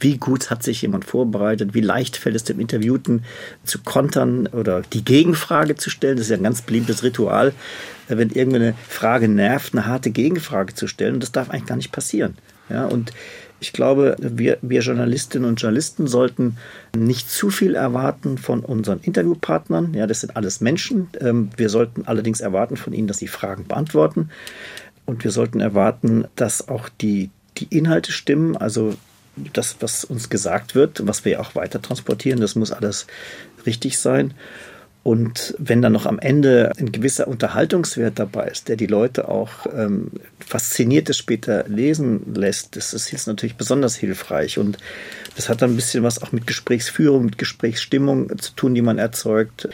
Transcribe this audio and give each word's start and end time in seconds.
Wie 0.00 0.18
gut 0.18 0.50
hat 0.50 0.62
sich 0.62 0.82
jemand 0.82 1.04
vorbereitet? 1.04 1.74
Wie 1.74 1.80
leicht 1.80 2.16
fällt 2.16 2.36
es 2.36 2.44
dem 2.44 2.60
Interviewten 2.60 3.24
zu 3.64 3.78
kontern 3.80 4.46
oder 4.48 4.82
die 4.82 5.04
Gegenfrage 5.04 5.76
zu 5.76 5.90
stellen? 5.90 6.16
Das 6.16 6.26
ist 6.26 6.30
ja 6.30 6.36
ein 6.36 6.42
ganz 6.42 6.62
beliebtes 6.62 7.02
Ritual, 7.02 7.54
wenn 8.08 8.30
irgendeine 8.30 8.74
Frage 8.88 9.28
nervt, 9.28 9.72
eine 9.72 9.86
harte 9.86 10.10
Gegenfrage 10.10 10.74
zu 10.74 10.86
stellen. 10.86 11.14
Und 11.14 11.22
das 11.22 11.32
darf 11.32 11.50
eigentlich 11.50 11.66
gar 11.66 11.76
nicht 11.76 11.92
passieren. 11.92 12.36
Ja, 12.68 12.86
und 12.86 13.12
ich 13.58 13.72
glaube, 13.72 14.16
wir, 14.18 14.58
wir 14.60 14.80
Journalistinnen 14.80 15.48
und 15.48 15.60
Journalisten 15.60 16.06
sollten 16.06 16.58
nicht 16.96 17.30
zu 17.30 17.50
viel 17.50 17.74
erwarten 17.74 18.38
von 18.38 18.60
unseren 18.60 19.00
Interviewpartnern. 19.00 19.94
Ja, 19.94 20.06
das 20.06 20.20
sind 20.20 20.36
alles 20.36 20.60
Menschen. 20.60 21.08
Ähm, 21.20 21.50
wir 21.56 21.68
sollten 21.68 22.06
allerdings 22.06 22.40
erwarten 22.40 22.76
von 22.76 22.92
ihnen, 22.92 23.08
dass 23.08 23.18
sie 23.18 23.28
Fragen 23.28 23.66
beantworten. 23.66 24.30
Und 25.06 25.24
wir 25.24 25.30
sollten 25.30 25.60
erwarten, 25.60 26.26
dass 26.36 26.68
auch 26.68 26.88
die, 26.88 27.30
die 27.56 27.76
Inhalte 27.76 28.12
stimmen. 28.12 28.56
Also 28.56 28.94
das, 29.52 29.76
was 29.80 30.04
uns 30.04 30.28
gesagt 30.28 30.74
wird, 30.74 31.06
was 31.06 31.24
wir 31.24 31.40
auch 31.40 31.54
weiter 31.54 31.80
transportieren, 31.80 32.40
das 32.40 32.56
muss 32.56 32.72
alles 32.72 33.06
richtig 33.64 33.98
sein. 33.98 34.34
Und 35.06 35.54
wenn 35.58 35.82
dann 35.82 35.92
noch 35.92 36.04
am 36.04 36.18
Ende 36.18 36.72
ein 36.76 36.90
gewisser 36.90 37.28
Unterhaltungswert 37.28 38.18
dabei 38.18 38.48
ist, 38.48 38.68
der 38.68 38.74
die 38.74 38.88
Leute 38.88 39.28
auch 39.28 39.64
ähm, 39.72 40.10
fasziniert 40.44 41.08
ist, 41.08 41.18
später 41.18 41.62
lesen 41.68 42.34
lässt, 42.34 42.74
das 42.74 42.92
ist 42.92 43.12
jetzt 43.12 43.28
natürlich 43.28 43.54
besonders 43.54 43.94
hilfreich. 43.94 44.58
Und 44.58 44.78
das 45.36 45.48
hat 45.48 45.62
dann 45.62 45.70
ein 45.70 45.76
bisschen 45.76 46.02
was 46.02 46.20
auch 46.20 46.32
mit 46.32 46.48
Gesprächsführung, 46.48 47.24
mit 47.24 47.38
Gesprächsstimmung 47.38 48.36
zu 48.40 48.50
tun, 48.56 48.74
die 48.74 48.82
man 48.82 48.98
erzeugt. 48.98 49.68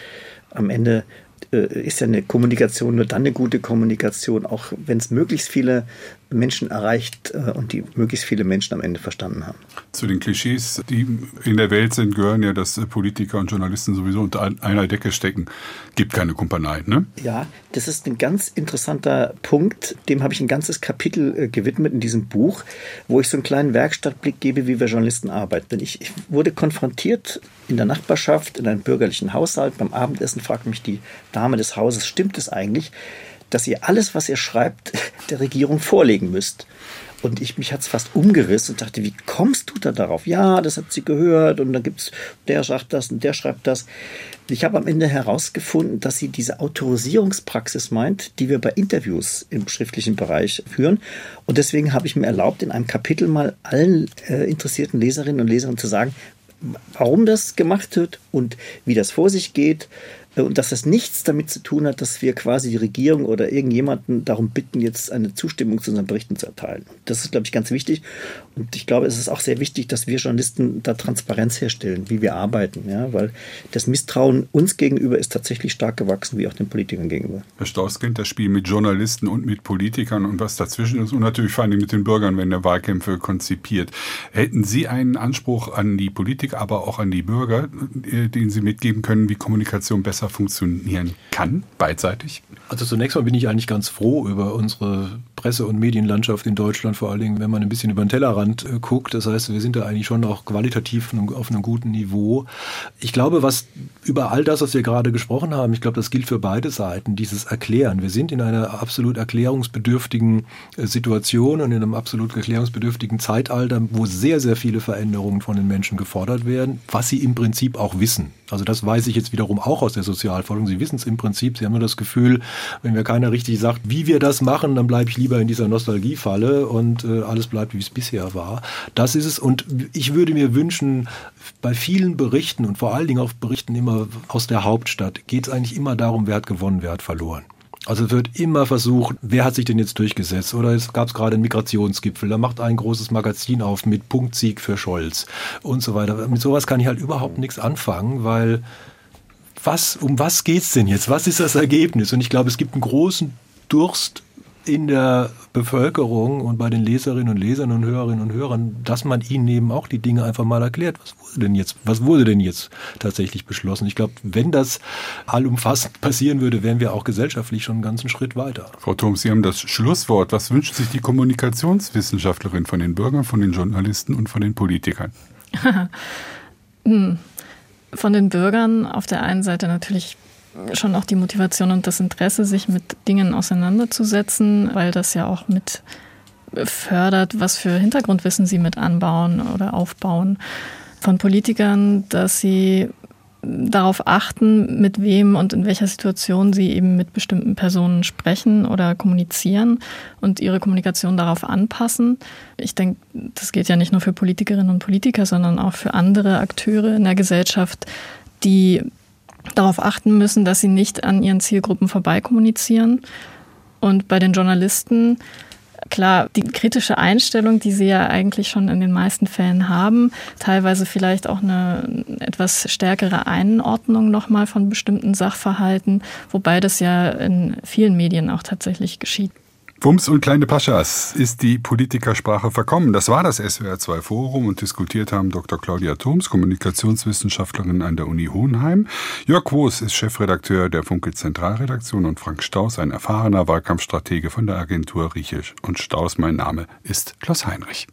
Am 0.51 0.69
Ende 0.69 1.03
äh, 1.51 1.81
ist 1.81 2.03
ja 2.03 2.09
eine 2.09 2.21
Kommunikation 2.21 2.97
nur 2.97 3.07
dann 3.07 3.23
eine 3.23 3.33
gute 3.33 3.59
Kommunikation, 3.59 4.45
auch 4.45 4.75
wenn 4.85 4.99
es 4.99 5.11
möglichst 5.11 5.49
viele 5.49 5.85
Menschen 6.33 6.71
erreicht 6.71 7.33
äh, 7.35 7.51
und 7.51 7.73
die 7.73 7.85
möglichst 7.95 8.25
viele 8.25 8.45
Menschen 8.45 8.75
am 8.75 8.81
Ende 8.81 9.01
verstanden 9.01 9.47
haben. 9.47 9.59
Zu 9.93 10.07
den 10.07 10.21
Klischees, 10.21 10.83
die 10.89 11.07
in 11.45 11.57
der 11.57 11.71
Welt 11.71 11.95
sind, 11.95 12.15
gehören 12.15 12.43
ja, 12.43 12.53
dass 12.53 12.81
Politiker 12.89 13.39
und 13.39 13.51
Journalisten 13.51 13.95
sowieso 13.95 14.21
unter 14.21 14.43
einer 14.61 14.87
Decke 14.87 15.13
stecken. 15.13 15.47
Gibt 15.95 16.13
keine 16.13 16.35
Kumpanei, 16.35 16.83
ne? 16.87 17.07
Ja, 17.23 17.47
das 17.73 17.89
ist 17.89 18.07
ein 18.07 18.19
ganz 18.19 18.49
interessanter 18.49 19.35
Punkt. 19.43 19.97
Dem 20.09 20.23
habe 20.23 20.35
ich 20.35 20.41
ein 20.41 20.49
ganzes 20.49 20.81
Kapitel 20.81 21.39
äh, 21.39 21.49
gewidmet 21.49 21.93
in 21.93 22.01
diesem 22.01 22.27
Buch, 22.27 22.65
wo 23.09 23.21
ich 23.21 23.29
so 23.29 23.37
einen 23.37 23.45
kleinen 23.45 23.75
Werkstattblick 23.75 24.41
gebe, 24.41 24.67
wie 24.67 24.81
wir 24.81 24.87
Journalisten 24.87 25.31
arbeiten. 25.31 25.67
Denn 25.71 25.81
ich, 25.81 26.01
ich 26.01 26.13
wurde 26.29 26.53
konfrontiert 26.53 27.41
in 27.69 27.77
der 27.77 27.87
Nachbarschaft, 27.87 28.59
in 28.59 28.67
einem 28.67 28.81
bürgerlichen 28.81 29.33
Haushalt. 29.33 29.79
Beim 29.79 29.93
Abendessen 29.93 30.41
fragt 30.41 30.67
mich 30.67 30.83
die 30.83 31.01
Dame 31.33 31.57
des 31.57 31.77
Hauses, 31.77 32.07
stimmt 32.07 32.39
es 32.39 32.49
eigentlich? 32.49 32.93
Dass 33.55 33.67
ihr 33.67 33.89
alles, 33.89 34.15
was 34.15 34.29
ihr 34.29 34.37
schreibt, 34.37 34.93
der 35.31 35.41
Regierung 35.41 35.79
vorlegen 35.79 36.31
müsst. 36.31 36.67
Und 37.23 37.41
ich, 37.41 37.57
mich 37.57 37.73
hat's 37.73 37.87
fast 37.87 38.11
umgerissen 38.15 38.73
und 38.73 38.83
dachte, 38.83 39.05
wie 39.05 39.15
kommst 39.27 39.71
du 39.71 39.79
da 39.79 39.93
darauf? 39.93 40.27
Ja, 40.27 40.61
das 40.61 40.77
hat 40.77 40.93
sie 40.93 41.05
gehört 41.05 41.61
und 41.61 41.73
dann 41.73 41.85
gibt's, 41.85 42.11
der 42.49 42.65
sagt 42.65 42.93
das 42.93 43.13
und 43.13 43.23
der 43.23 43.33
schreibt 43.33 43.69
das. 43.69 43.87
Ich 44.49 44.65
habe 44.65 44.77
am 44.77 44.89
Ende 44.89 45.07
herausgefunden, 45.07 46.01
dass 46.01 46.19
sie 46.19 46.29
diese 46.29 46.59
Autorisierungspraxis 46.59 47.93
meint, 47.93 48.41
die 48.41 48.49
wir 48.49 48.59
bei 48.59 48.71
Interviews 48.71 49.47
im 49.51 49.69
schriftlichen 49.69 50.17
Bereich 50.17 50.65
führen. 50.69 51.01
Und 51.47 51.59
deswegen 51.59 51.93
habe 51.93 52.09
ich 52.09 52.17
mir 52.17 52.27
erlaubt, 52.27 52.61
in 52.61 52.73
einem 52.73 52.89
Kapitel 52.89 53.29
mal 53.29 53.55
allen 53.63 54.11
äh, 54.29 54.51
interessierten 54.51 55.01
Leserinnen 55.01 55.41
und 55.41 55.47
Lesern 55.47 55.79
zu 55.79 55.87
sagen, 55.87 56.13
warum 56.93 57.27
das 57.27 57.57
gemacht 57.57 57.97
wird 57.97 58.19
und 58.31 58.57
wie 58.85 58.95
das 58.95 59.11
vor 59.11 59.31
sich 59.31 59.53
geht, 59.53 59.89
und 60.37 60.57
dass 60.59 60.71
das 60.71 60.87
nichts 60.87 61.25
damit 61.25 61.51
zu 61.51 61.61
tun 61.61 61.87
hat, 61.87 62.01
dass 62.01 62.23
wir 62.23 62.35
quasi 62.35 62.71
die 62.71 62.77
Regierung 62.77 63.25
oder 63.27 63.53
irgendjemanden 63.53 64.25
darum 64.25 64.51
bitten, 64.51 64.81
jetzt 64.81 65.13
eine 65.13 65.35
Zustimmung 65.35 65.83
zu 65.83 65.91
unseren 65.91 66.07
Berichten 66.07 66.37
zu 66.37 66.47
erteilen. 66.47 66.87
Das 67.05 67.25
ist, 67.25 67.33
glaube 67.33 67.47
ich, 67.47 67.53
ganz 67.53 67.71
wichtig. 67.71 68.03
Und 68.55 68.75
ich 68.77 68.87
glaube, 68.87 69.07
es 69.07 69.19
ist 69.19 69.29
auch 69.29 69.41
sehr 69.41 69.61
wichtig, 69.61 69.89
dass 69.89 70.07
wir 70.07 70.19
Journalisten 70.19 70.83
da 70.83 70.95
Transparenz 70.95 71.61
herstellen, 71.61 72.05
wie 72.09 72.23
wir 72.23 72.35
arbeiten, 72.35 72.89
ja, 72.89 73.13
weil 73.13 73.31
das 73.73 73.87
Misstrauen 73.87 74.49
uns 74.53 74.77
gegenüber 74.77 75.19
ist 75.19 75.33
tatsächlich 75.33 75.73
stark 75.73 75.97
gewachsen, 75.97 76.39
wie 76.39 76.47
auch 76.47 76.53
den 76.53 76.69
Politikern 76.69 77.09
gegenüber. 77.09 77.43
Herr 77.57 77.67
Strauß 77.67 78.01
kennt 78.01 78.19
das 78.19 78.29
Spiel 78.29 78.49
mit 78.49 78.69
Journalisten 78.69 79.29
und 79.29 79.47
mit 79.47 79.65
Politikern 79.65 80.25
und 80.25 80.41
was 80.41 80.57
dazwischen 80.57 81.03
ist 81.03 81.13
und 81.13 81.21
natürlich 81.21 81.53
vor 81.53 81.65
allem 81.65 81.79
mit 81.79 81.93
den 81.93 82.05
Bürgern, 82.05 82.37
wenn 82.37 82.51
der 82.51 82.65
Wahlkämpfe 82.65 83.19
konzipiert. 83.19 83.91
Hätten 84.33 84.65
Sie 84.65 84.89
einen 84.89 85.17
Anspruch 85.17 85.73
an 85.73 85.97
die 85.97 86.11
Politiker, 86.11 86.59
aber 86.59 86.87
auch 86.87 86.99
an 86.99 87.11
die 87.11 87.23
Bürger, 87.23 87.69
äh, 88.11 88.29
den 88.29 88.51
Sie 88.51 88.61
mitgeben 88.61 89.03
können, 89.03 89.29
wie 89.29 89.35
Kommunikation 89.35 90.03
besser 90.03 90.22
besser 90.23 90.29
funktionieren 90.29 91.15
kann, 91.31 91.65
beidseitig? 91.79 92.43
Also 92.69 92.85
zunächst 92.85 93.17
mal 93.17 93.23
bin 93.23 93.35
ich 93.35 93.49
eigentlich 93.49 93.67
ganz 93.67 93.89
froh 93.89 94.29
über 94.29 94.55
unsere 94.55 95.21
Presse- 95.43 95.67
und 95.67 95.81
Medienlandschaft 95.81 96.47
in 96.47 96.55
Deutschland, 96.55 96.97
vor 96.97 97.11
allen 97.11 97.19
Dingen, 97.19 97.41
wenn 97.41 97.51
man 97.51 97.63
ein 97.63 97.69
bisschen 97.69 97.91
über 97.91 98.05
den 98.05 98.09
Tellerrand 98.09 98.65
äh, 98.65 98.79
guckt. 98.81 99.13
Das 99.13 99.27
heißt, 99.27 99.53
wir 99.53 99.61
sind 99.61 99.75
da 99.75 99.85
eigentlich 99.85 100.07
schon 100.07 100.25
auch 100.25 100.45
qualitativ 100.45 101.13
auf 101.35 101.51
einem 101.51 101.63
guten 101.63 101.91
Niveau. 101.91 102.47
Ich 103.01 103.13
glaube, 103.13 103.43
was 103.43 103.67
über 104.05 104.31
all 104.31 104.45
das, 104.45 104.61
was 104.61 104.73
wir 104.73 104.83
gerade 104.83 105.11
gesprochen 105.11 105.53
haben, 105.53 105.73
ich 105.73 105.81
glaube, 105.81 105.97
das 105.97 106.11
gilt 106.11 106.29
für 106.29 106.39
beide 106.39 106.71
Seiten, 106.71 107.17
dieses 107.17 107.45
Erklären. 107.45 108.03
Wir 108.03 108.11
sind 108.11 108.31
in 108.31 108.41
einer 108.41 108.81
absolut 108.81 109.17
erklärungsbedürftigen 109.17 110.45
äh, 110.77 110.87
Situation 110.87 111.61
und 111.61 111.73
in 111.73 111.83
einem 111.83 111.95
absolut 111.95 112.37
erklärungsbedürftigen 112.37 113.19
Zeitalter, 113.19 113.83
wo 113.91 114.07
sehr, 114.07 114.39
sehr 114.39 114.55
viele 114.55 114.79
Veränderungen 114.79 115.41
von 115.41 115.57
den 115.57 115.67
Menschen 115.67 115.99
gefordert 115.99 116.47
werden, 116.47 116.81
was 116.89 117.09
sie 117.09 117.19
im 117.19 117.35
Prinzip 117.35 117.77
auch 117.77 117.99
wissen. 117.99 118.31
Also 118.53 118.65
das 118.65 118.85
weiß 118.85 119.07
ich 119.07 119.17
jetzt 119.17 119.33
wiederum 119.33 119.59
auch 119.59 119.83
aus 119.83 119.95
der 119.95 120.03
Sozialforschung. 120.03 120.67
Sie 120.67 120.79
wissen 120.79 120.97
es 120.97 121.05
im 121.05 121.17
Prinzip. 121.17 121.57
Sie 121.57 121.65
haben 121.65 121.73
nur 121.73 121.81
das 121.81 121.97
Gefühl, 121.97 122.41
wenn 122.83 122.93
mir 122.93 123.03
keiner 123.03 123.33
richtig 123.33 123.59
sagt, 123.59 123.81
wie 123.85 124.07
wir 124.07 124.19
das 124.19 124.43
machen, 124.43 124.77
dann 124.77 124.87
bleibe 124.87 125.09
ich 125.09 125.17
lieber 125.17 125.32
in 125.41 125.49
dieser 125.49 125.69
Nostalgiefalle 125.69 126.67
und 126.67 127.05
äh, 127.05 127.23
alles 127.23 127.47
bleibt, 127.47 127.75
wie 127.75 127.79
es 127.79 127.91
bisher 127.91 128.35
war. 128.35 128.63
Das 128.95 129.15
ist 129.15 129.25
es. 129.25 129.39
Und 129.39 129.65
ich 129.93 130.15
würde 130.15 130.35
mir 130.35 130.55
wünschen, 130.55 131.09
bei 131.61 131.75
vielen 131.75 132.17
Berichten 132.17 132.65
und 132.65 132.79
vor 132.79 132.95
allen 132.95 133.07
Dingen 133.07 133.21
auch 133.21 133.33
Berichten 133.33 133.75
immer 133.75 134.09
aus 134.29 134.47
der 134.47 134.65
Hauptstadt 134.65 135.27
geht 135.27 135.47
es 135.47 135.53
eigentlich 135.53 135.77
immer 135.77 135.97
darum, 135.97 136.27
wer 136.27 136.37
hat 136.37 136.47
gewonnen, 136.47 136.83
wer 136.83 136.93
hat 136.93 137.03
verloren. 137.03 137.45
Also 137.85 138.13
wird 138.13 138.39
immer 138.39 138.65
versucht, 138.67 139.17
wer 139.23 139.45
hat 139.45 139.57
sich 139.57 139.65
denn 139.65 139.79
jetzt 139.79 139.99
durchgesetzt? 139.99 140.55
Oder 140.55 140.71
es 140.71 140.93
gab 140.93 141.13
gerade 141.13 141.35
einen 141.35 141.43
Migrationsgipfel, 141.43 142.29
da 142.29 142.39
macht 142.39 142.61
ein 142.61 142.77
großes 142.77 143.11
Magazin 143.11 143.61
auf 143.61 143.87
mit 143.87 144.09
Punktsieg 144.09 144.61
für 144.61 144.77
Scholz 144.77 145.27
und 145.63 145.83
so 145.83 145.95
weiter. 145.95 146.29
Mit 146.29 146.41
sowas 146.41 146.69
kann 146.69 146.79
ich 146.79 146.87
halt 146.87 147.01
überhaupt 147.01 147.39
nichts 147.39 147.59
anfangen, 147.59 148.23
weil 148.23 148.63
was, 149.65 149.97
um 149.97 150.19
was 150.19 150.45
geht's 150.45 150.73
denn 150.73 150.87
jetzt? 150.87 151.09
Was 151.09 151.27
ist 151.27 151.41
das 151.41 151.57
Ergebnis? 151.57 152.13
Und 152.13 152.21
ich 152.21 152.31
glaube, 152.31 152.49
es 152.49 152.57
gibt 152.57 152.75
einen 152.75 152.83
großen 152.83 153.33
Durst 153.69 154.23
in 154.65 154.87
der 154.87 155.31
Bevölkerung 155.53 156.41
und 156.41 156.57
bei 156.57 156.71
den 156.71 156.83
Leserinnen 156.83 157.29
und 157.29 157.37
Lesern 157.37 157.73
und 157.73 157.85
Hörerinnen 157.85 158.23
und 158.23 158.33
Hörern, 158.33 158.77
dass 158.85 159.05
man 159.05 159.21
ihnen 159.21 159.47
eben 159.49 159.71
auch 159.71 159.87
die 159.87 159.99
Dinge 159.99 160.25
einfach 160.25 160.45
mal 160.45 160.63
erklärt. 160.63 160.99
Was 161.01 161.15
wurde 161.19 161.41
denn 161.41 161.55
jetzt, 161.55 161.77
was 161.85 162.05
wurde 162.05 162.25
denn 162.25 162.41
jetzt 162.41 162.71
tatsächlich 162.99 163.45
beschlossen? 163.45 163.87
Ich 163.87 163.95
glaube, 163.95 164.15
wenn 164.23 164.51
das 164.51 164.81
allumfassend 165.27 166.01
passieren 166.01 166.41
würde, 166.41 166.63
wären 166.63 166.81
wir 166.81 166.93
auch 166.93 167.05
gesellschaftlich 167.05 167.65
schon 167.65 167.77
einen 167.77 167.83
ganzen 167.83 168.09
Schritt 168.09 168.37
weiter. 168.37 168.71
Frau 168.79 168.95
Thoms, 168.95 169.23
Sie 169.23 169.31
haben 169.31 169.43
das 169.43 169.61
Schlusswort. 169.61 170.33
Was 170.33 170.51
wünscht 170.51 170.75
sich 170.75 170.89
die 170.89 171.01
Kommunikationswissenschaftlerin 171.01 172.67
von 172.67 172.81
den 172.81 172.95
Bürgern, 172.95 173.25
von 173.25 173.41
den 173.41 173.53
Journalisten 173.53 174.15
und 174.15 174.29
von 174.29 174.41
den 174.41 174.55
Politikern? 174.55 175.13
Hm. 176.85 177.19
von 177.95 178.13
den 178.13 178.29
Bürgern 178.29 178.87
auf 178.87 179.07
der 179.07 179.23
einen 179.23 179.45
Seite 179.45 179.69
natürlich 179.69 180.17
schon 180.75 180.95
auch 180.95 181.05
die 181.05 181.15
Motivation 181.15 181.71
und 181.71 181.87
das 181.87 182.01
Interesse, 182.01 182.45
sich 182.45 182.69
mit 182.69 182.83
Dingen 183.09 183.35
auseinanderzusetzen, 183.35 184.71
weil 184.75 184.91
das 184.91 185.15
ja 185.15 185.27
auch 185.27 185.49
mit 185.49 185.83
fördert, 186.65 187.41
was 187.41 187.57
für 187.57 187.79
Hintergrundwissen 187.79 188.47
sie 188.47 188.59
mit 188.59 188.77
anbauen 188.77 189.41
oder 189.41 189.75
aufbauen. 189.75 190.39
Von 191.01 191.19
Politikern, 191.19 192.05
dass 192.09 192.41
sie 192.41 192.91
darauf 193.45 194.07
achten, 194.07 194.81
mit 194.81 195.03
wem 195.03 195.35
und 195.35 195.53
in 195.53 195.65
welcher 195.65 195.89
Situation 195.89 196.53
sie 196.53 196.71
eben 196.71 196.95
mit 196.95 197.13
bestimmten 197.13 197.57
Personen 197.57 198.05
sprechen 198.05 198.65
oder 198.65 198.95
kommunizieren 198.95 199.81
und 200.21 200.39
ihre 200.39 200.61
Kommunikation 200.61 201.17
darauf 201.17 201.43
anpassen. 201.43 202.19
Ich 202.57 202.77
denke, 202.77 203.01
das 203.13 203.51
geht 203.51 203.69
ja 203.69 203.75
nicht 203.75 203.91
nur 203.91 204.01
für 204.01 204.13
Politikerinnen 204.13 204.71
und 204.71 204.79
Politiker, 204.79 205.27
sondern 205.27 205.59
auch 205.59 205.75
für 205.75 205.93
andere 205.93 206.39
Akteure 206.39 206.95
in 206.95 207.03
der 207.03 207.17
Gesellschaft, 207.17 207.87
die 208.45 208.83
darauf 209.55 209.83
achten 209.83 210.17
müssen, 210.17 210.45
dass 210.45 210.61
sie 210.61 210.69
nicht 210.69 211.05
an 211.05 211.23
ihren 211.23 211.41
Zielgruppen 211.41 211.89
vorbeikommunizieren. 211.89 213.01
Und 213.81 214.09
bei 214.09 214.19
den 214.19 214.33
Journalisten, 214.33 215.19
klar, 215.91 216.29
die 216.37 216.43
kritische 216.43 216.99
Einstellung, 216.99 217.59
die 217.59 217.73
sie 217.73 217.87
ja 217.87 218.07
eigentlich 218.07 218.49
schon 218.49 218.69
in 218.69 218.81
den 218.81 218.93
meisten 218.93 219.27
Fällen 219.27 219.69
haben, 219.69 220.13
teilweise 220.39 220.87
vielleicht 220.87 221.29
auch 221.29 221.43
eine 221.43 222.05
etwas 222.21 222.71
stärkere 222.71 223.27
Einordnung 223.27 224.11
nochmal 224.11 224.47
von 224.47 224.69
bestimmten 224.69 225.15
Sachverhalten, 225.15 226.03
wobei 226.31 226.61
das 226.61 226.81
ja 226.81 227.11
in 227.11 227.57
vielen 227.65 227.97
Medien 227.97 228.31
auch 228.31 228.43
tatsächlich 228.43 228.99
geschieht. 228.99 229.33
Wumms 229.85 230.09
und 230.09 230.21
kleine 230.21 230.47
Paschas 230.47 231.13
ist 231.17 231.43
die 231.43 231.59
Politikersprache 231.59 232.53
verkommen. 232.53 232.93
Das 232.93 233.09
war 233.09 233.25
das 233.25 233.41
SWR2 233.41 234.01
Forum 234.01 234.47
und 234.47 234.61
diskutiert 234.61 235.11
haben 235.11 235.31
Dr. 235.31 235.61
Claudia 235.61 235.97
Thoms, 235.97 236.31
Kommunikationswissenschaftlerin 236.31 237.83
an 237.83 237.97
der 237.97 238.07
Uni 238.07 238.27
Hohenheim. 238.27 238.87
Jörg 239.27 239.51
Woos 239.51 239.81
ist 239.81 239.95
Chefredakteur 239.95 240.69
der 240.69 240.85
Funke 240.85 241.11
Zentralredaktion 241.11 242.07
und 242.07 242.21
Frank 242.21 242.45
Staus, 242.45 242.79
ein 242.79 242.93
erfahrener 242.93 243.49
Wahlkampfstratege 243.49 244.31
von 244.31 244.47
der 244.47 244.57
Agentur 244.57 245.17
Riechisch 245.17 245.57
und 245.63 245.81
Staus. 245.81 246.17
Mein 246.17 246.37
Name 246.37 246.69
ist 246.85 247.19
Klaus 247.19 247.45
Heinrich. 247.45 247.89